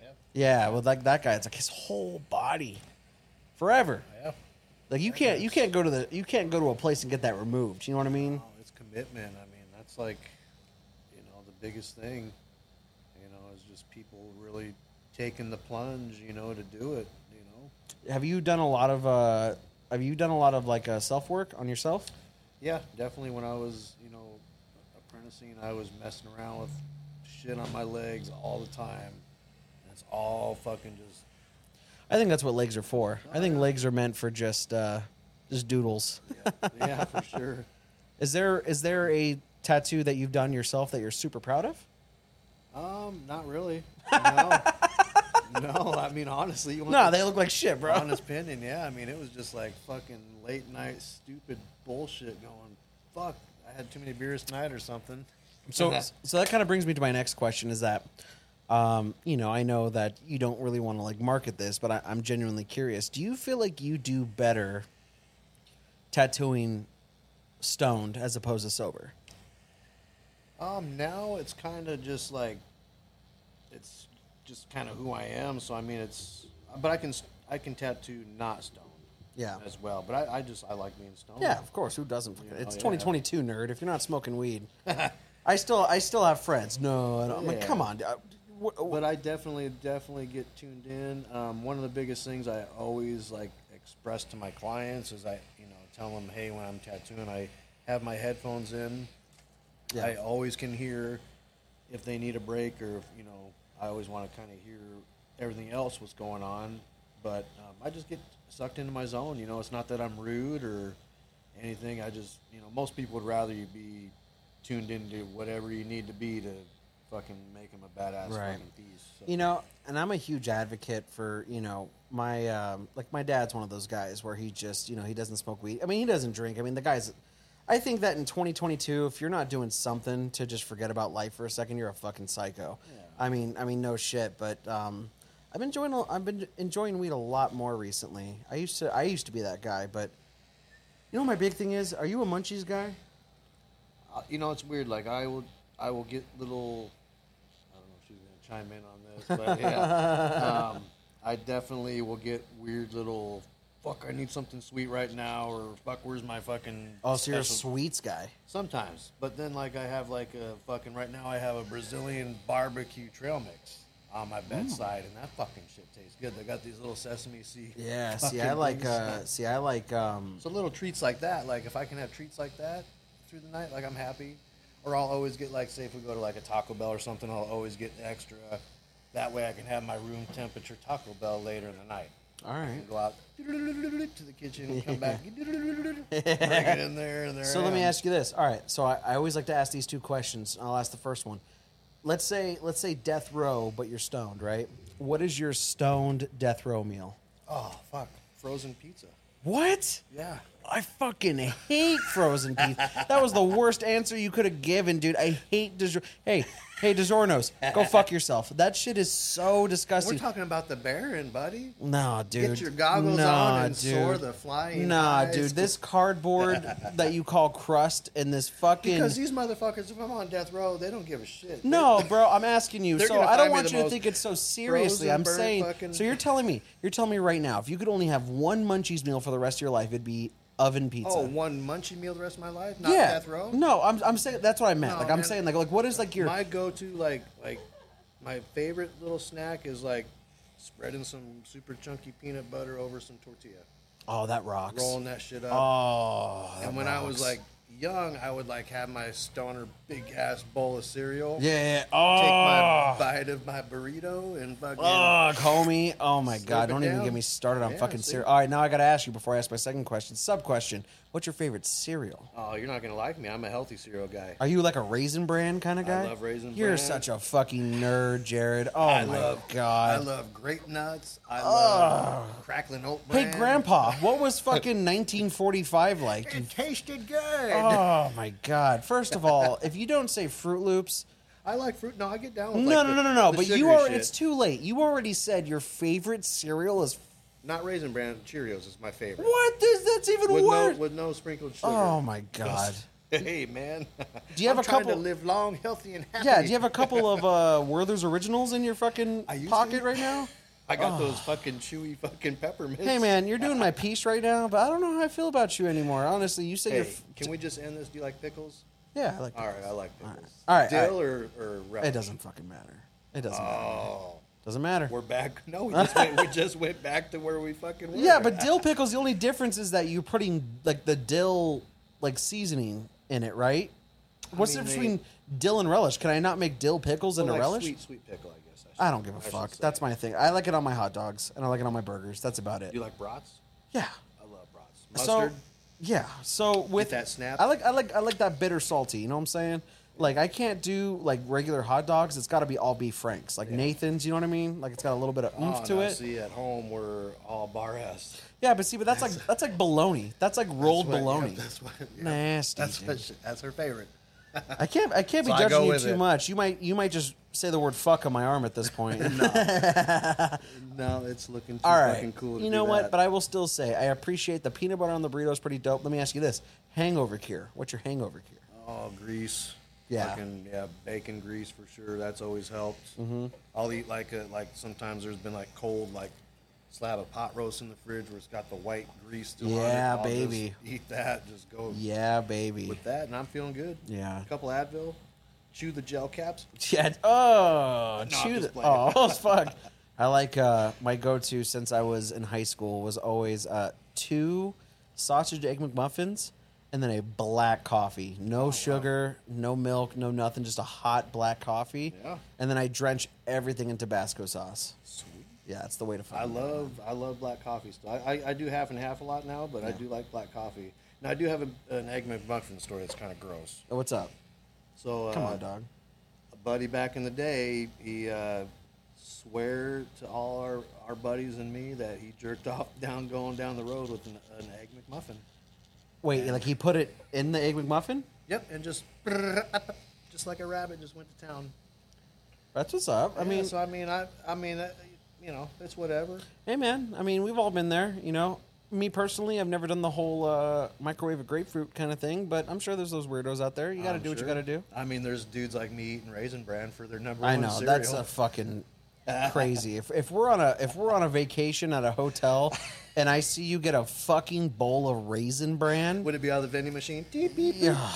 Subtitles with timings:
[0.00, 0.68] Yeah, Yeah.
[0.70, 2.78] well, like that guy, it's like his whole body,
[3.56, 4.02] forever.
[4.22, 4.30] Yeah.
[4.90, 7.10] Like you can't you can't go to the you can't go to a place and
[7.10, 7.86] get that removed.
[7.86, 8.40] You know what I mean?
[8.42, 9.34] Oh, it's commitment.
[9.36, 10.18] I mean, that's like,
[11.14, 12.32] you know, the biggest thing.
[13.20, 14.72] You know, is just people really
[15.16, 16.20] taking the plunge.
[16.26, 17.06] You know, to do it.
[18.08, 19.54] Have you done a lot of uh,
[19.90, 22.06] have you done a lot of like uh, self work on yourself?
[22.60, 23.30] Yeah, definitely.
[23.30, 24.24] When I was, you know,
[24.96, 26.70] apprenticing, I was messing around with
[27.26, 29.12] shit on my legs all the time.
[29.82, 31.22] And it's all fucking just.
[32.10, 33.20] I think that's what legs are for.
[33.32, 35.00] I think legs are meant for just uh,
[35.50, 36.20] just doodles.
[36.44, 37.64] Yeah, yeah for sure.
[38.20, 41.86] Is there is there a tattoo that you've done yourself that you're super proud of?
[42.74, 43.82] Um, not really.
[44.10, 44.62] No.
[45.54, 47.92] No, I mean honestly, you want No, the they look like shit, bro.
[47.94, 48.84] honest opinion, yeah.
[48.86, 52.76] I mean, it was just like fucking late night stupid bullshit going.
[53.14, 53.36] Fuck,
[53.68, 55.24] I had too many beers tonight or something.
[55.70, 58.06] So, so that kind of brings me to my next question: is that,
[58.70, 61.90] um, you know, I know that you don't really want to like market this, but
[61.90, 63.08] I, I'm genuinely curious.
[63.10, 64.84] Do you feel like you do better
[66.10, 66.86] tattooing
[67.60, 69.12] stoned as opposed to sober?
[70.60, 72.58] Um, now it's kind of just like,
[74.48, 75.60] just kind of who I am.
[75.60, 76.46] So I mean, it's,
[76.78, 77.12] but I can
[77.50, 78.84] I can tattoo not stone.
[79.36, 79.58] Yeah.
[79.64, 81.40] As well, but I, I just I like being stoned.
[81.40, 81.94] Yeah, of course.
[81.94, 82.36] Who doesn't?
[82.38, 82.80] You know, it's yeah.
[82.90, 83.70] 2022, nerd.
[83.70, 84.66] If you're not smoking weed,
[85.46, 86.80] I still I still have friends.
[86.80, 87.38] No, I don't.
[87.38, 88.02] I'm like, come on.
[88.02, 88.14] uh,
[88.60, 91.24] wh- wh- But I definitely, definitely get tuned in.
[91.32, 95.38] Um, one of the biggest things I always like express to my clients is I,
[95.56, 97.48] you know, tell them, hey, when I'm tattooing, I
[97.86, 99.06] have my headphones in.
[99.94, 100.04] Yeah.
[100.04, 101.20] I always can hear
[101.92, 104.58] if they need a break or if, you know, I always want to kind of
[104.64, 104.78] hear
[105.38, 106.80] everything else what's going on.
[107.22, 108.18] But um, I just get
[108.48, 109.38] sucked into my zone.
[109.38, 110.94] You know, it's not that I'm rude or
[111.60, 112.00] anything.
[112.00, 114.10] I just, you know, most people would rather you be
[114.62, 116.52] tuned into whatever you need to be to
[117.10, 118.52] fucking make them a badass Right.
[118.52, 119.04] fucking piece.
[119.18, 119.24] So.
[119.26, 123.54] You know, and I'm a huge advocate for you know my um, like my dad's
[123.54, 125.80] one of those guys where he just you know he doesn't smoke weed.
[125.82, 126.58] I mean, he doesn't drink.
[126.58, 127.12] I mean, the guy's.
[127.70, 131.34] I think that in 2022, if you're not doing something to just forget about life
[131.34, 132.78] for a second, you're a fucking psycho.
[133.18, 134.38] I mean, I mean, no shit.
[134.38, 135.10] But um,
[135.52, 135.92] I've been enjoying.
[136.08, 138.36] I've been enjoying weed a lot more recently.
[138.50, 138.94] I used to.
[138.94, 140.10] I used to be that guy, but
[141.12, 141.92] you know, what my big thing is.
[141.92, 142.94] Are you a munchies guy?
[144.14, 144.88] Uh, you know, it's weird.
[144.88, 145.44] Like I will,
[145.78, 146.90] I will get little.
[147.72, 148.16] I don't know if she's
[148.48, 150.82] gonna chime in on this, but yeah, um,
[151.22, 153.42] I definitely will get weird little.
[153.84, 154.04] Fuck!
[154.08, 156.96] I need something sweet right now, or fuck, where's my fucking?
[157.04, 158.30] Oh, so you're a special-" sweets guy.
[158.46, 162.36] Sometimes, but then like I have like a fucking right now I have a Brazilian
[162.46, 163.78] barbecue trail mix
[164.12, 166.34] on my bedside, and that fucking shit tastes good.
[166.36, 167.74] They got these little sesame seed.
[167.76, 168.16] Yeah.
[168.16, 168.76] See, fucking I like.
[168.78, 168.88] things.
[168.88, 169.92] Uh, see, I like.
[169.92, 172.84] Um, So little treats like that, like if I can have treats like that
[173.28, 174.36] through the night, like I'm happy.
[174.84, 176.98] Or I'll always get like, say if we go to like a Taco Bell or
[176.98, 178.38] something, I'll always get extra.
[179.12, 182.10] That way I can have my room temperature Taco Bell later in the night.
[182.44, 182.88] All right.
[182.88, 187.44] go out to the kitchen and come back, bring it in there, and there.
[187.44, 188.32] So let me ask you this.
[188.32, 188.62] All right.
[188.70, 190.58] So I, I always like to ask these two questions.
[190.60, 191.40] I'll ask the first one.
[192.04, 194.68] Let's say let's say death row, but you're stoned, right?
[194.98, 197.16] What is your stoned death row meal?
[197.48, 199.06] Oh fuck, frozen pizza.
[199.42, 200.00] What?
[200.14, 200.38] Yeah.
[200.70, 202.90] I fucking hate frozen pizza.
[203.08, 205.16] That was the worst answer you could have given, dude.
[205.16, 206.02] I hate DiGiorno.
[206.26, 206.44] Hey,
[206.82, 208.50] hey, DiGiorno's, go fuck yourself.
[208.50, 210.14] That shit is so disgusting.
[210.16, 211.72] We're talking about the Baron, buddy.
[211.80, 212.48] Nah, dude.
[212.50, 213.94] Get your goggles Nah, on and dude.
[213.94, 215.34] soar the flying Nah, eyes.
[215.34, 215.50] dude.
[215.52, 216.62] This cardboard
[216.96, 218.94] that you call crust and this fucking.
[218.96, 221.64] Because these motherfuckers, if I'm on death row, they don't give a shit.
[221.64, 222.98] No, bro, I'm asking you.
[222.98, 225.10] So I don't want you to think it's so seriously.
[225.10, 225.64] I'm saying.
[225.64, 228.28] fucking- So you're telling me, you're telling me right now, if you could only have
[228.28, 231.10] one Munchies meal for the rest of your life, it'd be oven pizza.
[231.10, 232.80] Oh, one munchie meal the rest of my life?
[232.80, 233.12] Not yeah.
[233.12, 233.50] death row?
[233.52, 234.94] No, I'm, I'm saying that's what I meant.
[234.94, 235.24] No, like I'm man.
[235.24, 237.60] saying, like like what is like your My go-to, like, like,
[238.24, 240.06] my favorite little snack is like
[240.56, 243.62] spreading some super chunky peanut butter over some tortilla,
[244.08, 244.80] oh that rocks.
[244.82, 245.52] rolling that shit up.
[245.52, 247.40] Oh, and when I was like
[247.78, 251.38] young, I would like have my stoner big ass bowl of cereal.
[251.40, 252.60] yeah, Take my
[252.94, 254.82] oh, bite of my burrito and fucking.
[254.82, 255.94] Ugh, homie.
[256.00, 256.68] Oh my god!
[256.68, 257.04] Don't even down.
[257.04, 258.12] get me started on Yeah, fucking see?
[258.12, 258.28] cereal.
[258.28, 260.16] All right, now I got to ask you before I ask my second question.
[260.16, 262.30] Sub question: What's your favorite cereal?
[262.36, 263.30] Oh, you're not gonna like me.
[263.30, 264.36] I'm a healthy cereal guy.
[264.40, 266.02] Are you like a raisin bran kind of guy?
[266.02, 266.78] I love Raisin You're Bran.
[266.78, 268.68] such a fucking nerd, Jared.
[268.74, 270.00] Oh I my love god.
[270.00, 271.18] I love grape nuts.
[271.28, 273.38] I love crackling oat Hey, bran.
[273.38, 276.34] Grandpa, what was fucking 1945 like?
[276.34, 277.52] You- It tasted good.
[277.52, 278.84] Oh my God!
[278.84, 281.06] First of all, if you don't say Froot Loops,
[281.46, 281.96] I like fruit.
[281.96, 283.30] No, I get down with no, like no, the- no, no, no.
[283.30, 283.86] the But you sugary are.
[283.86, 283.96] shit.
[283.96, 284.60] It's too late.
[284.60, 286.98] You already said your favorite cereal is
[287.44, 288.16] not raisin bran.
[288.26, 289.24] Cheerios is my favorite.
[289.26, 290.76] What is that's even With no, worse.
[290.78, 291.72] with no sprinkled sugar.
[291.72, 292.74] oh my God!
[293.10, 293.86] Hey man,
[294.36, 296.26] Do you have I'm a trying couple- to live long, healthy, and happy?
[296.26, 296.42] Yeah.
[296.42, 299.82] Do you have a couple of uh, Werther's originals in your fucking pocket to.
[299.82, 300.28] right now?
[300.68, 302.84] I got those fucking chewy fucking peppermints.
[302.84, 305.28] Hey man, you're doing my piece right now, but I don't know how I feel
[305.28, 306.04] about you anymore.
[306.04, 306.84] Honestly, you say Hey, you're.
[306.84, 307.88] f- can we just end this?
[307.88, 308.64] Do you like pickles?
[308.94, 309.38] Yeah, I like.
[309.38, 310.30] All right, I like pickles.
[310.46, 311.88] All right, Dill or or relish?
[311.88, 312.74] It doesn't fucking matter.
[313.14, 314.17] It doesn't matter.
[314.48, 314.88] Doesn't matter.
[314.90, 315.42] we're back.
[315.46, 317.98] No, we just went, we just went back to where we fucking were.
[317.98, 318.92] Yeah, but dill pickles.
[318.92, 321.62] The only difference is that you're putting like the dill
[322.00, 323.70] like seasoning in it, right?
[324.30, 325.98] What's mean, the they- difference between dill and relish?
[325.98, 327.64] Can I not make dill pickles into like relish?
[327.64, 328.64] Sweet, sweet pickle, I guess.
[328.78, 329.50] I don't give a should fuck.
[329.50, 329.58] say.
[329.60, 330.16] That's my thing.
[330.16, 332.22] I like it on my hot dogs and I like it on my burgers.
[332.22, 332.72] That's about it.
[332.72, 333.30] You like brats?
[333.72, 333.84] yeah.
[334.18, 335.04] I love brats.
[335.06, 335.34] So Mustard.
[335.80, 336.06] yeah.
[336.22, 337.38] So with that snap?
[337.38, 339.00] I like I like I like that bitter salty.
[339.00, 339.62] You know what I'm saying?
[339.98, 342.16] Like I can't do like regular hot dogs.
[342.16, 344.06] It's got to be all beef franks, like Nathan's.
[344.06, 344.60] You know what I mean?
[344.60, 345.92] Like it's got a little bit of oomph oh, to no, it.
[345.92, 347.78] See, at home we're all bar.
[348.40, 350.12] Yeah, but see, but that's like that's like bologna.
[350.18, 351.30] That's like rolled That's what- bologna.
[351.30, 352.04] yeah, that's what, yeah.
[352.04, 352.62] Nasty.
[352.62, 353.88] That's what she, that's her favorite.
[354.58, 354.92] I can't.
[354.92, 355.96] I can't be So go judging you too it.
[355.96, 356.28] much.
[356.28, 356.62] You might.
[356.62, 359.00] You might just say the word "fuck" on my arm at this point.
[359.18, 360.38] No,
[361.02, 361.94] no, it's looking too All right.
[361.94, 362.38] fucking cool.
[362.38, 362.82] To you know what?
[362.82, 362.90] that.
[362.90, 365.58] But I will still say I appreciate the peanut butter on the burrito is pretty
[365.58, 365.82] dope.
[365.82, 366.40] Let me ask you this:
[366.72, 367.48] hangover cure.
[367.54, 368.38] What's your hangover cure?
[368.68, 369.54] Oh, grease.
[369.88, 370.08] Yeah.
[370.10, 371.96] Fucking, yeah, bacon grease for sure.
[371.98, 372.98] That's always helped.
[373.00, 373.26] Mm-hmm.
[373.54, 376.10] I'll eat like a, like sometimes there's been like cold like
[376.70, 379.64] slab of pot roast in the fridge where it's got the white grease still on
[379.64, 379.68] it.
[379.68, 380.54] Yeah, baby.
[380.66, 381.26] Eat that.
[381.28, 382.66] Just go Yeah, baby.
[382.66, 383.76] with that, and I'm feeling good.
[383.86, 384.20] Yeah.
[384.20, 384.94] A couple Advil.
[385.54, 386.46] Chew the gel caps.
[386.70, 386.92] Yeah.
[387.02, 388.50] Oh, No, chew the.
[388.56, 389.54] Oh, fuck.
[389.98, 394.54] I like uh, my go-to since I was in high school was always uh, two
[394.94, 396.30] sausage egg McMuffins
[396.72, 398.16] and then a black coffee.
[398.20, 401.94] Oh, No sugar, no milk, no nothing, just a hot black coffee.
[402.04, 402.18] Yeah.
[402.38, 404.74] And then I drench everything in Tabasco sauce.
[404.84, 405.24] Sweet.
[405.46, 406.28] Yeah, that's the way to find I it.
[406.28, 407.90] love I love black coffee still.
[407.90, 410.32] I, I, I do half and half a lot now, but I do like black
[410.34, 410.72] coffee.
[411.00, 413.62] Now I do have a, an egg McMuffin story that's kind of gross.
[413.70, 414.10] Oh, what's up?
[414.76, 415.64] So Come uh, on, dog.
[416.32, 418.44] a buddy back in the day, he uh,
[418.96, 423.56] swear to all our, our buddies and me that he jerked off down going down
[423.56, 425.16] the road with an, an egg McMuffin.
[426.02, 428.02] Wait, like he put it in the egg McMuffin?
[428.28, 428.84] Yep, and just
[430.10, 431.52] just like a rabbit, just went to town.
[432.54, 433.14] That's what's up.
[433.18, 434.70] I Yeah, mean, so I mean, I I mean, uh,
[435.22, 436.18] you know, it's whatever.
[436.46, 438.40] Hey man, I mean we've all been there, you know.
[438.70, 442.46] Me personally, I've never done the whole uh, microwave a grapefruit kind of thing, but
[442.50, 443.72] I'm sure there's those weirdos out there.
[443.72, 444.62] You got to I'm do what you got to do.
[444.76, 447.30] I mean, there's dudes like me eating raisin bran for their number one.
[447.30, 447.66] I one know cereal.
[447.72, 448.64] that's a fucking
[449.32, 449.78] crazy.
[449.78, 452.54] if if we're on a if we're on a vacation at a hotel,
[452.98, 456.38] and I see you get a fucking bowl of raisin bran, Would it be out
[456.38, 457.06] of the vending machine?
[457.12, 457.62] Beep, beep, beep.
[457.62, 457.90] yeah,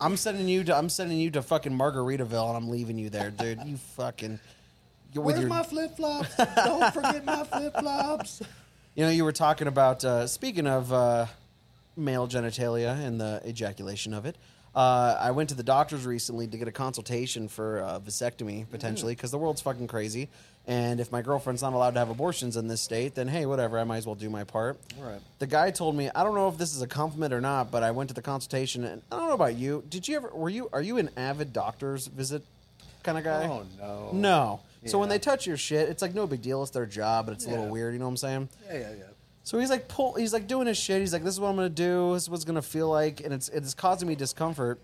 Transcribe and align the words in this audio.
I'm 0.00 0.16
sending 0.16 0.48
you 0.48 0.64
to 0.64 0.76
I'm 0.76 0.88
sending 0.88 1.18
you 1.18 1.30
to 1.32 1.42
fucking 1.42 1.72
Margaritaville, 1.72 2.48
and 2.48 2.56
I'm 2.56 2.68
leaving 2.68 2.98
you 2.98 3.08
there, 3.08 3.30
dude. 3.30 3.60
You 3.64 3.76
fucking. 3.96 4.38
you- 5.12 5.20
with 5.20 5.36
Where's 5.36 5.40
your- 5.40 5.48
my 5.48 5.62
flip 5.62 5.96
flops? 5.96 6.34
Don't 6.36 6.92
forget 6.92 7.24
my 7.24 7.44
flip 7.44 7.72
flops. 7.78 8.42
You 8.94 9.04
know, 9.04 9.10
you 9.10 9.24
were 9.24 9.32
talking 9.32 9.68
about 9.68 10.04
uh, 10.04 10.26
speaking 10.26 10.66
of 10.66 10.92
uh, 10.92 11.26
male 11.96 12.26
genitalia 12.26 12.98
and 13.06 13.20
the 13.20 13.40
ejaculation 13.46 14.12
of 14.12 14.26
it. 14.26 14.36
Uh, 14.76 15.16
I 15.18 15.30
went 15.30 15.48
to 15.48 15.54
the 15.54 15.62
doctors 15.62 16.04
recently 16.04 16.46
to 16.46 16.58
get 16.58 16.68
a 16.68 16.72
consultation 16.72 17.48
for 17.48 17.80
uh, 17.80 17.98
vasectomy 17.98 18.68
potentially 18.70 19.14
because 19.14 19.30
the 19.30 19.38
world's 19.38 19.62
fucking 19.62 19.86
crazy. 19.86 20.28
And 20.66 21.00
if 21.00 21.10
my 21.10 21.22
girlfriend's 21.22 21.62
not 21.62 21.72
allowed 21.72 21.92
to 21.92 21.98
have 22.00 22.10
abortions 22.10 22.58
in 22.58 22.68
this 22.68 22.82
state, 22.82 23.14
then 23.14 23.26
hey, 23.26 23.46
whatever, 23.46 23.78
I 23.78 23.84
might 23.84 23.96
as 23.98 24.06
well 24.06 24.16
do 24.16 24.28
my 24.28 24.44
part. 24.44 24.78
Right. 25.00 25.20
The 25.38 25.46
guy 25.46 25.70
told 25.70 25.96
me, 25.96 26.10
I 26.14 26.22
don't 26.24 26.34
know 26.34 26.48
if 26.48 26.58
this 26.58 26.74
is 26.76 26.82
a 26.82 26.86
compliment 26.86 27.32
or 27.32 27.40
not, 27.40 27.70
but 27.70 27.82
I 27.82 27.92
went 27.92 28.08
to 28.10 28.14
the 28.14 28.20
consultation, 28.20 28.84
and 28.84 29.00
I 29.10 29.16
don't 29.16 29.28
know 29.28 29.34
about 29.34 29.54
you. 29.54 29.82
Did 29.88 30.06
you 30.08 30.16
ever? 30.16 30.28
Were 30.28 30.50
you? 30.50 30.68
Are 30.74 30.82
you 30.82 30.98
an 30.98 31.08
avid 31.16 31.54
doctor's 31.54 32.08
visit 32.08 32.42
kind 33.02 33.16
of 33.16 33.24
guy? 33.24 33.46
Oh 33.46 33.64
no. 33.78 34.10
No. 34.12 34.60
So 34.84 34.98
when 34.98 35.08
Yeah. 35.08 35.14
they 35.14 35.18
touch 35.20 35.46
your 35.46 35.56
shit, 35.56 35.88
it's 35.88 36.02
like 36.02 36.14
no 36.14 36.26
big 36.26 36.42
deal. 36.42 36.62
It's 36.62 36.70
their 36.72 36.84
job, 36.84 37.26
but 37.26 37.32
it's 37.32 37.46
a 37.46 37.50
little 37.50 37.64
Yeah. 37.66 37.70
weird. 37.70 37.92
You 37.94 37.98
know 38.00 38.04
what 38.06 38.10
I'm 38.10 38.16
saying? 38.18 38.48
Yeah, 38.66 38.74
yeah, 38.78 38.90
yeah. 38.98 39.04
So 39.46 39.60
he's 39.60 39.70
like 39.70 39.86
pull. 39.86 40.14
He's 40.14 40.32
like 40.32 40.48
doing 40.48 40.66
his 40.66 40.76
shit. 40.76 41.00
He's 41.00 41.12
like, 41.12 41.22
"This 41.22 41.34
is 41.34 41.38
what 41.38 41.50
I'm 41.50 41.54
gonna 41.54 41.68
do. 41.68 42.14
This 42.14 42.24
is 42.24 42.30
what's 42.30 42.44
gonna 42.44 42.60
feel 42.60 42.88
like," 42.88 43.20
and 43.20 43.32
it's 43.32 43.48
it's 43.50 43.74
causing 43.74 44.08
me 44.08 44.16
discomfort. 44.16 44.80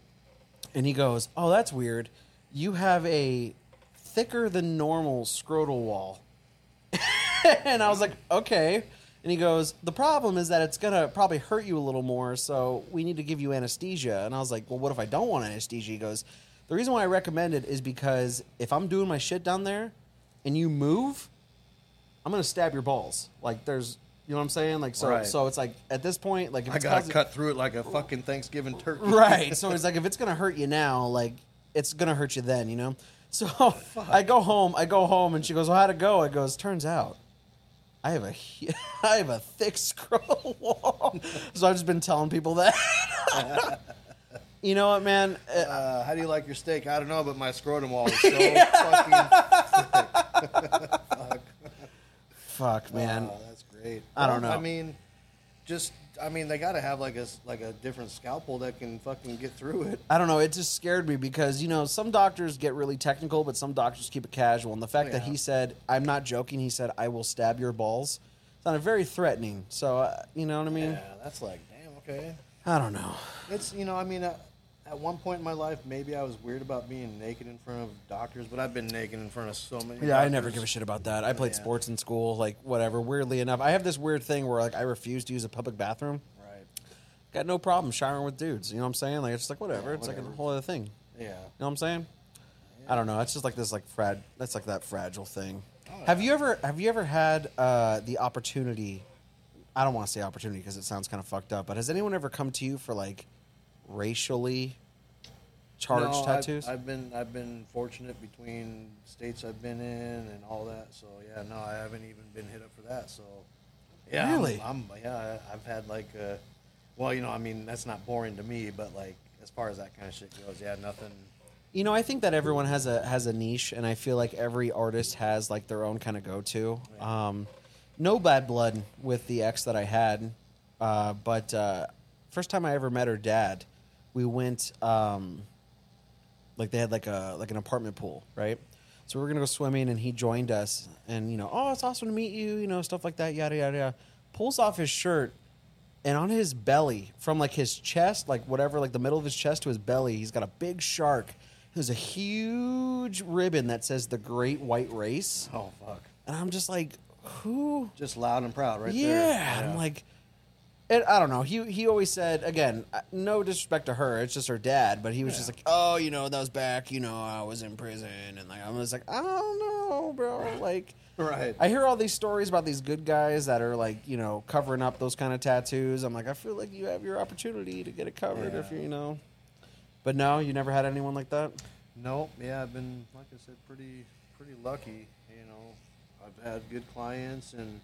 And 0.73 0.87
he 0.87 0.93
goes, 0.93 1.29
"Oh, 1.37 1.51
that's 1.51 1.73
weird. 1.73 2.09
You 2.55 2.75
have 2.75 3.05
a 3.05 3.57
thicker 3.97 4.49
than 4.49 4.77
normal 4.77 5.25
scrotal 5.25 5.83
wall." 5.83 6.21
and 7.65 7.83
I 7.83 7.89
was 7.89 8.01
like, 8.01 8.13
"Okay." 8.31 8.85
And 9.25 9.33
he 9.33 9.37
goes, 9.37 9.75
"The 9.83 9.91
problem 9.91 10.39
is 10.39 10.47
that 10.47 10.63
it's 10.63 10.79
gonna 10.79 11.09
probably 11.09 11.39
hurt 11.39 11.65
you 11.65 11.77
a 11.77 11.81
little 11.81 12.03
more, 12.03 12.37
so 12.37 12.85
we 12.93 13.03
need 13.03 13.17
to 13.17 13.25
give 13.25 13.41
you 13.41 13.53
anesthesia." 13.53 14.25
And 14.25 14.33
I 14.33 14.39
was 14.39 14.53
like, 14.53 14.71
"Well, 14.71 14.79
what 14.79 14.93
if 14.93 15.01
I 15.01 15.07
don't 15.07 15.27
want 15.27 15.45
anesthesia?" 15.45 15.91
He 15.91 15.99
goes, 15.99 16.25
"The 16.69 16.77
reason 16.77 16.93
why 16.93 17.03
I 17.03 17.07
recommend 17.07 17.53
it 17.53 17.65
is 17.65 17.81
because 17.81 18.45
if 18.61 18.73
I'm 18.73 18.87
doing 18.87 19.09
my 19.09 19.19
shit 19.19 19.43
down 19.43 19.65
there, 19.65 19.91
and 20.45 20.57
you 20.57 20.69
move, 20.69 21.29
I'm 22.25 22.31
gonna 22.31 22.45
stab 22.45 22.73
your 22.75 22.83
balls. 22.83 23.29
Like 23.43 23.65
there's, 23.65 23.99
you 24.33 24.37
know 24.37 24.39
what 24.39 24.45
I'm 24.45 24.49
saying? 24.49 24.81
Like 24.81 24.95
so, 24.95 25.11
Right. 25.11 25.27
so 25.27 25.47
it's 25.47 25.59
like 25.59 25.75
at 25.91 26.03
this 26.03 26.17
point, 26.17 26.55
like 26.55 26.67
if 26.67 26.73
I 26.73 26.79
gotta 26.79 27.01
causing- 27.01 27.13
cut 27.13 27.35
through 27.35 27.51
it 27.51 27.57
like 27.59 27.75
a 27.75 27.85
fucking 27.85 28.23
Thanksgiving 28.23 28.79
turkey. 28.79 29.05
right. 29.05 29.55
So 29.55 29.71
it's 29.73 29.85
like 29.89 29.97
if 29.97 30.07
it's 30.07 30.17
gonna 30.17 30.35
hurt 30.35 30.57
you 30.57 30.67
now, 30.67 31.05
like 31.05 31.35
it's 31.75 31.93
gonna 31.93 32.15
hurt 32.15 32.35
you 32.35 32.41
then, 32.41 32.71
you 32.71 32.77
know. 32.77 32.97
So 33.29 33.47
I 34.09 34.23
go 34.23 34.41
home. 34.41 34.73
I 34.75 34.87
go 34.87 35.05
home, 35.07 35.35
and 35.35 35.45
she 35.45 35.53
goes, 35.53 35.69
"Well, 35.69 35.77
how'd 35.77 35.91
it 35.91 35.99
go?" 35.99 36.23
I 36.23 36.29
goes, 36.29 36.57
"Turns 36.57 36.87
out." 36.87 37.19
I 38.03 38.13
have 38.13 38.25
a 38.25 38.35
I 39.03 39.17
have 39.19 39.29
a 39.29 39.41
thick 39.41 39.77
scroll 39.77 40.57
wall, 40.61 41.21
so 41.53 41.67
I've 41.67 41.75
just 41.75 41.85
been 41.85 42.01
telling 42.01 42.31
people 42.31 42.55
that. 42.55 42.75
you 44.63 44.75
know 44.75 44.89
what, 44.89 45.03
man? 45.03 45.37
Uh, 45.55 45.59
Uh, 45.59 46.05
how 46.05 46.15
do 46.15 46.23
you 46.23 46.27
like 46.27 46.47
your 46.47 46.55
steak? 46.55 46.87
I 46.87 46.99
don't 46.99 47.09
know, 47.09 47.23
but 47.23 47.37
my 47.37 47.51
scrotum 47.53 47.91
wall 47.91 48.07
is 48.09 48.19
so 48.19 48.31
fucking. 48.31 49.13
thick. 50.01 51.41
Fuck, 52.47 52.93
man. 52.95 53.29
Oh, 53.31 53.39
I 54.17 54.27
don't 54.27 54.43
know. 54.43 54.51
I 54.51 54.59
mean, 54.59 54.97
just 55.65 55.93
I 56.23 56.29
mean, 56.29 56.49
they 56.49 56.59
got 56.59 56.73
to 56.73 56.81
have 56.81 57.01
like 57.01 57.17
a 57.17 57.27
like 57.47 57.61
a 57.61 57.73
different 57.73 58.11
scalpel 58.11 58.59
that 58.59 58.79
can 58.79 58.99
fucking 59.01 59.37
get 59.37 59.53
through 59.55 59.83
it. 59.85 60.01
I 60.11 60.19
don't 60.19 60.29
know. 60.29 60.39
It 60.39 60.53
just 60.53 60.75
scared 60.75 61.09
me 61.09 61.17
because 61.17 61.63
you 61.63 61.69
know 61.69 61.85
some 61.87 62.11
doctors 62.11 62.59
get 62.59 62.75
really 62.75 62.97
technical, 62.97 63.45
but 63.45 63.57
some 63.57 63.73
doctors 63.73 64.11
keep 64.11 64.25
it 64.25 64.31
casual. 64.31 64.73
And 64.73 64.83
the 64.83 64.89
fact 64.89 65.13
that 65.13 65.23
Yeah. 65.23 65.31
he 65.31 65.37
said, 65.37 65.77
"I'm 65.89 66.05
not 66.05 66.25
joking," 66.25 66.61
he 66.61 66.71
said, 66.71 66.91
"I 66.99 67.09
will 67.09 67.25
stab 67.25 67.59
your 67.61 67.73
balls," 67.73 68.21
sounded 68.65 68.83
very 68.83 69.05
threatening. 69.05 69.65
So 69.69 69.99
uh, 69.99 70.23
you 70.35 70.47
know 70.47 70.59
what 70.59 70.67
I 70.69 70.71
mean? 70.71 70.93
Yeah, 70.93 71.01
that's 71.25 71.41
like 71.43 71.61
damn. 71.71 71.97
Okay, 72.17 72.35
I 72.67 72.79
don't 72.79 72.93
know. 72.93 73.15
it's 73.51 73.73
you 73.73 73.85
know 73.85 73.97
I 73.97 74.05
mean. 74.05 74.25
Uh, 74.25 74.35
at 74.93 74.99
one 74.99 75.17
point 75.17 75.39
in 75.39 75.45
my 75.45 75.55
life, 75.55 75.79
maybe 75.87 76.15
I 76.15 76.23
was 76.23 76.37
weird 76.43 76.61
about 76.61 76.87
being 76.87 77.19
naked 77.19 77.47
in 77.47 77.57
front 77.65 77.81
of 77.85 77.89
doctors, 78.11 78.47
but 78.47 78.59
I've 78.59 78.75
been 78.75 78.89
naked 78.89 79.19
in 79.19 79.31
front 79.31 79.49
of 79.49 79.57
so 79.57 79.81
many. 79.81 80.07
Yeah, 80.07 80.21
I 80.21 80.29
never 80.29 80.51
give 80.51 80.63
a 80.63 80.67
shit 80.67 80.83
about 80.83 81.05
that. 81.05 81.25
I 81.25 81.33
played 81.33 81.53
Yeah. 81.53 81.61
sports 81.63 81.89
in 81.89 81.97
school, 81.97 82.37
like 82.37 82.59
whatever. 82.63 83.01
Weirdly 83.01 83.41
enough, 83.41 83.63
I 83.63 83.71
have 83.71 83.85
this 83.85 83.97
weird 83.97 84.23
thing 84.23 84.47
where 84.47 84.61
like 84.61 84.75
I 84.75 84.83
refuse 84.83 85.25
to 85.25 85.33
use 85.33 85.45
a 85.45 85.49
public 85.49 85.79
bathroom. 85.79 86.21
Right. 86.39 86.67
Got 87.33 87.47
no 87.47 87.57
problem 87.59 87.91
showering 87.91 88.25
with 88.25 88.37
dudes. 88.37 88.71
You 88.71 88.77
know 88.77 88.83
what 88.83 88.89
I'm 88.89 88.95
saying? 88.95 89.23
Like 89.23 89.33
it's 89.33 89.45
just 89.45 89.51
like 89.51 89.63
whatever. 89.63 89.91
Yeah, 89.91 89.97
it's 89.97 90.09
like 90.09 90.19
a 90.19 90.23
whole 90.23 90.51
other 90.51 90.61
thing. 90.61 90.91
Yeah. 91.19 91.29
You 91.29 91.33
know 91.33 91.39
what 91.59 91.69
I'm 91.69 91.77
saying? 91.79 92.07
I 92.87 92.95
don't 92.95 93.07
know. 93.07 93.19
It's 93.21 93.33
just 93.33 93.45
like 93.47 93.55
this 93.55 93.73
like 93.73 93.89
frag. 93.89 94.19
That's 94.37 94.55
like 94.55 94.67
that 94.67 94.85
fragile 94.85 95.25
thing. 95.25 95.63
Oh, 95.91 96.05
Have 96.05 96.21
you 96.21 96.35
ever 96.35 96.59
have 96.63 96.79
you 96.81 96.91
ever 96.91 97.05
had 97.05 97.51
uh, 97.57 98.01
the 98.01 98.19
opportunity? 98.19 99.03
I 99.75 99.85
don't 99.85 99.95
want 99.95 100.07
to 100.07 100.13
say 100.13 100.21
opportunity 100.21 100.61
because 100.61 100.77
it 100.77 100.85
sounds 100.85 101.09
kind 101.09 101.19
of 101.19 101.27
fucked 101.27 101.55
up. 101.55 101.65
But 101.67 101.79
has 101.79 101.89
anyone 101.89 102.13
ever 102.13 102.29
come 102.29 102.51
to 102.51 102.67
you 102.67 102.77
for 102.77 102.93
like 102.93 103.25
racially 103.89 104.77
charged 105.83 106.05
No, 106.13 106.19
I've- 106.21 106.27
tattoos? 106.27 106.69
I've, 106.69 106.87
been 106.87 107.11
I've 107.15 107.33
been 107.33 107.67
fortunate 107.73 108.17
between 108.21 108.91
states 109.05 109.45
I've 109.45 109.61
been 109.61 109.81
in 109.81 110.29
and 110.33 110.43
all 110.49 110.65
that. 110.67 110.87
So 110.93 111.07
yeah, 111.29 111.43
no, 111.49 111.57
I 111.57 111.75
haven't 111.75 112.05
even 112.05 112.25
been 112.35 112.49
hit 112.49 112.63
up 112.63 112.71
for 112.77 112.83
that. 112.89 113.11
So 113.11 113.23
yeah, 114.13 114.25
I'm- 114.27 114.33
Really? 114.33 114.61
I'm, 114.65 114.85
yeah, 115.03 115.17
I- 115.51 115.53
I've 115.55 115.65
had 115.67 115.89
like 115.89 116.09
uh 116.19 116.35
well, 116.97 117.13
you 117.13 117.21
know, 117.23 117.31
I 117.31 117.39
mean 117.39 117.67
that's 117.67 117.87
not 117.87 118.05
boring 118.07 118.37
to 118.37 118.43
me, 118.43 118.71
but 118.71 118.95
like 118.95 119.17
as 119.43 119.51
far 119.51 119.69
as 119.71 119.79
that 119.79 119.97
kind 119.97 120.09
of 120.09 120.15
shit 120.15 120.31
goes, 120.47 120.61
yeah, 120.61 120.77
nothing. 120.81 121.11
You 121.73 121.85
know, 121.85 121.95
I 121.95 122.03
think 122.03 122.23
that 122.23 122.35
everyone 122.35 122.67
has 122.67 122.87
a 122.87 123.05
has 123.05 123.27
a 123.27 123.33
niche, 123.33 123.73
and 123.73 123.87
I 123.87 123.95
feel 123.95 124.17
like 124.17 124.35
every 124.35 124.71
artist 124.71 125.15
has 125.15 125.49
like 125.51 125.67
their 125.69 125.85
own 125.85 125.99
kind 125.99 126.17
of 126.19 126.23
go 126.25 126.43
to. 126.43 126.81
Um, 127.01 127.47
no 127.99 128.19
bad 128.19 128.47
blood 128.47 128.83
with 129.03 129.27
the 129.27 129.43
ex 129.43 129.65
that 129.65 129.75
I 129.75 129.85
had, 129.85 130.33
uh, 130.81 131.15
but 131.15 131.53
uh, 131.55 131.87
first 132.31 132.51
time 132.51 132.65
I 132.67 132.75
ever 132.75 132.91
met 132.91 133.09
her 133.09 133.17
dad, 133.17 133.65
we 134.13 134.25
went 134.27 134.73
um, 134.83 135.43
like 136.57 136.71
they 136.71 136.79
had 136.79 136.91
like 136.93 137.07
a 137.07 137.37
like 137.39 137.51
an 137.51 137.57
apartment 137.57 137.97
pool, 137.97 138.25
right? 138.37 138.59
So 139.07 139.19
we 139.19 139.25
are 139.25 139.29
gonna 139.29 139.41
go 139.41 139.47
swimming, 139.47 139.89
and 139.89 139.99
he 139.99 140.13
joined 140.13 140.51
us, 140.51 140.89
and 141.09 141.31
you 141.31 141.37
know, 141.37 141.51
oh, 141.53 141.73
it's 141.73 141.83
awesome 141.83 142.09
to 142.09 142.15
meet 142.15 142.33
you, 142.33 142.57
you 142.57 142.67
know, 142.67 142.83
stuff 142.83 143.05
like 143.05 143.17
that, 143.17 143.35
yada 143.35 143.57
yada 143.57 143.77
yada. 143.77 143.95
Pulls 144.33 144.59
off 144.59 144.77
his 144.77 144.89
shirt, 144.89 145.35
and 146.05 146.17
on 146.17 146.29
his 146.31 146.55
belly, 146.55 147.13
from 147.19 147.39
like 147.39 147.53
his 147.53 147.75
chest, 147.75 148.29
like 148.29 148.47
whatever, 148.49 148.81
like 148.81 148.93
the 148.93 148.99
middle 148.99 149.19
of 149.19 149.25
his 149.25 149.35
chest 149.35 149.63
to 149.65 149.69
his 149.69 149.79
belly, 149.79 150.17
he's 150.17 150.31
got 150.31 150.43
a 150.43 150.47
big 150.47 150.81
shark. 150.81 151.35
There's 151.75 151.91
a 151.91 151.95
huge 151.95 153.23
ribbon 153.27 153.67
that 153.69 153.85
says 153.85 154.07
the 154.07 154.19
Great 154.19 154.61
White 154.61 154.93
Race, 154.93 155.49
Oh 155.53 155.71
fuck, 155.85 156.03
and 156.27 156.37
I'm 156.37 156.51
just 156.51 156.69
like, 156.69 156.91
who? 157.23 157.91
just 157.97 158.17
loud 158.17 158.43
and 158.45 158.55
proud, 158.55 158.81
right 158.81 158.93
there? 158.93 159.01
yeah, 159.03 159.61
there. 159.61 159.71
I'm 159.71 159.77
like, 159.77 160.05
it, 160.93 161.05
I 161.09 161.19
don't 161.19 161.31
know. 161.31 161.43
He 161.43 161.65
he 161.71 161.89
always 161.89 162.11
said 162.11 162.45
again, 162.45 162.85
uh, 162.93 163.01
no 163.11 163.43
disrespect 163.43 163.87
to 163.87 163.95
her, 163.95 164.19
it's 164.19 164.35
just 164.35 164.49
her 164.49 164.59
dad, 164.59 165.03
but 165.03 165.15
he 165.15 165.25
was 165.25 165.37
just 165.37 165.49
like, 165.49 165.63
oh, 165.67 165.97
you 165.97 166.11
know, 166.11 166.29
that 166.29 166.39
was 166.39 166.51
back, 166.51 166.91
you 166.91 167.01
know, 167.01 167.23
I 167.23 167.43
was 167.43 167.63
in 167.63 167.77
prison, 167.77 168.09
and 168.39 168.49
like 168.49 168.65
I 168.65 168.71
was 168.71 168.93
like, 168.93 169.03
I 169.09 169.21
don't 169.23 169.59
know, 169.59 170.13
bro, 170.15 170.59
like. 170.61 170.95
right. 171.19 171.55
I 171.61 171.69
hear 171.69 171.85
all 171.85 171.95
these 171.97 172.15
stories 172.15 172.49
about 172.49 172.65
these 172.65 172.81
good 172.81 173.05
guys 173.05 173.45
that 173.45 173.61
are 173.61 173.77
like, 173.77 174.09
you 174.09 174.17
know, 174.17 174.43
covering 174.47 174.81
up 174.81 174.99
those 174.99 175.15
kind 175.15 175.35
of 175.35 175.41
tattoos. 175.41 176.05
I'm 176.05 176.15
like, 176.15 176.27
I 176.27 176.33
feel 176.33 176.57
like 176.57 176.73
you 176.73 176.87
have 176.87 177.05
your 177.05 177.21
opportunity 177.21 177.85
to 177.85 177.91
get 177.91 178.09
it 178.09 178.17
covered 178.17 178.55
if 178.55 178.73
you, 178.73 178.79
you 178.79 178.89
know. 178.89 179.19
But 180.05 180.17
no, 180.17 180.39
you 180.39 180.55
never 180.55 180.73
had 180.73 180.87
anyone 180.87 181.15
like 181.15 181.29
that. 181.29 181.53
Nope. 182.03 182.31
Yeah, 182.41 182.63
I've 182.63 182.73
been, 182.73 183.05
like 183.15 183.27
I 183.33 183.37
said, 183.45 183.57
pretty 183.69 184.07
pretty 184.39 184.55
lucky. 184.65 185.07
You 185.31 185.47
know, 185.47 186.27
I've 186.27 186.53
had 186.53 186.63
good 186.71 186.83
clients, 186.95 187.53
and 187.53 187.81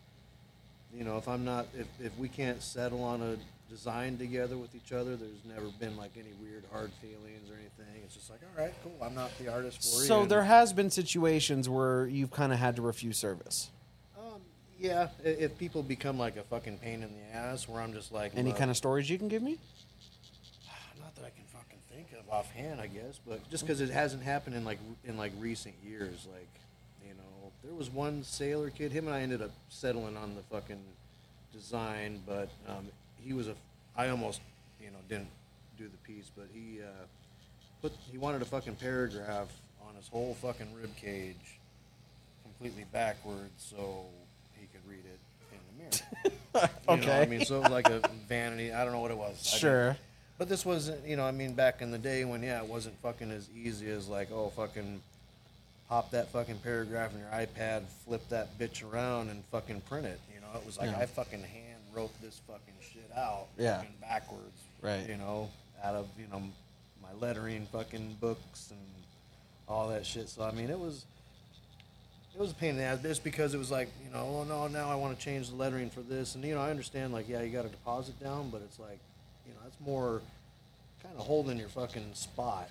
you 0.95 1.05
know, 1.05 1.17
if 1.19 1.29
I'm 1.29 1.45
not, 1.45 1.67
if 1.77 1.87
if 2.01 2.17
we 2.19 2.29
can't 2.29 2.63
settle 2.63 3.03
on 3.05 3.21
a 3.23 3.37
design 3.71 4.17
together 4.17 4.57
with 4.57 4.75
each 4.75 4.93
other, 4.93 5.15
there's 5.17 5.45
never 5.47 5.67
been 5.79 5.97
like 5.97 6.13
any 6.17 6.33
weird 6.41 6.65
hard 6.73 6.91
feelings 7.03 7.51
or 7.51 7.55
anything. 7.55 8.03
It's 8.05 8.15
just 8.15 8.31
like, 8.31 8.41
all 8.43 8.63
right, 8.65 8.73
cool. 8.83 8.97
I'm 9.03 9.15
not 9.15 9.31
the 9.39 9.49
artist 9.49 9.83
for 9.83 10.01
you. 10.01 10.07
So 10.07 10.25
there 10.25 10.45
has 10.45 10.73
been 10.73 10.91
situations 10.91 11.69
where 11.69 12.07
you've 12.07 12.31
kind 12.31 12.53
of 12.53 12.59
had 12.59 12.77
to 12.77 12.83
refuse 12.83 13.19
service. 13.19 13.71
um, 14.19 14.41
yeah, 14.79 15.09
i- 15.25 15.29
if 15.29 15.59
people 15.59 15.83
become 15.83 16.19
like 16.19 16.37
a 16.39 16.43
fucking 16.45 16.79
pain 16.79 17.03
in 17.03 17.13
the 17.13 17.37
ass, 17.37 17.69
where 17.69 17.83
I'm 17.83 17.93
just 17.93 18.11
like, 18.11 18.33
Any 18.35 18.51
look, 18.51 18.59
kind 18.59 18.71
of 18.71 18.77
stories 18.77 19.11
you 19.11 19.19
can 19.19 19.29
give 19.29 19.43
me? 19.43 19.59
not 21.01 21.15
that 21.17 21.25
I 21.27 21.31
can 21.31 21.45
fucking 21.53 21.79
think 21.93 22.09
of 22.19 22.27
offhand, 22.33 22.81
I 22.81 22.87
guess, 22.87 23.21
but 23.27 23.47
just 23.51 23.65
because 23.65 23.81
it 23.83 23.91
hasn't 23.91 24.23
happened 24.23 24.57
in 24.57 24.65
like 24.65 24.79
in 25.05 25.17
like 25.19 25.33
recent 25.39 25.75
years, 25.85 26.27
like 26.33 26.49
there 27.65 27.75
was 27.75 27.91
one 27.91 28.23
sailor 28.23 28.71
kid. 28.71 28.93
Him 28.93 29.07
and 29.07 29.15
I 29.15 29.21
ended 29.21 29.43
up 29.43 29.51
settling 29.69 30.17
on 30.17 30.35
the 30.35 30.43
fucking 30.55 30.81
design, 31.53 32.23
but 32.27 32.49
um, 32.69 32.87
he 33.23 33.33
was 33.33 33.49
a. 33.49 33.55
I 33.97 34.09
almost 34.11 34.41
you 34.81 34.89
know 34.91 34.99
didn't 35.09 35.29
do 35.77 35.85
the 35.89 35.97
piece, 36.13 36.31
but 36.37 36.47
he 36.53 36.81
uh, 36.83 36.87
put 37.83 37.93
he 38.11 38.19
wanted 38.19 38.43
a 38.43 38.47
fucking 38.47 38.77
paragraph 38.77 39.49
on 39.89 39.95
his 39.97 40.09
whole 40.09 40.35
fucking 40.41 40.69
rib 40.81 40.95
cage, 40.97 41.59
completely 42.45 42.85
backwards, 42.93 43.51
so 43.57 44.05
he 44.55 44.67
could 44.67 44.89
read 44.89 45.05
it 45.05 45.19
in 45.53 45.59
the 45.69 45.83
mirror. 45.83 46.31
You 46.89 46.97
know, 46.97 47.03
Okay. 47.03 47.23
I 47.23 47.27
mean, 47.27 47.45
so 47.45 47.57
it 47.59 47.63
was 47.65 47.71
like 47.71 47.89
a 47.89 48.01
vanity. 48.29 48.73
I 48.73 48.83
don't 48.83 48.93
know 48.93 49.01
what 49.01 49.11
it 49.13 49.17
was. 49.19 49.45
Sure. 49.47 49.97
but 50.39 50.49
this 50.49 50.65
wasn't, 50.65 51.07
you 51.07 51.15
know, 51.17 51.25
I 51.25 51.31
mean, 51.31 51.53
back 51.55 51.83
in 51.83 51.91
the 51.91 51.99
day 51.99 52.25
when, 52.25 52.43
yeah, 52.43 52.61
it 52.63 52.67
wasn't 52.67 52.99
fucking 53.01 53.31
as 53.31 53.49
easy 53.55 53.89
as 53.91 54.09
like, 54.09 54.31
oh, 54.33 54.51
fucking 54.57 55.01
pop 55.89 56.11
that 56.11 56.29
fucking 56.31 56.59
paragraph 56.59 57.13
in 57.15 57.21
your 57.21 57.29
iPad, 57.31 57.83
flip 58.05 58.27
that 58.29 58.59
bitch 58.59 58.83
around, 58.91 59.31
and 59.31 59.43
fucking 59.47 59.81
print 59.83 60.07
it. 60.07 60.21
You 60.35 60.41
know, 60.41 60.49
it 60.59 60.65
was 60.67 60.79
like 60.79 60.91
Yeah. 60.91 60.99
I 60.99 61.07
fucking 61.07 61.43
hand 61.43 61.81
wrote 61.93 62.11
this 62.21 62.41
fucking 62.47 62.75
shit 62.81 63.11
out, 63.17 63.47
Yeah. 63.57 63.79
fucking 63.79 63.95
backwards, 64.01 64.61
Right. 64.83 65.09
You 65.09 65.17
know, 65.17 65.51
out 65.83 65.95
of 65.95 66.09
you 66.19 66.27
know 66.29 66.43
my 67.03 67.13
lettering 67.21 67.67
fucking 67.73 68.17
books 68.21 68.71
and 68.71 68.81
all 69.67 69.89
that 69.89 70.05
shit. 70.07 70.29
So 70.29 70.43
I 70.45 70.51
mean, 70.53 70.71
it 70.71 70.79
was. 70.79 71.05
It 72.35 72.41
was 72.43 72.53
a 72.53 72.55
pain 72.55 72.71
in 72.71 72.77
the 72.77 72.83
ass 72.85 73.01
just 73.03 73.25
because 73.25 73.53
it 73.53 73.59
was 73.59 73.71
like, 73.73 73.89
you 74.05 74.13
know, 74.13 74.21
oh 74.21 74.45
no, 74.45 74.69
now 74.69 74.89
I 74.89 74.95
want 74.95 75.19
to 75.19 75.25
change 75.25 75.49
the 75.49 75.57
lettering 75.57 75.91
for 75.91 76.03
this. 76.03 76.37
And, 76.37 76.45
you 76.45 76.55
know, 76.55 76.61
I 76.61 76.71
understand, 76.71 77.13
like, 77.13 77.29
yeah, 77.29 77.41
you 77.41 77.51
got 77.51 77.65
a 77.65 77.69
deposit 77.69 78.21
down, 78.23 78.51
but 78.51 78.63
it's 78.63 78.79
like, 78.79 79.01
you 79.45 79.53
know, 79.55 79.59
that's 79.65 79.75
more 79.81 80.21
kind 81.03 81.17
of 81.19 81.27
holding 81.27 81.59
your 81.59 81.69
fucking 81.71 82.15
spot, 82.15 82.71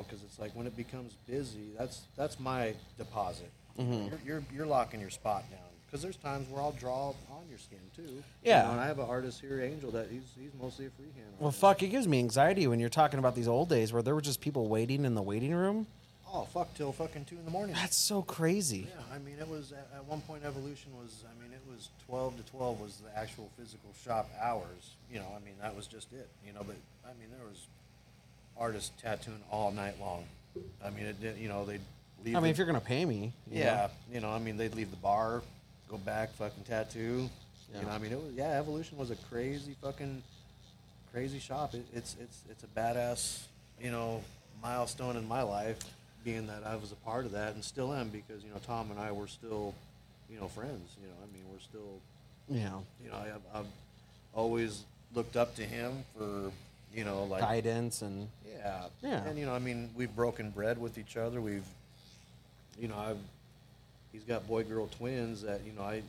because 0.00 0.22
it's 0.22 0.38
like 0.38 0.54
when 0.54 0.66
it 0.66 0.76
becomes 0.76 1.16
busy, 1.28 1.72
that's 1.78 2.02
that's 2.16 2.40
my 2.40 2.74
deposit. 2.96 3.50
Mm-hmm. 3.78 4.08
You're, 4.08 4.20
you're, 4.24 4.42
you're 4.54 4.66
locking 4.66 5.00
your 5.00 5.10
spot 5.10 5.44
down. 5.50 5.60
Because 5.86 6.02
there's 6.02 6.16
times 6.16 6.48
where 6.48 6.62
I'll 6.62 6.72
draw 6.72 7.08
on 7.30 7.44
your 7.50 7.58
skin 7.58 7.78
too. 7.94 8.22
Yeah. 8.42 8.62
You 8.62 8.66
know, 8.66 8.72
and 8.72 8.80
I 8.80 8.86
have 8.86 8.98
an 8.98 9.08
artist 9.08 9.42
here, 9.42 9.60
Angel, 9.60 9.90
that 9.90 10.08
he's 10.10 10.22
he's 10.38 10.52
mostly 10.58 10.86
a 10.86 10.90
freehand. 10.90 11.34
Well, 11.38 11.48
artist. 11.48 11.60
fuck, 11.60 11.82
it 11.82 11.88
gives 11.88 12.08
me 12.08 12.18
anxiety 12.18 12.66
when 12.66 12.80
you're 12.80 12.88
talking 12.88 13.18
about 13.18 13.34
these 13.34 13.48
old 13.48 13.68
days 13.68 13.92
where 13.92 14.02
there 14.02 14.14
were 14.14 14.22
just 14.22 14.40
people 14.40 14.68
waiting 14.68 15.04
in 15.04 15.14
the 15.14 15.20
waiting 15.22 15.54
room. 15.54 15.86
Oh 16.32 16.44
fuck, 16.44 16.72
till 16.74 16.92
fucking 16.92 17.26
two 17.26 17.36
in 17.36 17.44
the 17.44 17.50
morning. 17.50 17.74
That's 17.74 17.96
so 17.96 18.22
crazy. 18.22 18.88
Yeah, 18.88 19.14
I 19.14 19.18
mean, 19.18 19.36
it 19.38 19.46
was 19.46 19.72
at, 19.72 19.86
at 19.94 20.02
one 20.06 20.22
point. 20.22 20.44
Evolution 20.46 20.96
was, 20.96 21.24
I 21.28 21.42
mean, 21.42 21.52
it 21.52 21.60
was 21.70 21.90
twelve 22.06 22.38
to 22.38 22.42
twelve 22.50 22.80
was 22.80 23.02
the 23.04 23.14
actual 23.18 23.50
physical 23.58 23.90
shop 24.02 24.30
hours. 24.40 24.96
You 25.12 25.18
know, 25.18 25.28
I 25.36 25.44
mean, 25.44 25.56
that 25.60 25.76
was 25.76 25.86
just 25.86 26.10
it. 26.14 26.30
You 26.46 26.54
know, 26.54 26.62
but 26.66 26.76
I 27.04 27.12
mean, 27.20 27.28
there 27.36 27.46
was 27.46 27.66
artists 28.58 28.90
tattooing 29.00 29.40
all 29.50 29.70
night 29.70 29.98
long. 30.00 30.24
I 30.84 30.90
mean, 30.90 31.06
it 31.06 31.20
did. 31.20 31.38
You 31.38 31.48
know, 31.48 31.64
they'd 31.64 31.80
leave. 32.24 32.36
I 32.36 32.38
mean, 32.38 32.44
the- 32.44 32.50
if 32.50 32.58
you're 32.58 32.66
gonna 32.66 32.80
pay 32.80 33.04
me, 33.04 33.32
you 33.50 33.60
know. 33.60 33.64
yeah, 33.64 33.88
you 34.12 34.20
know, 34.20 34.30
I 34.30 34.38
mean, 34.38 34.56
they'd 34.56 34.74
leave 34.74 34.90
the 34.90 34.96
bar, 34.98 35.42
go 35.88 35.96
back, 35.98 36.30
fucking 36.34 36.64
tattoo. 36.64 37.28
Yeah. 37.72 37.80
You 37.80 37.86
know, 37.86 37.92
I 37.92 37.98
mean, 37.98 38.12
it 38.12 38.18
was 38.22 38.32
yeah. 38.34 38.58
Evolution 38.58 38.98
was 38.98 39.10
a 39.10 39.16
crazy 39.16 39.74
fucking 39.82 40.22
crazy 41.12 41.38
shop. 41.38 41.74
It, 41.74 41.86
it's 41.94 42.16
it's 42.20 42.40
it's 42.50 42.64
a 42.64 42.66
badass, 42.78 43.42
you 43.80 43.90
know, 43.90 44.22
milestone 44.62 45.16
in 45.16 45.26
my 45.26 45.42
life, 45.42 45.78
being 46.24 46.46
that 46.48 46.64
I 46.66 46.76
was 46.76 46.92
a 46.92 46.96
part 46.96 47.24
of 47.24 47.32
that 47.32 47.54
and 47.54 47.64
still 47.64 47.92
am 47.92 48.08
because 48.10 48.44
you 48.44 48.50
know 48.50 48.60
Tom 48.66 48.90
and 48.90 49.00
I 49.00 49.10
were 49.12 49.26
still, 49.28 49.74
you 50.30 50.38
know, 50.38 50.48
friends. 50.48 50.90
You 51.00 51.08
know, 51.08 51.14
I 51.22 51.32
mean, 51.34 51.44
we're 51.50 51.60
still, 51.60 51.98
Yeah. 52.48 52.78
you 53.02 53.10
know, 53.10 53.16
I, 53.16 53.58
I've 53.58 53.66
always 54.34 54.84
looked 55.14 55.36
up 55.36 55.54
to 55.56 55.62
him 55.64 56.04
for, 56.16 56.50
you 56.94 57.04
know, 57.04 57.24
like 57.24 57.40
Guidance 57.40 58.02
and 58.02 58.28
yeah. 58.46 58.84
Yeah. 59.02 59.24
And 59.24 59.38
you 59.38 59.46
know, 59.46 59.54
I 59.54 59.58
mean, 59.58 59.90
we've 59.96 60.14
broken 60.14 60.50
bread 60.50 60.78
with 60.78 60.98
each 60.98 61.16
other. 61.16 61.40
We've, 61.40 61.64
you 62.78 62.88
know, 62.88 62.96
I've, 62.96 63.18
he's 64.12 64.22
got 64.22 64.46
boy 64.46 64.64
girl 64.64 64.86
twins 64.98 65.42
that 65.42 65.60
you 65.66 65.72
know 65.72 65.82
I, 65.82 66.02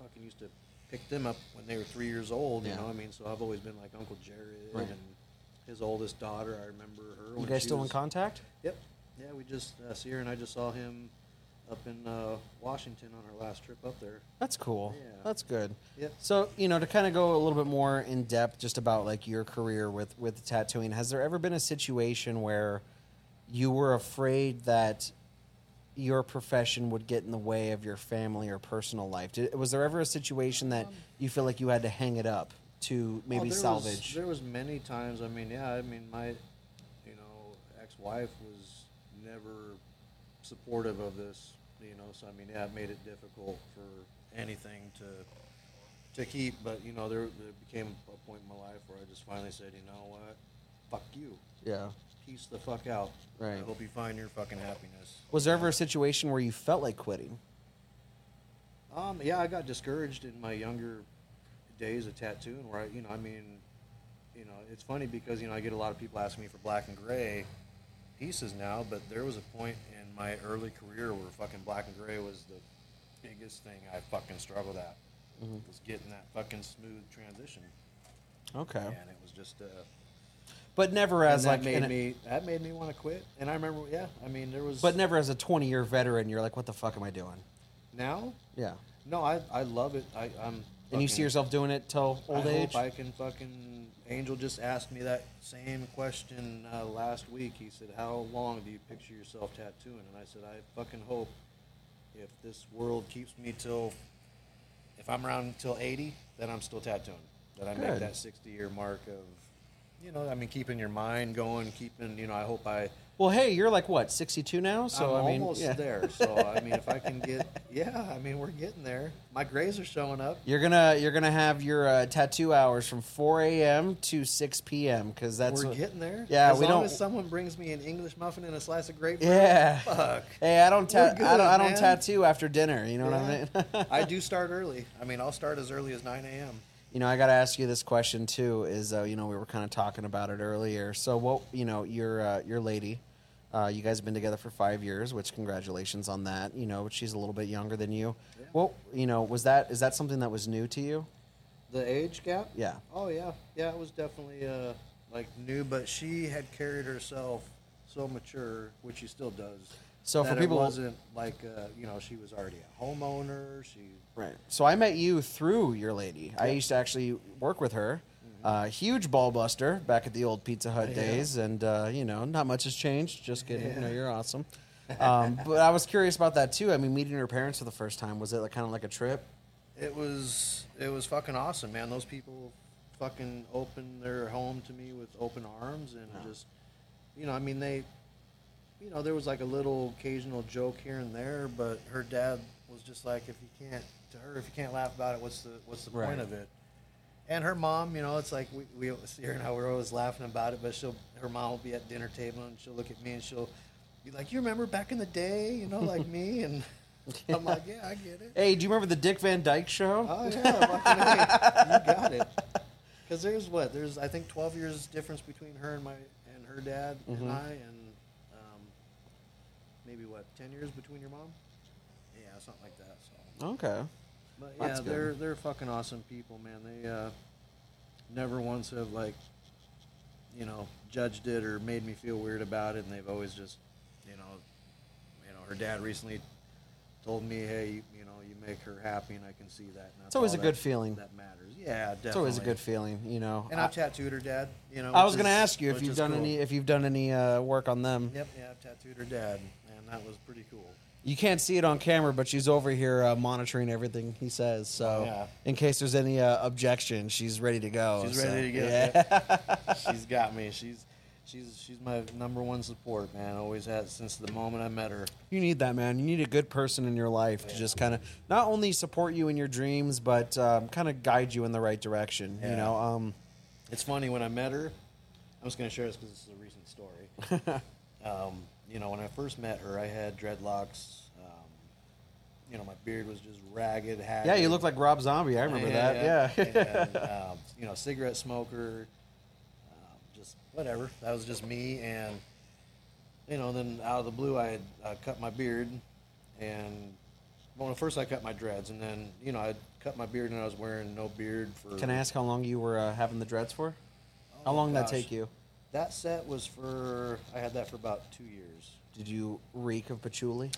fucking 0.00 0.22
used 0.22 0.38
to 0.40 0.46
pick 0.90 1.06
them 1.08 1.26
up 1.26 1.36
when 1.54 1.66
they 1.66 1.76
were 1.76 1.84
three 1.84 2.06
years 2.06 2.30
old. 2.32 2.64
You 2.64 2.70
Yeah. 2.70 2.76
know, 2.76 2.88
I 2.88 2.92
mean, 2.92 3.12
so 3.12 3.26
I've 3.30 3.42
always 3.42 3.60
been 3.60 3.76
like 3.80 3.90
Uncle 3.98 4.16
Jared 4.24 4.40
Right. 4.72 4.88
and 4.88 4.98
his 5.66 5.80
oldest 5.82 6.18
daughter. 6.20 6.58
I 6.62 6.66
remember 6.66 7.02
her. 7.18 7.40
you 7.40 7.46
guys 7.46 7.62
still 7.62 7.82
in 7.82 7.88
contact? 7.88 8.40
Yep. 8.62 8.76
Yeah, 9.20 9.26
we 9.36 9.44
just 9.44 9.74
uh, 9.88 9.94
Sierra 9.94 10.20
and 10.20 10.28
I 10.28 10.34
just 10.34 10.52
saw 10.52 10.72
him 10.72 11.08
up 11.70 11.78
in 11.86 12.06
uh, 12.06 12.36
Washington 12.60 13.08
on 13.16 13.22
our 13.34 13.48
last 13.48 13.64
trip 13.64 13.78
up 13.84 13.98
there. 14.00 14.20
That's 14.38 14.56
cool. 14.56 14.94
Yeah. 14.96 15.10
That's 15.24 15.42
good. 15.42 15.74
Yep. 15.98 16.12
So, 16.18 16.48
you 16.56 16.68
know, 16.68 16.78
to 16.78 16.86
kind 16.86 17.06
of 17.06 17.14
go 17.14 17.34
a 17.34 17.38
little 17.38 17.54
bit 17.54 17.66
more 17.66 18.00
in 18.00 18.24
depth 18.24 18.58
just 18.58 18.76
about 18.78 19.04
like 19.04 19.26
your 19.26 19.44
career 19.44 19.90
with 19.90 20.14
with 20.18 20.44
tattooing, 20.44 20.92
has 20.92 21.10
there 21.10 21.22
ever 21.22 21.38
been 21.38 21.54
a 21.54 21.60
situation 21.60 22.42
where 22.42 22.82
you 23.50 23.70
were 23.70 23.94
afraid 23.94 24.60
that 24.66 25.10
your 25.96 26.22
profession 26.22 26.90
would 26.90 27.06
get 27.06 27.24
in 27.24 27.30
the 27.30 27.38
way 27.38 27.70
of 27.70 27.84
your 27.84 27.96
family 27.96 28.48
or 28.48 28.58
personal 28.58 29.08
life? 29.08 29.32
Did, 29.32 29.54
was 29.54 29.70
there 29.70 29.84
ever 29.84 30.00
a 30.00 30.06
situation 30.06 30.70
that 30.70 30.88
you 31.18 31.28
feel 31.28 31.44
like 31.44 31.60
you 31.60 31.68
had 31.68 31.82
to 31.82 31.88
hang 31.88 32.16
it 32.16 32.26
up 32.26 32.52
to 32.82 33.22
maybe 33.26 33.42
Oh, 33.42 33.44
there 33.44 33.52
salvage? 33.52 33.96
Was, 33.96 34.14
there 34.14 34.26
was 34.26 34.42
many 34.42 34.80
times. 34.80 35.22
I 35.22 35.28
mean, 35.28 35.50
yeah. 35.50 35.72
I 35.72 35.82
mean, 35.82 36.02
my, 36.12 36.28
you 36.28 37.14
know, 37.16 37.56
ex-wife 37.80 38.30
was 38.42 38.84
never 39.24 39.73
supportive 40.44 41.00
of 41.00 41.16
this. 41.16 41.52
You 41.82 41.96
know, 41.96 42.04
so 42.12 42.26
I 42.26 42.38
mean, 42.38 42.48
yeah, 42.52 42.64
it 42.64 42.74
made 42.74 42.90
it 42.90 43.04
difficult 43.04 43.58
for 43.74 44.38
anything 44.40 44.90
to 44.98 46.20
to 46.20 46.24
keep. 46.24 46.54
But 46.62 46.84
you 46.84 46.92
know, 46.92 47.08
there, 47.08 47.20
there 47.22 47.52
became 47.66 47.88
a 48.08 48.30
point 48.30 48.40
in 48.42 48.48
my 48.56 48.62
life 48.62 48.80
where 48.86 48.98
I 49.00 49.04
just 49.10 49.26
finally 49.26 49.50
said, 49.50 49.72
you 49.74 49.86
know 49.86 50.00
what, 50.08 50.36
fuck 50.90 51.04
you, 51.14 51.36
yeah. 51.64 51.88
peace 52.26 52.46
the 52.50 52.58
fuck 52.58 52.86
out. 52.86 53.10
Right. 53.38 53.58
I 53.58 53.60
hope 53.60 53.80
you 53.80 53.88
find 53.88 54.16
your 54.16 54.28
fucking 54.28 54.58
happiness. 54.58 55.18
Was 55.32 55.44
there 55.44 55.54
ever 55.54 55.68
a 55.68 55.72
situation 55.72 56.30
where 56.30 56.40
you 56.40 56.52
felt 56.52 56.82
like 56.82 56.96
quitting? 56.96 57.38
Um, 58.96 59.20
yeah, 59.22 59.40
I 59.40 59.48
got 59.48 59.66
discouraged 59.66 60.24
in 60.24 60.40
my 60.40 60.52
younger 60.52 60.98
days 61.80 62.06
of 62.06 62.14
tattooing. 62.16 62.70
Where 62.70 62.82
I, 62.82 62.86
you 62.86 63.02
know, 63.02 63.08
I 63.10 63.16
mean, 63.16 63.42
you 64.36 64.44
know, 64.44 64.52
it's 64.72 64.84
funny 64.84 65.06
because 65.06 65.42
you 65.42 65.48
know 65.48 65.54
I 65.54 65.60
get 65.60 65.72
a 65.72 65.76
lot 65.76 65.90
of 65.90 65.98
people 65.98 66.20
asking 66.20 66.44
me 66.44 66.48
for 66.48 66.58
black 66.58 66.86
and 66.88 66.96
gray 66.96 67.44
pieces 68.20 68.54
now, 68.54 68.86
but 68.88 69.00
there 69.10 69.24
was 69.24 69.36
a 69.36 69.56
point 69.58 69.76
in 70.16 70.22
my 70.24 70.36
early 70.46 70.70
career 70.80 71.12
where 71.12 71.26
fucking 71.38 71.60
black 71.64 71.86
and 71.86 71.96
gray 71.98 72.18
was 72.18 72.44
the 72.48 73.28
biggest 73.28 73.62
thing 73.64 73.78
I 73.94 73.98
fucking 74.10 74.38
struggled 74.38 74.76
at. 74.76 74.96
Was 75.40 75.80
getting 75.86 76.08
that 76.10 76.24
fucking 76.32 76.62
smooth 76.62 77.02
transition, 77.12 77.62
Okay. 78.54 78.78
and 78.78 78.88
it 79.10 79.16
was 79.22 79.32
just. 79.32 79.60
Uh, 79.60 79.66
But 80.76 80.92
never 80.92 81.24
as 81.24 81.42
that 81.42 81.50
like 81.50 81.62
made 81.62 81.82
a- 81.82 81.88
me 81.88 82.14
that 82.24 82.46
made 82.46 82.62
me 82.62 82.72
want 82.72 82.88
to 82.90 82.94
quit. 82.94 83.24
And 83.40 83.50
I 83.50 83.54
remember, 83.54 83.82
yeah, 83.90 84.06
I 84.24 84.28
mean, 84.28 84.52
there 84.52 84.62
was. 84.62 84.80
but 84.80 84.96
never 84.96 85.16
as 85.16 85.28
a 85.28 85.34
20 85.34 85.66
year 85.68 85.82
veteran, 85.84 86.28
you're 86.28 86.40
like, 86.40 86.56
what 86.56 86.66
the 86.66 86.72
fuck 86.72 86.96
am 86.96 87.02
I 87.02 87.10
doing? 87.10 87.42
now, 87.92 88.32
Yeah. 88.56 88.72
no, 89.06 89.22
I 89.22 89.42
I 89.52 89.62
love 89.64 89.96
it. 89.96 90.04
I, 90.16 90.30
I'm. 90.42 90.64
And 90.94 91.02
you 91.02 91.08
see 91.08 91.22
yourself 91.22 91.50
doing 91.50 91.70
it 91.70 91.88
till 91.88 92.22
old 92.28 92.46
I 92.46 92.50
age? 92.50 92.72
Hope 92.72 92.82
I 92.82 92.90
can 92.90 93.12
fucking. 93.12 93.86
Angel 94.08 94.36
just 94.36 94.60
asked 94.60 94.92
me 94.92 95.02
that 95.02 95.24
same 95.40 95.88
question 95.94 96.66
uh, 96.72 96.84
last 96.84 97.28
week. 97.30 97.54
He 97.58 97.70
said, 97.70 97.88
"How 97.96 98.26
long 98.32 98.60
do 98.60 98.70
you 98.70 98.78
picture 98.88 99.14
yourself 99.14 99.50
tattooing?" 99.56 100.02
And 100.12 100.16
I 100.20 100.24
said, 100.24 100.42
"I 100.44 100.56
fucking 100.78 101.02
hope 101.08 101.28
if 102.14 102.28
this 102.42 102.66
world 102.72 103.04
keeps 103.08 103.32
me 103.38 103.54
till, 103.58 103.92
if 104.98 105.08
I'm 105.08 105.26
around 105.26 105.46
until 105.46 105.76
80, 105.80 106.14
then 106.38 106.48
I'm 106.48 106.60
still 106.60 106.80
tattooing. 106.80 107.18
That 107.58 107.68
I 107.68 107.74
Good. 107.74 107.88
make 107.88 107.98
that 108.00 108.16
60 108.16 108.50
year 108.50 108.68
mark 108.68 109.00
of, 109.06 109.14
you 110.04 110.12
know, 110.12 110.28
I 110.28 110.34
mean, 110.34 110.48
keeping 110.48 110.78
your 110.78 110.88
mind 110.88 111.34
going, 111.34 111.72
keeping, 111.72 112.18
you 112.18 112.26
know, 112.26 112.34
I 112.34 112.44
hope 112.44 112.66
I." 112.66 112.88
Well, 113.16 113.30
hey, 113.30 113.52
you're 113.52 113.70
like 113.70 113.88
what, 113.88 114.10
62 114.10 114.60
now? 114.60 114.88
So 114.88 115.14
I'm 115.14 115.24
I 115.24 115.30
mean, 115.30 115.40
almost 115.42 115.60
yeah. 115.62 115.72
there. 115.74 116.08
So 116.10 116.36
I 116.36 116.60
mean, 116.60 116.72
if 116.72 116.88
I 116.88 116.98
can 116.98 117.20
get, 117.20 117.46
yeah, 117.70 118.10
I 118.12 118.18
mean, 118.18 118.40
we're 118.40 118.48
getting 118.48 118.82
there. 118.82 119.12
My 119.32 119.44
grays 119.44 119.78
are 119.78 119.84
showing 119.84 120.20
up. 120.20 120.40
You're 120.44 120.58
gonna 120.60 120.96
you're 120.98 121.12
gonna 121.12 121.30
have 121.30 121.62
your 121.62 121.86
uh, 121.86 122.06
tattoo 122.06 122.52
hours 122.52 122.88
from 122.88 123.02
4 123.02 123.42
a.m. 123.42 123.96
to 124.02 124.24
6 124.24 124.60
p.m. 124.62 125.10
because 125.10 125.38
that's 125.38 125.62
We're 125.62 125.68
what- 125.68 125.78
getting 125.78 126.00
there. 126.00 126.26
Yeah, 126.28 126.50
as 126.52 126.58
we 126.58 126.64
long 126.66 126.74
don't. 126.78 126.84
as 126.86 126.98
someone 126.98 127.28
brings 127.28 127.56
me 127.56 127.70
an 127.72 127.82
English 127.82 128.16
muffin 128.16 128.44
and 128.44 128.54
a 128.56 128.60
slice 128.60 128.88
of 128.88 128.98
grapefruit. 128.98 129.30
yeah. 129.30 129.78
Fuck. 129.78 130.24
Hey, 130.40 130.60
I 130.62 130.68
don't 130.70 130.90
ta- 130.90 131.14
good, 131.14 131.24
I 131.24 131.36
don't, 131.36 131.46
I 131.46 131.56
don't 131.56 131.70
man. 131.70 131.78
tattoo 131.78 132.24
after 132.24 132.48
dinner. 132.48 132.84
You 132.84 132.98
know 132.98 133.04
what 133.06 133.14
I 133.14 133.28
mean? 133.74 133.86
I 133.92 134.02
do 134.02 134.20
start 134.20 134.50
early. 134.50 134.86
I 135.00 135.04
mean, 135.04 135.20
I'll 135.20 135.30
start 135.32 135.58
as 135.58 135.70
early 135.70 135.92
as 135.92 136.02
9 136.02 136.24
a.m. 136.24 136.50
You 136.94 137.00
know, 137.00 137.08
I 137.08 137.16
got 137.16 137.26
to 137.26 137.32
ask 137.32 137.58
you 137.58 137.66
this 137.66 137.82
question 137.82 138.24
too. 138.24 138.62
Is 138.64 138.92
uh, 138.92 139.02
you 139.02 139.16
know 139.16 139.26
we 139.26 139.34
were 139.34 139.46
kind 139.46 139.64
of 139.64 139.70
talking 139.70 140.04
about 140.04 140.30
it 140.30 140.38
earlier. 140.38 140.94
So 140.94 141.16
what 141.16 141.42
you 141.50 141.64
know 141.64 141.82
your 141.82 142.24
uh, 142.24 142.42
your 142.46 142.60
lady, 142.60 143.00
uh, 143.52 143.66
you 143.66 143.82
guys 143.82 143.98
have 143.98 144.04
been 144.04 144.14
together 144.14 144.36
for 144.36 144.48
five 144.48 144.84
years, 144.84 145.12
which 145.12 145.34
congratulations 145.34 146.08
on 146.08 146.22
that. 146.22 146.54
You 146.54 146.66
know, 146.66 146.88
she's 146.88 147.12
a 147.12 147.18
little 147.18 147.32
bit 147.32 147.48
younger 147.48 147.76
than 147.76 147.90
you. 147.90 148.14
Yeah. 148.38 148.46
Well, 148.52 148.74
you 148.92 149.08
know, 149.08 149.24
was 149.24 149.42
that 149.42 149.72
is 149.72 149.80
that 149.80 149.96
something 149.96 150.20
that 150.20 150.30
was 150.30 150.46
new 150.46 150.68
to 150.68 150.80
you? 150.80 151.04
The 151.72 151.84
age 151.84 152.22
gap? 152.22 152.50
Yeah. 152.54 152.74
Oh 152.94 153.08
yeah, 153.08 153.32
yeah. 153.56 153.70
It 153.70 153.76
was 153.76 153.90
definitely 153.90 154.46
uh, 154.46 154.74
like 155.12 155.26
new, 155.36 155.64
but 155.64 155.88
she 155.88 156.26
had 156.26 156.44
carried 156.52 156.86
herself 156.86 157.42
so 157.92 158.06
mature, 158.06 158.70
which 158.82 158.98
she 158.98 159.08
still 159.08 159.30
does. 159.32 159.74
So 160.04 160.22
for 160.22 160.36
people- 160.36 160.58
it 160.58 160.60
wasn't 160.60 160.96
like 161.16 161.34
uh, 161.44 161.62
you 161.78 161.86
know 161.86 161.98
she 161.98 162.16
was 162.16 162.32
already 162.32 162.58
a 162.58 162.82
homeowner. 162.84 163.64
She 163.64 163.80
Right. 164.16 164.34
So 164.48 164.64
I 164.64 164.76
met 164.76 164.94
you 164.94 165.20
through 165.22 165.72
your 165.72 165.92
lady. 165.92 166.32
I 166.38 166.50
used 166.50 166.68
to 166.68 166.76
actually 166.76 167.18
work 167.40 167.60
with 167.60 167.72
her. 167.72 168.00
Uh, 168.44 168.66
huge 168.66 169.10
ball 169.10 169.30
buster 169.32 169.80
back 169.86 170.06
at 170.06 170.12
the 170.12 170.24
old 170.24 170.44
Pizza 170.44 170.70
Hut 170.70 170.90
Yeah. 170.90 170.94
days, 170.96 171.38
and 171.38 171.64
uh, 171.64 171.88
you 171.90 172.04
know, 172.04 172.24
not 172.26 172.46
much 172.46 172.64
has 172.64 172.74
changed. 172.76 173.24
Just 173.24 173.46
kidding. 173.46 173.74
You 173.74 173.80
know, 173.80 173.90
you're 173.90 174.10
awesome. 174.10 174.44
Um, 175.00 175.40
but 175.46 175.56
I 175.60 175.70
was 175.70 175.86
curious 175.86 176.14
about 176.14 176.34
that 176.34 176.52
too. 176.52 176.70
I 176.70 176.76
mean, 176.76 176.92
meeting 176.92 177.14
her 177.14 177.26
parents 177.26 177.58
for 177.58 177.64
the 177.64 177.70
first 177.70 177.98
time 177.98 178.20
was 178.20 178.34
it 178.34 178.40
like, 178.40 178.52
kind 178.52 178.66
of 178.66 178.70
like 178.70 178.84
a 178.84 178.88
trip? 178.88 179.24
It 179.80 179.96
was 179.96 180.66
it 180.78 180.88
was 180.88 181.06
fucking 181.06 181.34
awesome, 181.34 181.72
man. 181.72 181.88
Those 181.88 182.04
people 182.04 182.52
fucking 182.98 183.46
opened 183.54 184.02
their 184.02 184.28
home 184.28 184.60
to 184.66 184.74
me 184.74 184.92
with 184.92 185.08
open 185.18 185.46
arms 185.62 185.94
and 185.94 186.06
Yeah. 186.14 186.28
just 186.28 186.44
you 187.16 187.24
know, 187.24 187.32
I 187.32 187.38
mean 187.38 187.60
they 187.60 187.82
you 188.84 188.90
know, 188.90 189.02
there 189.02 189.14
was 189.14 189.26
like 189.26 189.40
a 189.40 189.44
little 189.46 189.94
occasional 189.98 190.42
joke 190.42 190.76
here 190.84 190.98
and 190.98 191.14
there, 191.14 191.48
but 191.56 191.80
her 191.90 192.02
dad 192.02 192.38
was 192.68 192.82
just 192.82 193.04
like 193.04 193.22
if 193.28 193.36
you 193.40 193.68
can't 193.70 193.84
to 194.12 194.18
her 194.18 194.38
if 194.38 194.44
you 194.46 194.52
can't 194.54 194.72
laugh 194.72 194.94
about 194.94 195.14
it, 195.16 195.20
what's 195.22 195.40
the 195.42 195.50
what's 195.66 195.84
the 195.84 195.90
Right. 195.90 196.06
point 196.08 196.20
of 196.20 196.32
it? 196.32 196.48
And 197.28 197.42
her 197.42 197.54
mom, 197.54 197.96
you 197.96 198.02
know, 198.02 198.18
it's 198.18 198.32
like 198.32 198.48
we, 198.52 198.64
we 198.90 198.94
Sierra 199.06 199.38
and 199.38 199.54
We're 199.54 199.70
always 199.72 199.92
laughing 199.92 200.26
about 200.26 200.52
it, 200.52 200.58
but 200.62 200.74
she'll 200.74 200.94
her 201.20 201.28
mom 201.28 201.52
will 201.52 201.58
be 201.58 201.72
at 201.74 201.88
dinner 201.88 202.10
table 202.16 202.42
and 202.44 202.58
she'll 202.60 202.74
look 202.74 202.90
at 202.90 203.02
me 203.02 203.12
and 203.12 203.22
she'll 203.22 203.48
be 204.04 204.10
like, 204.10 204.30
"You 204.32 204.40
remember 204.40 204.66
back 204.66 204.92
in 204.92 204.98
the 204.98 205.06
day, 205.06 205.54
you 205.54 205.66
know, 205.66 205.80
like 205.80 206.06
me?" 206.06 206.42
And 206.44 206.62
I'm 207.28 207.44
like, 207.44 207.62
"Yeah, 207.66 207.80
I 207.84 207.94
get 207.96 208.20
it." 208.22 208.32
Hey, 208.34 208.54
do 208.54 208.62
you 208.62 208.68
remember 208.70 208.86
the 208.86 208.96
Dick 209.00 209.20
Van 209.20 209.42
Dyke 209.42 209.68
show? 209.68 210.06
Oh 210.08 210.26
yeah, 210.28 211.80
you 211.80 211.86
got 211.94 212.12
it. 212.12 212.26
Because 213.06 213.22
there's 213.22 213.46
what 213.48 213.72
there's 213.74 213.98
I 213.98 214.08
think 214.08 214.28
12 214.28 214.56
years 214.56 214.86
difference 214.86 215.20
between 215.20 215.54
her 215.56 215.74
and 215.74 215.84
my 215.84 215.92
and 215.92 216.46
her 216.46 216.60
dad 216.62 216.96
Mhm. 217.08 217.20
and 217.20 217.30
I, 217.30 217.48
and 217.66 217.73
maybe 219.94 220.06
what 220.06 220.24
10 220.36 220.50
years 220.52 220.70
between 220.70 221.00
your 221.00 221.10
mom. 221.10 221.28
Yeah, 222.18 222.38
something 222.38 222.62
like 222.62 222.78
that. 222.78 222.96
So, 223.40 223.46
Okay. 223.48 223.82
but 224.40 224.54
yeah, 224.60 224.76
good. 224.76 224.84
they're 224.84 225.14
they're 225.14 225.36
fucking 225.36 225.68
awesome 225.68 226.02
people, 226.08 226.40
man. 226.42 226.60
They 226.64 226.88
uh, 226.88 227.10
never 228.14 228.40
once 228.40 228.70
have 228.70 228.92
like 228.92 229.14
you 230.38 230.46
know 230.46 230.66
judged 230.90 231.26
it 231.26 231.44
or 231.44 231.58
made 231.60 231.84
me 231.84 231.92
feel 231.92 232.16
weird 232.16 232.42
about 232.42 232.76
it, 232.76 232.84
and 232.84 232.92
they've 232.92 233.08
always 233.08 233.34
just 233.34 233.58
you 234.08 234.16
know 234.16 234.38
you 235.26 235.32
know 235.32 235.40
her 235.48 235.54
dad 235.54 235.82
recently 235.82 236.20
told 237.04 237.22
me, 237.22 237.36
hey, 237.36 237.66
you, 237.66 237.82
you 237.98 238.04
know, 238.04 238.12
you 238.26 238.34
make 238.46 238.60
her 238.62 238.76
happy, 238.82 239.14
and 239.14 239.24
I 239.24 239.32
can 239.32 239.48
see 239.50 239.66
that. 239.74 239.92
And 239.96 240.04
that's 240.04 240.16
always 240.16 240.34
a 240.34 240.38
good 240.38 240.54
that- 240.54 240.60
feeling. 240.60 240.94
That 240.94 241.14
matters. 241.14 241.52
Yeah, 241.58 241.94
definitely. 241.94 242.08
It's 242.08 242.16
always 242.16 242.38
a 242.38 242.42
good 242.42 242.58
feeling, 242.58 243.00
you 243.06 243.20
know. 243.20 243.48
And 243.50 243.58
I, 243.58 243.64
I've 243.64 243.72
tattooed 243.72 244.12
her 244.12 244.20
dad. 244.20 244.48
You 244.72 244.82
know. 244.82 244.92
I 244.92 245.04
was 245.04 245.14
going 245.14 245.24
to 245.24 245.30
ask 245.30 245.60
you 245.60 245.70
if 245.70 245.82
you've 245.82 245.96
done 245.96 246.12
cool. 246.12 246.20
any 246.20 246.36
if 246.36 246.52
you've 246.52 246.66
done 246.66 246.84
any 246.84 247.12
uh, 247.12 247.40
work 247.40 247.68
on 247.68 247.80
them. 247.82 248.10
Yep, 248.14 248.28
yeah, 248.36 248.50
I've 248.50 248.60
tattooed 248.60 248.96
her 248.98 249.04
dad, 249.04 249.40
and 249.84 249.92
that 249.92 250.06
was 250.06 250.16
pretty 250.26 250.44
cool. 250.50 250.70
You 251.06 251.16
can't 251.16 251.40
see 251.40 251.58
it 251.58 251.64
on 251.64 251.78
camera, 251.78 252.14
but 252.14 252.26
she's 252.26 252.48
over 252.48 252.70
here 252.70 253.04
uh, 253.04 253.14
monitoring 253.14 253.68
everything 253.70 254.14
he 254.18 254.30
says. 254.30 254.68
So, 254.68 255.04
Yeah. 255.04 255.26
in 255.44 255.54
case 255.54 255.78
there's 255.78 255.94
any 255.94 256.18
uh, 256.18 256.44
objection, 256.46 257.10
she's 257.10 257.40
ready 257.42 257.60
to 257.60 257.68
go. 257.70 258.04
She's 258.08 258.22
so, 258.22 258.28
ready 258.28 258.52
to 258.52 258.58
go. 258.58 258.66
Yeah. 258.66 259.74
she's 259.90 260.06
got 260.06 260.34
me. 260.34 260.50
She's 260.50 260.82
she's 261.26 261.58
she's 261.60 261.76
my 261.84 262.02
number 262.14 262.42
one 262.42 262.62
support, 262.62 263.12
man. 263.14 263.36
Always 263.36 263.66
has 263.66 263.92
since 263.92 264.16
the 264.16 264.32
moment 264.32 264.62
I 264.62 264.68
met 264.68 264.92
her. 264.92 265.04
You 265.28 265.40
need 265.40 265.58
that, 265.58 265.74
man. 265.74 265.98
You 265.98 266.06
need 266.06 266.20
a 266.20 266.26
good 266.26 266.48
person 266.48 266.86
in 266.86 266.96
your 266.96 267.10
life 267.10 267.46
to 267.48 267.54
just 267.54 267.76
kind 267.76 267.94
of 267.94 268.00
not 268.30 268.46
only 268.48 268.72
support 268.72 269.14
you 269.14 269.28
in 269.28 269.36
your 269.36 269.48
dreams, 269.48 270.00
but 270.00 270.38
um, 270.38 270.68
kind 270.68 270.88
of 270.88 271.02
guide 271.02 271.34
you 271.34 271.44
in 271.44 271.52
the 271.52 271.60
right 271.60 271.80
direction. 271.80 272.38
You 272.42 272.48
Yeah. 272.48 272.56
know, 272.56 272.76
um, 272.76 273.14
It's 273.70 273.82
funny 273.82 274.08
when 274.08 274.22
I 274.22 274.28
met 274.28 274.52
her. 274.52 274.72
I'm 275.42 275.48
just 275.48 275.58
going 275.58 275.68
to 275.68 275.74
share 275.74 275.84
this 275.84 275.96
because 275.96 276.10
this 276.14 276.22
is 276.22 276.28
a 276.30 276.42
recent 276.42 276.66
story. 276.66 277.62
um, 278.06 278.42
you 278.74 278.80
know, 278.80 278.90
when 278.90 278.98
I 278.98 279.06
first 279.06 279.38
met 279.38 279.60
her, 279.60 279.78
I 279.78 279.86
had 279.86 280.18
dreadlocks. 280.18 280.98
Um, 281.20 281.30
you 282.50 282.58
know, 282.58 282.64
my 282.64 282.72
beard 282.84 283.06
was 283.06 283.20
just 283.20 283.38
ragged. 283.52 284.00
Haggard. 284.00 284.26
yeah, 284.26 284.34
you 284.34 284.48
looked 284.48 284.64
like 284.64 284.76
Rob 284.76 285.00
Zombie. 285.00 285.38
I 285.38 285.44
remember 285.44 285.70
that. 285.70 286.34
Yeah. 286.36 286.44
and, 286.86 286.96
um, 286.96 287.38
you 287.56 287.66
know, 287.66 287.74
cigarette 287.74 288.16
smoker. 288.16 288.88
Um, 289.70 289.98
just 290.16 290.34
whatever. 290.52 290.90
That 291.02 291.12
was 291.12 291.24
just 291.24 291.46
me. 291.46 291.78
And 291.78 292.16
you 293.28 293.38
know, 293.38 293.52
then 293.52 293.78
out 293.84 294.00
of 294.00 294.06
the 294.06 294.10
blue, 294.10 294.36
I 294.36 294.46
had 294.48 294.60
uh, 294.84 294.94
cut 295.04 295.20
my 295.20 295.30
beard, 295.30 295.68
and 296.40 296.92
well, 297.56 297.72
first 297.76 297.96
I 297.96 298.04
cut 298.04 298.24
my 298.24 298.32
dreads, 298.32 298.70
and 298.70 298.82
then 298.82 299.08
you 299.24 299.30
know 299.30 299.38
I 299.38 299.54
cut 299.84 299.96
my 299.96 300.04
beard, 300.06 300.32
and 300.32 300.40
I 300.40 300.44
was 300.44 300.56
wearing 300.56 300.96
no 300.96 301.08
beard 301.16 301.52
for. 301.54 301.76
Can 301.78 301.90
I 301.90 301.94
ask 301.94 302.12
how 302.12 302.22
long 302.22 302.42
you 302.42 302.58
were 302.58 302.76
uh, 302.76 302.92
having 302.92 303.20
the 303.20 303.24
dreads 303.24 303.52
for? 303.52 303.70
How 304.44 304.50
Oh, 304.50 304.54
long 304.56 304.74
did 304.74 304.82
that 304.82 304.88
take 304.88 305.12
you? 305.12 305.28
That 305.74 305.92
set 305.92 306.24
was 306.28 306.46
for 306.46 307.18
I 307.34 307.40
had 307.40 307.54
that 307.54 307.68
for 307.68 307.74
about 307.74 308.12
two 308.12 308.22
years. 308.22 308.70
Did 308.96 309.08
you 309.08 309.40
reek 309.54 309.90
of 309.90 310.00
patchouli? 310.00 310.52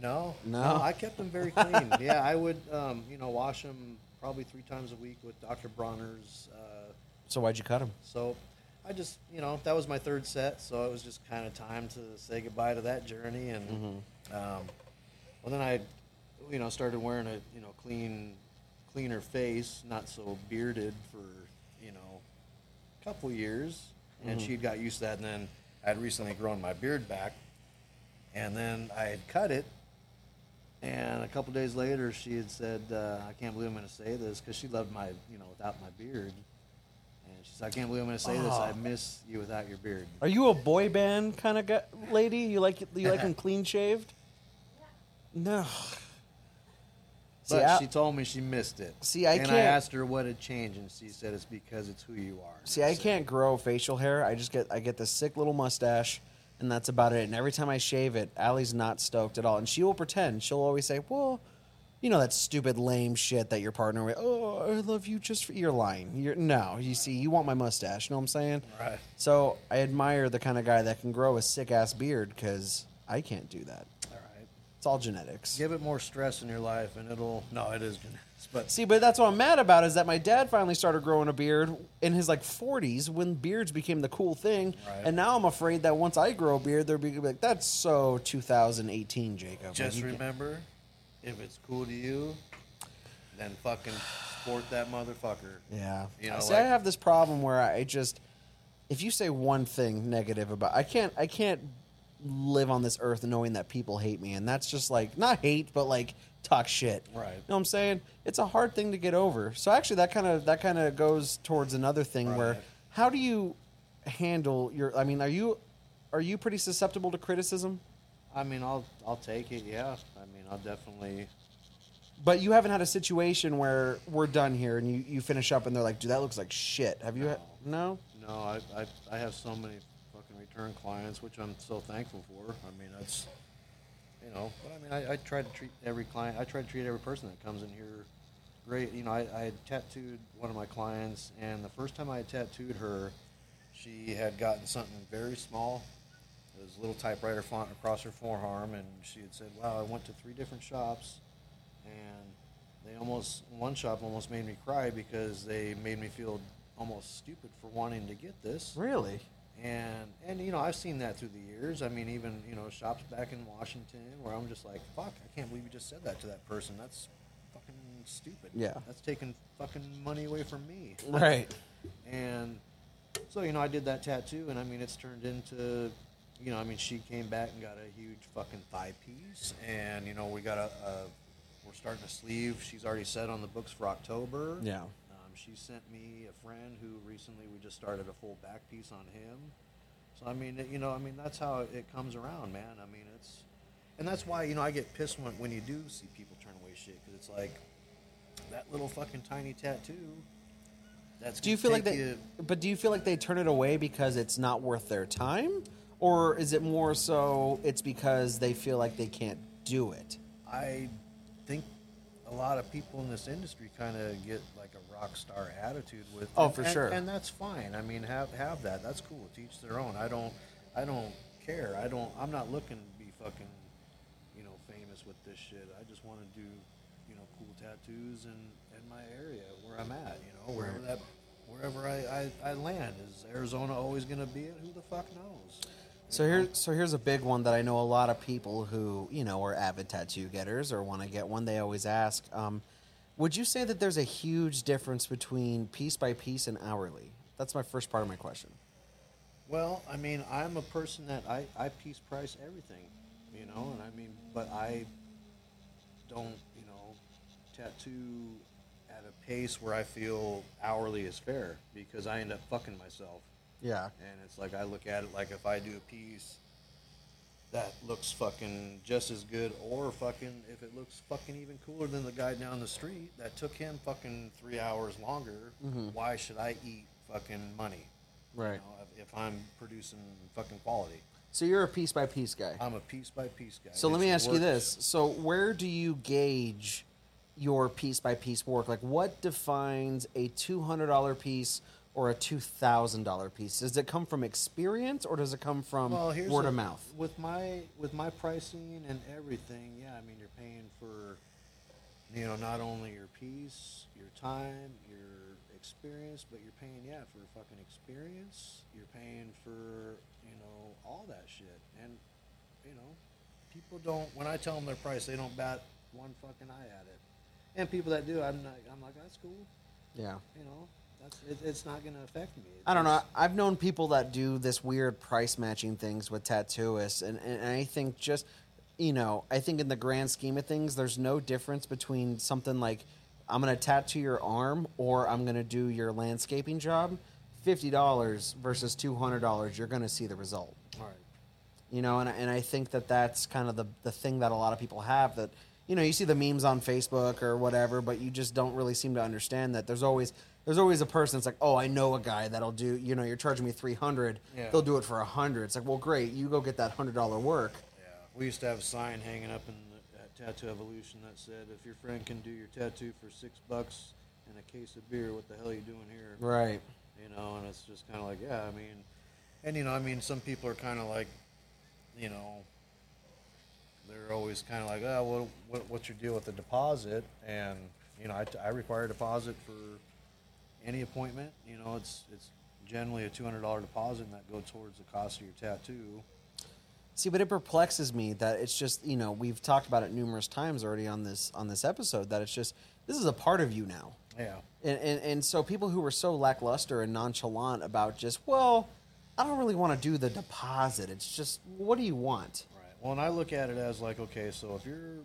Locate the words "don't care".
220.84-221.78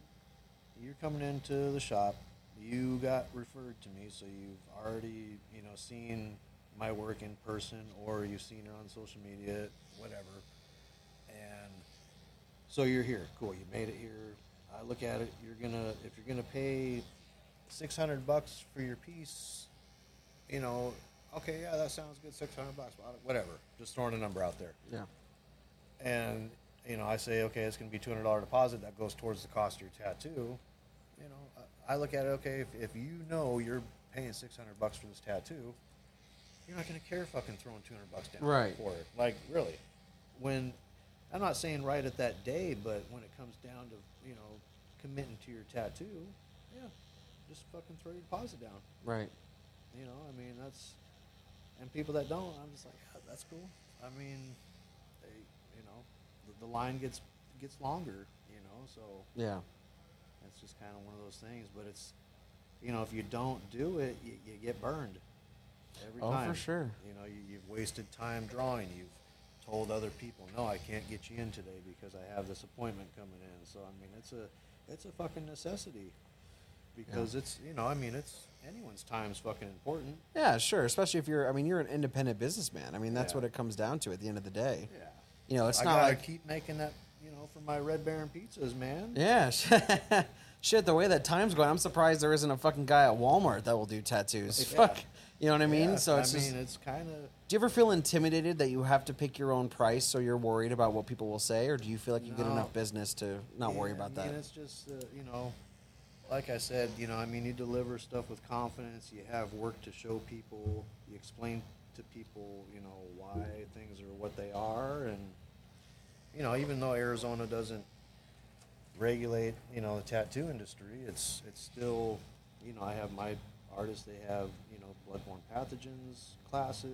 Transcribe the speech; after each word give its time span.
you're 0.82 0.96
coming 1.02 1.22
into 1.22 1.72
the 1.72 1.80
shop, 1.82 2.16
you 2.62 2.98
got 3.02 3.26
referred 3.34 3.76
to 3.82 3.90
me, 3.90 4.08
so 4.10 4.26
you've 4.26 4.86
already 4.86 5.38
you 5.56 5.62
know 5.64 5.76
seen 5.76 6.36
my 6.80 6.92
work 6.92 7.22
in 7.22 7.36
person, 7.46 7.84
or 8.06 8.26
you've 8.26 8.42
seen 8.42 8.64
it 8.66 8.72
on 8.82 8.88
social 8.90 9.20
media, 9.26 9.68
whatever, 10.00 10.22
and 11.30 11.72
so 12.68 12.84
you're 12.84 13.04
here. 13.04 13.28
Cool, 13.40 13.54
you 13.54 13.66
made 13.72 13.90
it 13.90 13.96
here. 14.00 14.36
I 14.78 14.84
look 14.88 15.04
at 15.04 15.22
it. 15.22 15.32
You're 15.44 15.56
gonna 15.62 15.90
if 16.06 16.12
you're 16.18 16.28
gonna 16.28 16.48
pay 16.54 17.02
six 17.68 17.96
hundred 17.96 18.26
bucks 18.26 18.64
for 18.76 18.82
your 18.82 18.96
piece, 18.98 19.68
you 20.50 20.60
know, 20.62 20.94
okay, 21.38 21.60
yeah, 21.62 21.76
that 21.78 21.92
sounds 21.92 22.18
good. 22.24 22.34
Six 22.34 22.56
hundred 22.56 22.78
bucks, 22.78 22.94
whatever. 23.24 23.50
Just 23.80 23.96
throwing 23.96 24.14
a 24.14 24.18
number 24.18 24.44
out 24.44 24.58
there 24.60 24.74
Yeah. 24.92 25.04
and 26.04 26.50
you 26.88 26.98
know, 26.98 27.06
I 27.06 27.18
say, 27.18 27.44
okay, 27.44 27.62
it's 27.62 27.78
going 27.78 27.90
to 27.90 27.92
be 27.92 28.00
two 28.00 28.10
hundred 28.10 28.24
dollar 28.24 28.40
deposit 28.40 28.82
that 28.82 28.98
goes 28.98 29.14
towards 29.14 29.44
the 29.44 29.48
cost 29.50 29.76
of 29.78 29.82
your 29.84 29.92
tattoo. 30.04 30.58
I 31.90 31.96
look 31.96 32.14
at 32.14 32.26
it, 32.26 32.30
okay, 32.30 32.62
if, 32.62 32.68
if 32.80 32.96
you 32.96 33.12
know 33.30 33.60
you're 33.60 33.82
paying 34.16 34.34
six 34.34 34.56
hundred 34.58 34.80
bucks 34.80 34.98
for 34.98 35.08
this 35.08 35.20
tattoo, 35.20 35.74
you're 36.68 36.78
not 36.78 36.88
going 36.88 37.00
to 37.00 37.06
care 37.08 37.26
fucking 37.26 37.58
throwing 37.58 37.82
two 37.88 37.94
hundred 37.94 38.12
bucks 38.12 38.28
down 38.30 38.44
Right. 38.44 38.76
for 38.78 38.92
it. 38.94 39.06
Like 39.18 39.36
really, 39.52 39.76
when 40.40 40.74
I'm 41.34 41.42
not 41.42 41.58
saying 41.58 41.84
right 41.84 42.04
at 42.06 42.18
that 42.18 42.44
day, 42.46 42.76
but 42.82 43.04
when 43.10 43.24
it 43.24 43.30
comes 43.38 43.56
down 43.64 43.88
to 43.90 43.96
you 44.28 44.36
know 44.36 44.52
committing 45.02 45.38
to 45.46 45.52
your 45.52 45.64
tattoo, 45.74 46.06
yeah, 46.76 46.88
just 47.50 47.64
fucking 47.72 47.98
throw 48.04 48.12
your 48.12 48.22
deposit 48.22 48.62
down. 48.62 48.80
Right. 49.06 49.30
You 49.98 50.06
know, 50.06 50.20
I 50.30 50.38
mean 50.40 50.54
that's, 50.64 50.92
and 51.82 51.92
people 51.94 52.14
that 52.14 52.30
don't, 52.30 52.54
I'm 52.64 52.72
just 52.74 52.86
like, 52.86 52.96
yeah, 53.14 53.20
that's 53.28 53.46
cool. 53.50 53.68
I 54.04 54.08
mean, 54.18 54.56
they, 55.22 55.30
you 55.76 55.84
know, 55.86 56.00
the, 56.48 56.66
the 56.66 56.72
line 56.72 56.98
gets 57.00 57.22
gets 57.60 57.76
longer. 57.82 58.26
You 58.50 58.58
know, 58.64 58.86
so 58.94 59.02
Yeah. 59.36 59.60
It's 60.48 60.60
just 60.62 60.80
kind 60.80 60.92
of 60.96 61.06
one 61.06 61.16
of 61.16 61.24
those 61.26 61.38
things. 61.38 61.68
But 61.76 61.86
it's, 61.88 62.14
you 62.84 62.92
know, 62.92 63.02
if 63.04 63.14
you 63.14 63.24
don't 63.24 63.60
do 63.72 64.00
it, 64.00 64.16
you, 64.26 64.34
you 64.46 64.54
get 64.64 64.82
burned 64.82 65.16
every 66.08 66.22
Oh, 66.22 66.48
for 66.48 66.56
sure. 66.56 66.90
You 67.08 67.14
know, 67.20 67.26
you, 67.28 67.38
you've 67.52 67.70
wasted 67.70 68.12
time 68.12 68.48
drawing. 68.48 68.88
You've 68.98 69.08
told 69.66 69.92
other 69.92 70.10
people, 70.10 70.48
no, 70.58 70.66
I 70.66 70.78
can't 70.78 71.08
get 71.10 71.30
you 71.30 71.38
in 71.42 71.52
today 71.52 71.80
because 71.88 72.16
I 72.16 72.36
have 72.36 72.48
this 72.48 72.64
appointment 72.64 73.10
coming 73.16 73.40
in. 73.42 73.66
So 73.66 73.80
I 73.80 73.92
mean, 74.02 74.10
it's 74.18 74.32
a 74.34 74.48
it's 74.92 75.06
a 75.06 75.12
fucking 75.12 75.46
necessity 75.46 76.12
because 76.98 77.36
it's 77.36 77.60
you 77.66 77.74
know, 77.74 77.86
I 77.88 77.94
mean, 77.94 78.16
it's 78.16 78.48
anyone's 78.68 79.04
time 79.04 79.32
is 79.32 79.38
fucking 79.38 79.68
important. 79.68 80.16
Yeah, 80.36 80.58
sure. 80.58 80.84
Especially 80.86 81.20
if 81.20 81.28
you're, 81.28 81.50
I 81.50 81.52
mean, 81.52 81.66
you're 81.66 81.80
an 81.80 81.88
independent 81.88 82.38
businessman. 82.40 82.94
I 82.96 82.98
mean, 83.00 83.14
that's 83.14 83.34
Yeah. 83.34 83.38
what 83.38 83.44
it 83.46 83.54
comes 83.54 83.76
down 83.76 84.00
to 84.00 84.12
at 84.12 84.20
the 84.20 84.28
end 84.28 84.38
of 84.38 84.44
the 84.44 84.50
day. 84.52 84.90
Yeah. 84.94 85.06
You 85.48 85.58
know, 85.58 85.68
it's 85.68 85.82
I 85.82 85.84
not 85.86 85.96
gotta 85.96 86.08
like, 86.10 86.24
keep 86.24 86.46
making 86.46 86.78
that, 86.78 86.94
for 87.54 87.60
my 87.62 87.80
Red 87.80 88.04
Baron 88.06 88.30
pizzas, 88.34 88.76
man. 88.76 89.14
yeah. 89.16 89.50
Shit, 90.64 90.86
the 90.86 90.94
way 90.94 91.08
that 91.08 91.24
time's 91.26 91.56
going, 91.56 91.68
I'm 91.70 91.80
surprised 91.80 92.22
there 92.22 92.34
isn't 92.34 92.52
a 92.52 92.56
fucking 92.58 92.86
guy 92.86 93.06
at 93.06 93.18
Walmart 93.18 93.64
that 93.64 93.76
will 93.76 93.88
do 93.88 94.00
tattoos. 94.02 94.72
Yeah. 94.72 94.78
Fuck. 94.78 94.98
You 95.40 95.48
know 95.48 95.54
what 95.54 95.64
I 95.64 95.66
mean? 95.66 95.90
Yeah, 95.92 95.96
so 95.96 96.18
it's 96.20 96.36
I 96.36 96.38
just. 96.38 96.52
mean, 96.54 96.62
it's 96.62 96.78
kind 96.86 97.10
of. 97.10 97.16
Do 97.48 97.56
you 97.56 97.58
ever 97.58 97.68
feel 97.70 97.90
intimidated 97.90 98.60
that 98.60 98.70
you 98.70 98.84
have 98.84 99.04
to 99.06 99.14
pick 99.16 99.40
your 99.40 99.52
own 99.54 99.70
price, 99.70 100.06
so 100.06 100.20
you're 100.20 100.38
worried 100.38 100.72
about 100.72 100.94
what 100.94 101.08
people 101.08 101.28
will 101.30 101.40
say, 101.40 101.68
or 101.68 101.78
do 101.78 101.90
you 101.90 101.98
feel 101.98 102.14
like 102.14 102.26
you 102.28 102.32
get 102.34 102.46
No. 102.46 102.52
enough 102.52 102.72
business 102.74 103.16
to 103.16 103.40
not 103.58 103.74
worry 103.74 103.92
about 103.92 104.14
that? 104.16 104.28
And 104.28 104.36
it's 104.38 104.52
just, 104.52 104.90
uh, 104.92 104.94
you 105.18 105.24
know, 105.24 105.52
like 106.30 106.52
I 106.52 106.60
said, 106.60 106.92
you 106.96 107.08
know, 107.08 107.16
I 107.16 107.26
mean, 107.26 107.44
you 107.44 107.54
deliver 107.54 107.98
stuff 107.98 108.30
with 108.30 108.48
confidence. 108.48 109.10
You 109.12 109.22
have 109.32 109.52
work 109.54 109.82
to 109.82 109.92
show 109.92 110.20
people. 110.30 110.86
You 111.10 111.16
explain 111.16 111.64
to 111.96 112.04
people, 112.14 112.64
you 112.72 112.82
know, 112.82 112.94
why 113.18 113.44
things 113.74 114.00
are 114.00 114.14
what 114.20 114.38
they 114.38 114.52
are, 114.54 115.06
and 115.06 115.18
you 116.36 116.44
know, 116.44 116.56
even 116.56 116.80
though 116.80 116.94
Arizona 116.94 117.46
doesn't 117.46 117.84
regulate, 118.98 119.54
you 119.74 119.82
know, 119.82 119.98
the 119.98 120.04
tattoo 120.04 120.50
industry, 120.50 120.86
it's 121.08 121.42
it's 121.48 121.62
still, 121.62 122.20
you 122.66 122.74
know, 122.74 122.84
I 122.84 122.94
have 122.94 123.12
my 123.14 123.36
artists. 123.78 124.04
They 124.04 124.18
have, 124.28 124.50
you 124.72 124.80
know, 124.80 124.88
bloodborne 125.10 125.40
pathogens 125.56 126.36
classes. 126.50 126.86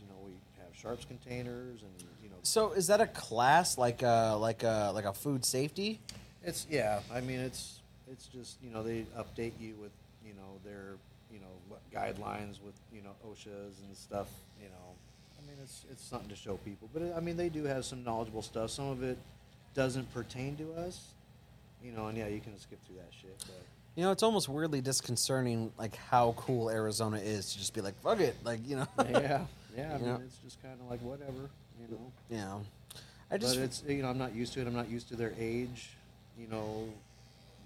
You 0.00 0.08
know, 0.08 0.18
we 0.24 0.32
have 0.58 0.68
sharps 0.76 1.04
containers, 1.04 1.82
and 1.82 2.08
you 2.22 2.28
know, 2.28 2.36
So 2.42 2.72
is 2.72 2.86
that 2.88 3.00
a 3.00 3.06
class 3.06 3.78
like 3.78 4.02
a 4.02 4.36
like 4.38 4.62
a 4.62 4.90
like 4.94 5.04
a 5.04 5.12
food 5.12 5.44
safety? 5.44 6.00
It's 6.42 6.66
yeah. 6.70 7.00
I 7.12 7.20
mean, 7.20 7.40
it's 7.40 7.80
it's 8.10 8.26
just 8.26 8.58
you 8.62 8.70
know 8.70 8.82
they 8.82 9.06
update 9.16 9.52
you 9.60 9.74
with 9.80 9.92
you 10.26 10.34
know 10.34 10.58
their 10.64 10.96
you 11.32 11.40
know 11.40 11.78
guidelines 11.92 12.62
with 12.62 12.74
you 12.92 13.02
know 13.02 13.10
OSHA's 13.26 13.80
and 13.86 13.96
stuff. 13.96 14.28
You 14.62 14.68
know, 14.68 14.94
mean 15.54 15.64
it's 15.64 15.84
it's 15.90 16.04
something 16.04 16.28
to 16.28 16.36
show 16.36 16.56
people. 16.58 16.88
But 16.92 17.02
it, 17.02 17.14
I 17.16 17.20
mean 17.20 17.36
they 17.36 17.48
do 17.48 17.64
have 17.64 17.84
some 17.84 18.04
knowledgeable 18.04 18.42
stuff. 18.42 18.70
Some 18.70 18.88
of 18.88 19.02
it 19.02 19.18
doesn't 19.74 20.12
pertain 20.12 20.56
to 20.56 20.72
us. 20.74 21.08
You 21.82 21.92
know, 21.92 22.06
and 22.06 22.16
yeah, 22.16 22.28
you 22.28 22.40
can 22.40 22.58
skip 22.58 22.78
through 22.86 22.96
that 22.96 23.12
shit. 23.20 23.36
But 23.40 23.62
You 23.94 24.04
know, 24.04 24.10
it's 24.10 24.22
almost 24.22 24.48
weirdly 24.48 24.80
disconcerting, 24.80 25.70
like 25.78 25.96
how 25.96 26.34
cool 26.38 26.70
Arizona 26.70 27.18
is 27.18 27.52
to 27.52 27.58
just 27.58 27.74
be 27.74 27.82
like, 27.82 28.00
fuck 28.00 28.20
it, 28.20 28.36
like 28.42 28.66
you 28.66 28.76
know. 28.76 28.86
yeah, 29.10 29.44
yeah. 29.76 29.92
I 29.94 29.98
mean 29.98 30.06
Yeah. 30.06 30.16
it's 30.24 30.38
just 30.38 30.62
kind 30.62 30.74
of 30.80 30.90
like 30.90 31.00
whatever. 31.00 31.50
You 31.80 31.98
know. 32.30 32.36
know, 32.36 32.62
I 33.30 33.38
just 33.38 33.56
but 33.56 33.64
it's 33.64 33.82
you 33.86 34.02
know 34.02 34.08
I'm 34.08 34.18
not 34.18 34.34
used 34.34 34.52
to 34.54 34.60
it. 34.60 34.66
I'm 34.66 34.76
not 34.76 34.88
used 34.88 35.08
to 35.08 35.16
their 35.16 35.32
age, 35.38 35.90
you 36.38 36.46
know, 36.48 36.88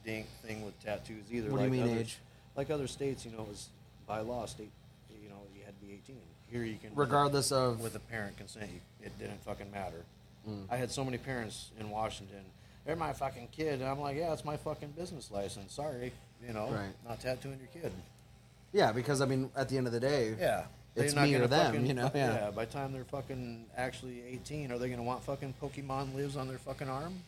dink 0.05 0.27
thing 0.43 0.65
with 0.65 0.79
tattoos 0.83 1.25
either. 1.31 1.51
What 1.51 1.59
do 1.59 1.65
you 1.65 1.71
like 1.71 1.81
mean 1.81 1.91
other, 1.91 2.01
age? 2.01 2.19
Like 2.57 2.71
other 2.71 2.87
states, 2.87 3.25
you 3.25 3.33
know, 3.33 3.43
it 3.43 3.49
was 3.49 3.69
by 4.07 4.21
law, 4.21 4.47
state, 4.47 4.71
you 5.23 5.29
know, 5.29 5.37
you 5.55 5.63
had 5.65 5.79
to 5.79 5.87
be 5.87 5.93
18. 5.93 6.17
Here 6.51 6.65
you 6.65 6.77
can, 6.81 6.91
regardless 6.95 7.53
of 7.53 7.81
with 7.81 7.95
a 7.95 7.99
parent 8.01 8.37
consent, 8.37 8.71
you, 8.73 8.81
it 9.03 9.19
didn't 9.19 9.43
fucking 9.45 9.71
matter. 9.71 10.05
Mm. 10.49 10.65
I 10.71 10.77
had 10.77 10.91
so 10.91 11.05
many 11.05 11.19
parents 11.19 11.71
in 11.79 11.91
Washington. 11.91 12.41
They're 12.87 12.97
my 12.97 13.13
fucking 13.13 13.49
kid, 13.53 13.81
and 13.81 13.85
I'm 13.85 14.01
like, 14.01 14.17
yeah, 14.17 14.33
it's 14.33 14.45
my 14.47 14.57
fucking 14.57 14.93
business 14.97 15.31
license. 15.31 15.75
Sorry, 15.75 16.13
you 16.47 16.55
know, 16.55 16.71
Right. 16.71 16.89
not 17.07 17.21
tattooing 17.21 17.59
your 17.59 17.83
kid. 17.83 17.93
yeah, 18.73 18.93
because 18.93 19.21
I 19.21 19.27
mean, 19.27 19.51
at 19.57 19.69
the 19.69 19.77
end 19.77 19.87
of 19.87 19.93
the 19.93 20.01
day, 20.01 20.35
Yeah. 20.39 20.65
It's 20.97 21.15
me 21.15 21.33
or 21.37 21.47
them, 21.47 21.67
fucking- 21.75 21.87
you 21.87 21.95
know, 21.95 22.11
yeah. 22.15 22.51
By 22.51 22.65
the 22.65 22.73
time 22.73 22.93
they're 22.93 23.05
fucking 23.05 23.67
actually 23.77 24.21
18, 24.27 24.73
are 24.73 24.79
they 24.79 24.89
gonna 24.91 25.03
want 25.03 25.23
fucking 25.23 25.55
Pokemon 25.63 26.15
lives 26.17 26.37
on 26.37 26.49
their 26.49 26.59
fucking 26.59 26.89
arm, 26.89 27.23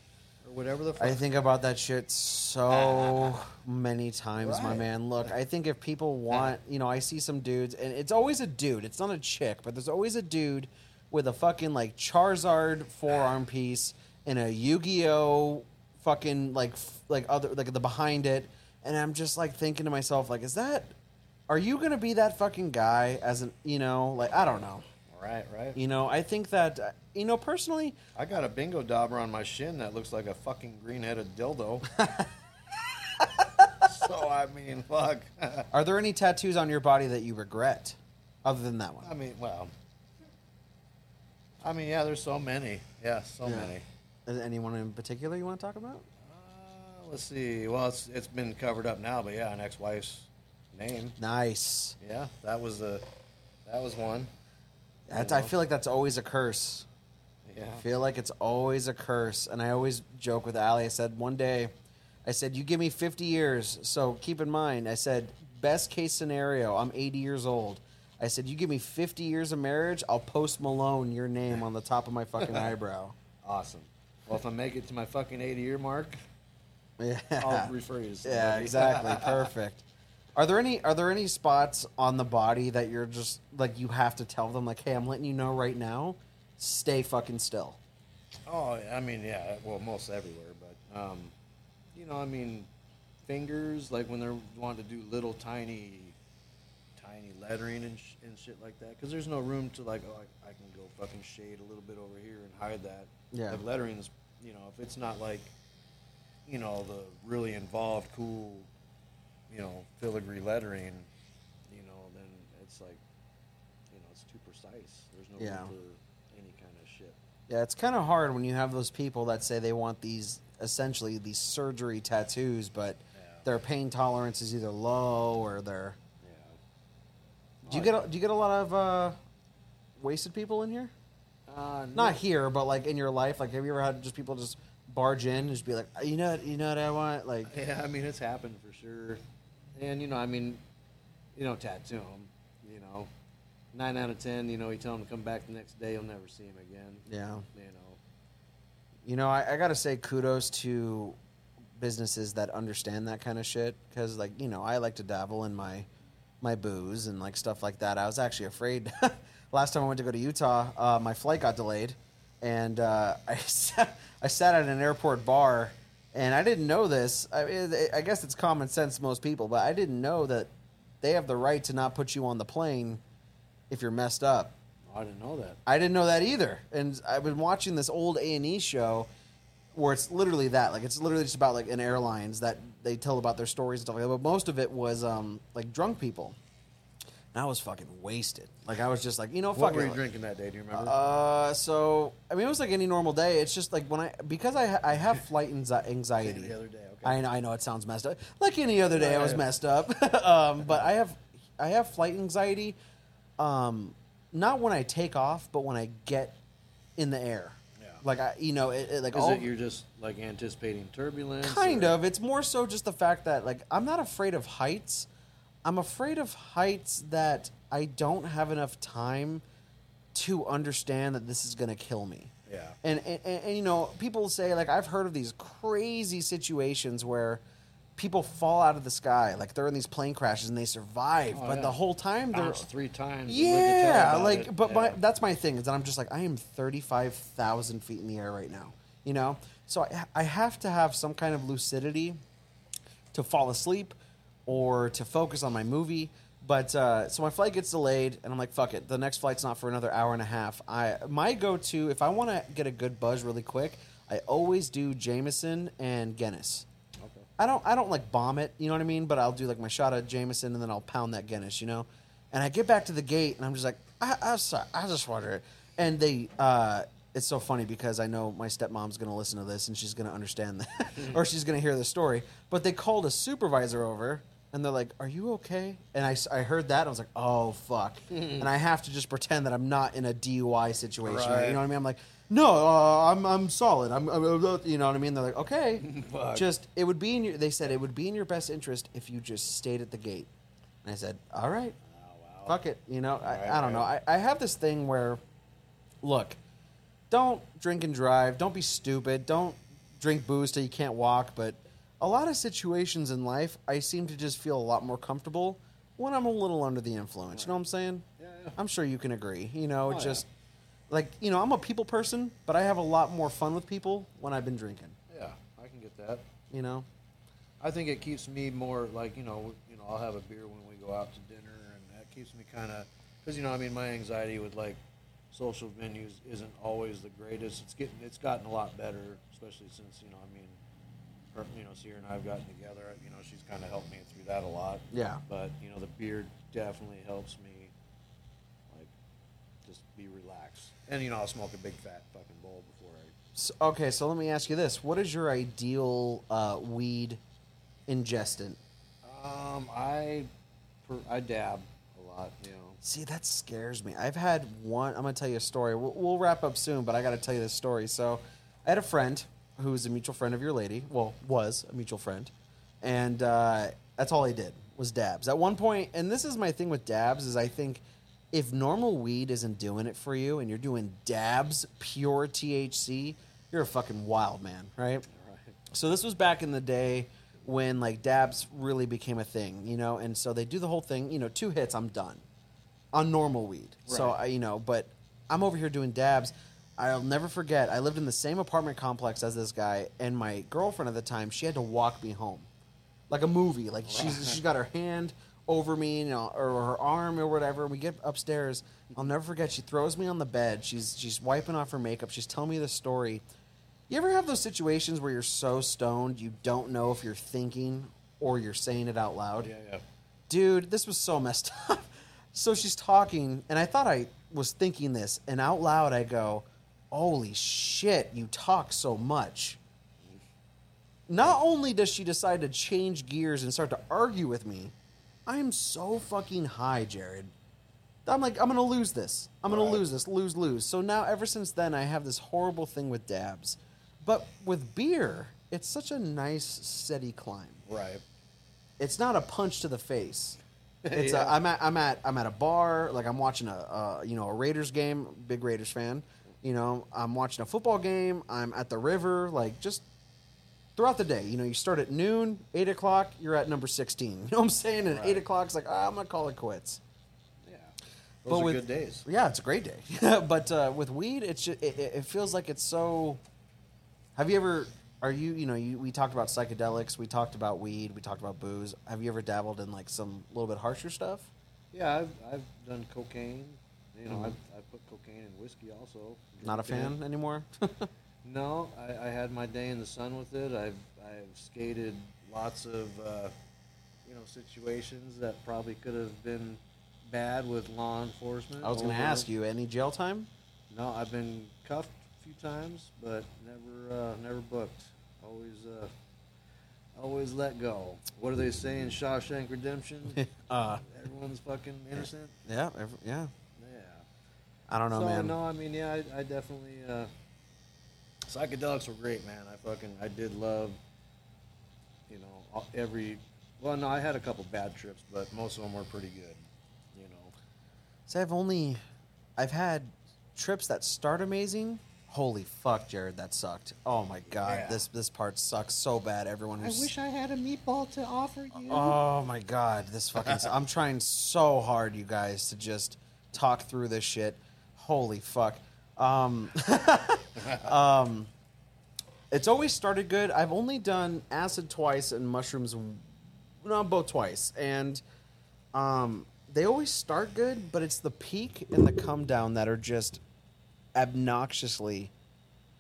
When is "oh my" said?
523.87-524.21, 528.73-529.39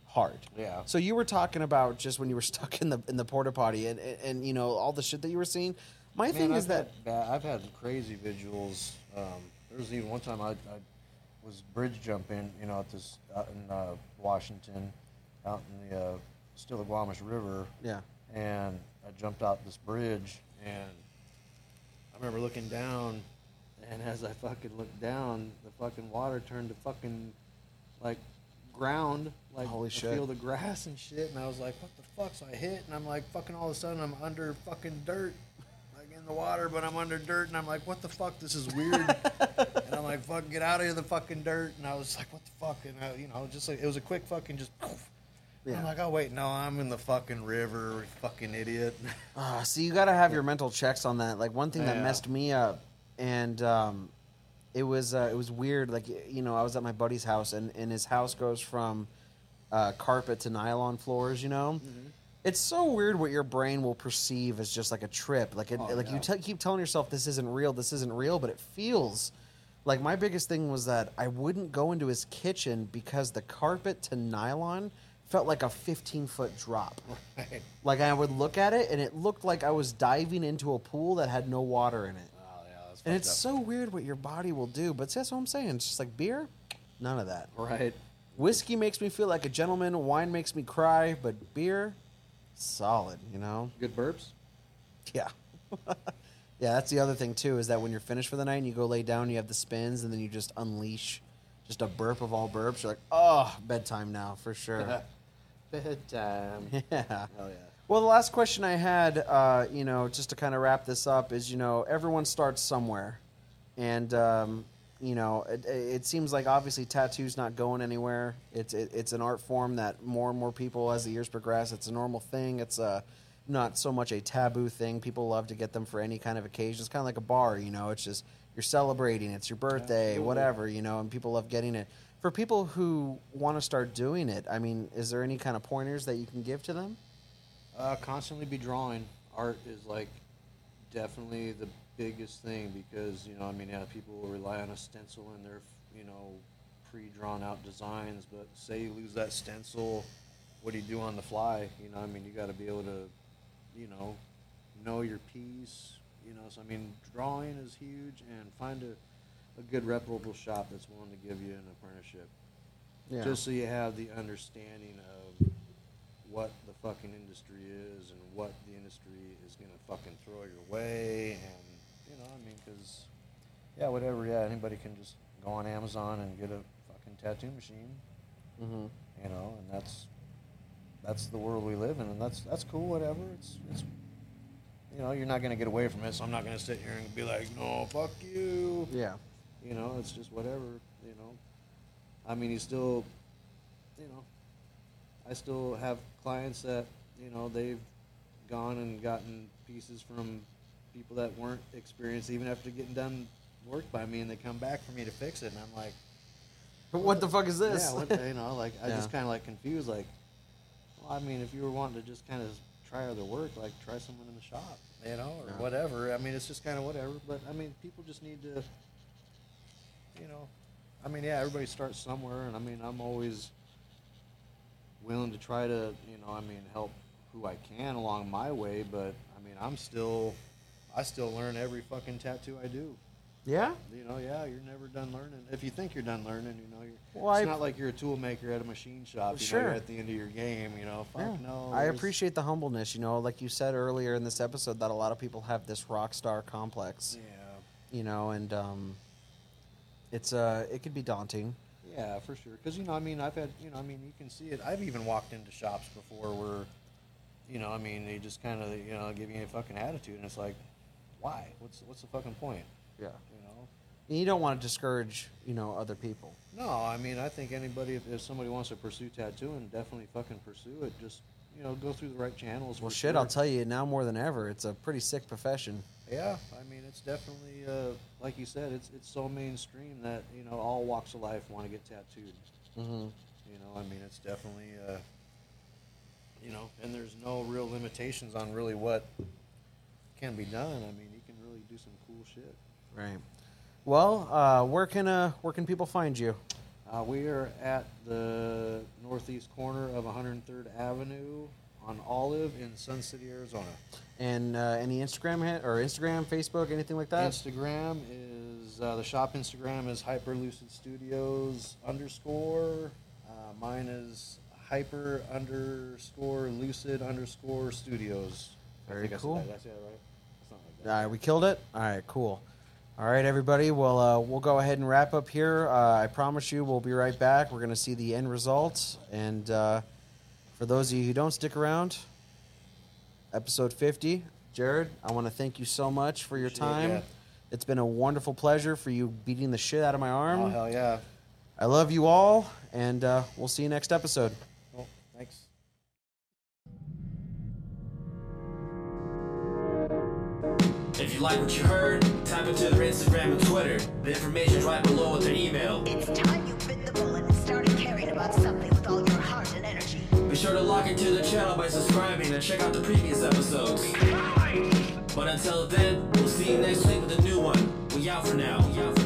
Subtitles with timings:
[0.08, 0.40] hard.
[0.58, 0.82] Yeah.
[0.86, 3.52] So you were talking about just when you were stuck in the in the porta
[3.52, 5.76] potty and, and, and you know all the shit that you were seeing.
[6.16, 8.90] My Man, thing I've is that had I've had crazy visuals.
[9.16, 10.80] Um, there was even one time I, I
[11.50, 14.92] was bridge jumping, you know, at this out in uh, Washington,
[15.44, 16.12] out in the uh,
[16.56, 18.00] Stillaguamish River, yeah.
[18.32, 20.90] and I jumped out this bridge, and
[22.14, 23.20] I remember looking down,
[23.90, 27.32] and as I fucking looked down, the fucking water turned to fucking
[28.00, 28.18] like
[28.72, 30.14] ground, like Holy shit.
[30.14, 32.34] feel the grass and shit, and I was like, what the fuck?
[32.34, 35.34] So I hit, and I'm like, fucking all of a sudden I'm under fucking dirt.
[36.30, 38.38] The water, but I'm under dirt, and I'm like, "What the fuck?
[38.38, 38.94] This is weird."
[39.40, 42.32] and I'm like, "Fuck, get out of here, the fucking dirt!" And I was like,
[42.32, 44.70] "What the fuck?" And I, you know, just like it was a quick fucking just.
[44.78, 45.10] Poof.
[45.66, 45.88] And I'm Yeah.
[45.88, 48.96] like, "Oh wait, no, I'm in the fucking river, fucking idiot."
[49.36, 51.38] Uh, so you got to have your mental checks on that.
[51.40, 52.80] Like one thing that messed me up,
[53.18, 54.08] and um,
[54.72, 55.90] it was uh, it was weird.
[55.90, 59.08] Like you know, I was at my buddy's house, and, and his house goes from
[59.72, 61.42] uh, carpet to nylon floors.
[61.42, 62.06] You know, Mm-hmm.
[62.44, 65.54] It's so weird what your brain will perceive as just like a trip.
[65.56, 66.20] Like it, Oh, like you yeah.
[66.20, 69.32] te- keep telling yourself this isn't real, this isn't real, but it feels.
[69.84, 74.02] Like my biggest thing was that I wouldn't go into his kitchen because the carpet
[74.04, 74.90] to nylon
[75.28, 77.00] felt like a 15 foot drop.
[77.38, 77.62] Right.
[77.84, 80.78] Like I would look at it and it looked like I was diving into a
[80.78, 82.28] pool that had no water in it.
[82.40, 83.34] Oh yeah, that's And it's up.
[83.36, 84.92] so weird what your body will do.
[84.92, 85.68] But see, that's what I'm saying.
[85.76, 86.48] It's just like beer,
[87.00, 87.48] none of that.
[87.56, 87.94] right.
[88.36, 89.96] Whiskey makes me feel like a gentleman.
[90.06, 91.14] Wine makes me cry.
[91.20, 91.94] But beer,
[92.64, 93.18] solid.
[93.32, 93.70] You know.
[93.80, 94.26] Good burps.
[95.12, 95.28] Yeah.
[95.86, 95.94] yeah,
[96.74, 97.58] that's the other thing too.
[97.58, 99.48] Is that when you're finished for the night and you go lay down, you have
[99.48, 101.22] the spins, and then you just unleash
[101.70, 102.82] just a burp of all burps.
[102.82, 105.02] You're like, oh, bedtime now for sure.
[105.70, 106.66] Bedtime.
[106.72, 106.82] yeah.
[107.08, 107.54] Hell yeah.
[107.86, 111.06] Well, the last question I had, uh, you know, just to kind of wrap this
[111.06, 113.20] up, is you know, everyone starts somewhere,
[113.76, 114.64] and um,
[115.00, 118.36] you know, it, it seems like obviously tattoos not going anywhere.
[118.52, 121.72] It's it, it's an art form that more and more people, as the years progress,
[121.72, 122.60] it's a normal thing.
[122.60, 123.02] It's a
[123.48, 125.00] not so much a taboo thing.
[125.00, 126.80] People love to get them for any kind of occasion.
[126.80, 127.90] It's kind of like a bar, you know.
[127.90, 128.24] It's just
[128.54, 129.30] you're celebrating.
[129.30, 130.26] It's your birthday, Absolutely.
[130.26, 131.88] whatever, you know, and people love getting it.
[132.20, 135.62] For people who want to start doing it, I mean, is there any kind of
[135.62, 136.96] pointers that you can give to them?
[137.78, 139.06] Uh, constantly be drawing.
[139.34, 140.08] Art is like
[140.92, 141.66] definitely the
[142.00, 145.44] biggest thing because you know I mean yeah people will rely on a stencil in
[145.44, 145.60] their
[145.94, 146.32] you know
[146.90, 150.04] pre-drawn out designs, but say you lose that stencil,
[150.62, 151.68] what do you do on the fly?
[151.82, 153.02] You know I mean you got to be able to
[153.78, 154.16] you know
[154.84, 155.92] know your piece.
[156.26, 160.68] You know so I mean drawing is huge and find a a good reputable shop
[160.70, 162.28] that's willing to give you an apprenticeship
[163.10, 163.24] Yeah.
[163.24, 165.48] just so you have the understanding of
[166.30, 167.60] what the fucking industry
[167.98, 171.69] is and what the industry is gonna fucking throw your way, and
[172.20, 173.04] know, I mean, because
[173.78, 175.14] yeah, whatever, yeah, anybody can just
[175.44, 176.60] go on Amazon and get a
[176.92, 177.90] fucking tattoo machine,
[178.60, 178.86] hmm
[179.22, 180.06] you know, and that's
[181.04, 183.20] that's the world we live in, and that's that's cool, whatever.
[183.38, 183.84] It's it's
[184.96, 186.92] you know, you're not gonna get away from it, so I'm not gonna sit here
[186.98, 188.88] and be like, no, fuck you.
[188.92, 189.14] Yeah.
[189.64, 190.64] You know, it's just whatever.
[191.04, 191.36] You know,
[192.28, 193.04] I mean, you still,
[193.98, 194.22] you know,
[195.28, 196.86] I still have clients that
[197.22, 197.78] you know they've
[198.50, 200.40] gone and gotten pieces from
[201.00, 203.26] people that weren't experienced, even after getting done
[203.66, 205.94] work by me, and they come back for me to fix it, and I'm like,
[206.90, 207.82] What the fuck is this?
[207.82, 208.96] yeah, what, you know, like I Yeah.
[208.96, 210.04] just kind of like confused, like,
[211.00, 212.50] well, I mean, if you were wanting to just kind of
[212.90, 215.58] try other work, like try someone in the shop, you know, or Yeah.
[215.58, 216.12] whatever.
[216.12, 217.12] I mean, it's just kind of whatever.
[217.26, 218.62] But I mean, people just need to,
[220.20, 220.48] you know,
[221.02, 223.48] I mean, yeah, everybody starts somewhere, and I mean, I'm always
[225.02, 226.92] willing to try to, you know, I mean, help
[227.32, 228.82] who I can along my way.
[228.82, 230.34] But I mean, I'm still,
[230.96, 232.94] I still learn every fucking tattoo I do.
[233.46, 233.72] yeah.
[233.96, 235.40] You know, yeah, you're never done learning.
[235.52, 237.88] If you think you're done learning, you know, you're, Well, it's I- not like you're
[237.88, 239.34] a tool maker at a machine shop.
[239.34, 239.60] You know, Sure.
[239.62, 240.76] you're at the end of your game.
[240.78, 241.36] You know, fuck Yeah.
[241.46, 241.70] no.
[241.72, 242.94] I appreciate the humbleness.
[242.94, 245.66] You know, like you said earlier in this episode, that a lot of people have
[245.66, 247.16] this rock star complex.
[247.18, 247.22] Yeah,
[247.98, 248.96] You know, and um,
[250.12, 251.54] it's uh, it could be daunting.
[251.96, 252.52] yeah, for sure.
[252.62, 254.60] Because you know, I mean, I've had, you know, I mean, you can see it.
[254.64, 256.66] I've even walked into shops before where,
[257.48, 260.16] you know, I mean, they just kind of, you know, give you a fucking attitude,
[260.16, 260.54] and it's like,
[261.20, 261.46] why?
[261.58, 262.64] What's what's the fucking point?
[263.00, 263.08] Yeah.
[263.08, 266.34] You know, You don't want to discourage, you know, other people.
[266.56, 270.40] No, I mean, I think anybody, if, if somebody wants to pursue tattooing, definitely fucking
[270.44, 270.92] pursue it.
[271.00, 271.20] Just,
[271.56, 272.80] you know, go through the right channels.
[272.80, 273.18] Well, shit, sure.
[273.18, 275.82] I'll tell you now more than ever, it's a pretty sick profession.
[276.10, 280.42] Yeah, I mean, it's definitely, uh, like you said, it's it's so mainstream that you
[280.42, 282.34] know all walks of life want to get tattooed.
[282.76, 283.06] Mm-hmm.
[283.52, 284.96] You know, I mean, it's definitely, uh,
[286.44, 289.06] you know, and there's no real limitations on really what
[290.20, 290.72] can be done.
[290.82, 292.54] I mean, you can really do some cool shit.
[292.96, 293.18] Right.
[293.84, 296.34] Well, uh, where can uh, where can people find you?
[296.92, 301.46] Uh, we are at the northeast corner of 103rd Avenue
[301.86, 303.64] on Olive in Sun City, Arizona.
[304.18, 307.30] And uh, any Instagram hit or Instagram, Facebook, anything like that?
[307.30, 312.90] Instagram is uh, the shop Instagram is Hyper Lucid Studios underscore.
[313.26, 314.38] Uh, mine is
[314.68, 318.56] Hyper underscore Lucid underscore Studios.
[318.88, 319.36] Very cool.
[319.36, 319.62] that.
[319.62, 320.00] Did I that right?
[320.84, 321.60] All right, we killed it.
[321.74, 322.40] All right, cool.
[322.98, 323.70] All right, everybody.
[323.70, 325.68] Well, uh, we'll go ahead and wrap up here.
[325.68, 327.52] Uh, I promise you, we'll be right back.
[327.52, 328.96] We're going to see the end results.
[329.12, 329.82] And uh,
[330.58, 331.98] for those of you who don't stick around,
[333.34, 334.22] episode 50,
[334.54, 336.90] Jared, I want to thank you so much for your time.
[336.90, 337.00] ya.
[337.50, 340.40] It's been a wonderful pleasure for you beating the shit out of my arm.
[340.40, 340.98] Oh hell yeah!
[341.58, 344.32] I love you all, and uh, we'll see you next episode.
[351.20, 353.78] You like what you heard, tap into their Instagram and Twitter.
[354.02, 355.84] The information's right below with their email.
[355.86, 359.54] It's time you bit the bullet and started caring about something with all your heart
[359.54, 360.00] and energy.
[360.28, 363.84] Be sure to log into the channel by subscribing and check out the previous episodes.
[365.14, 367.88] But until then, we'll see you next week with a new one.
[367.94, 368.66] We out for now.
[368.68, 368.99] We out for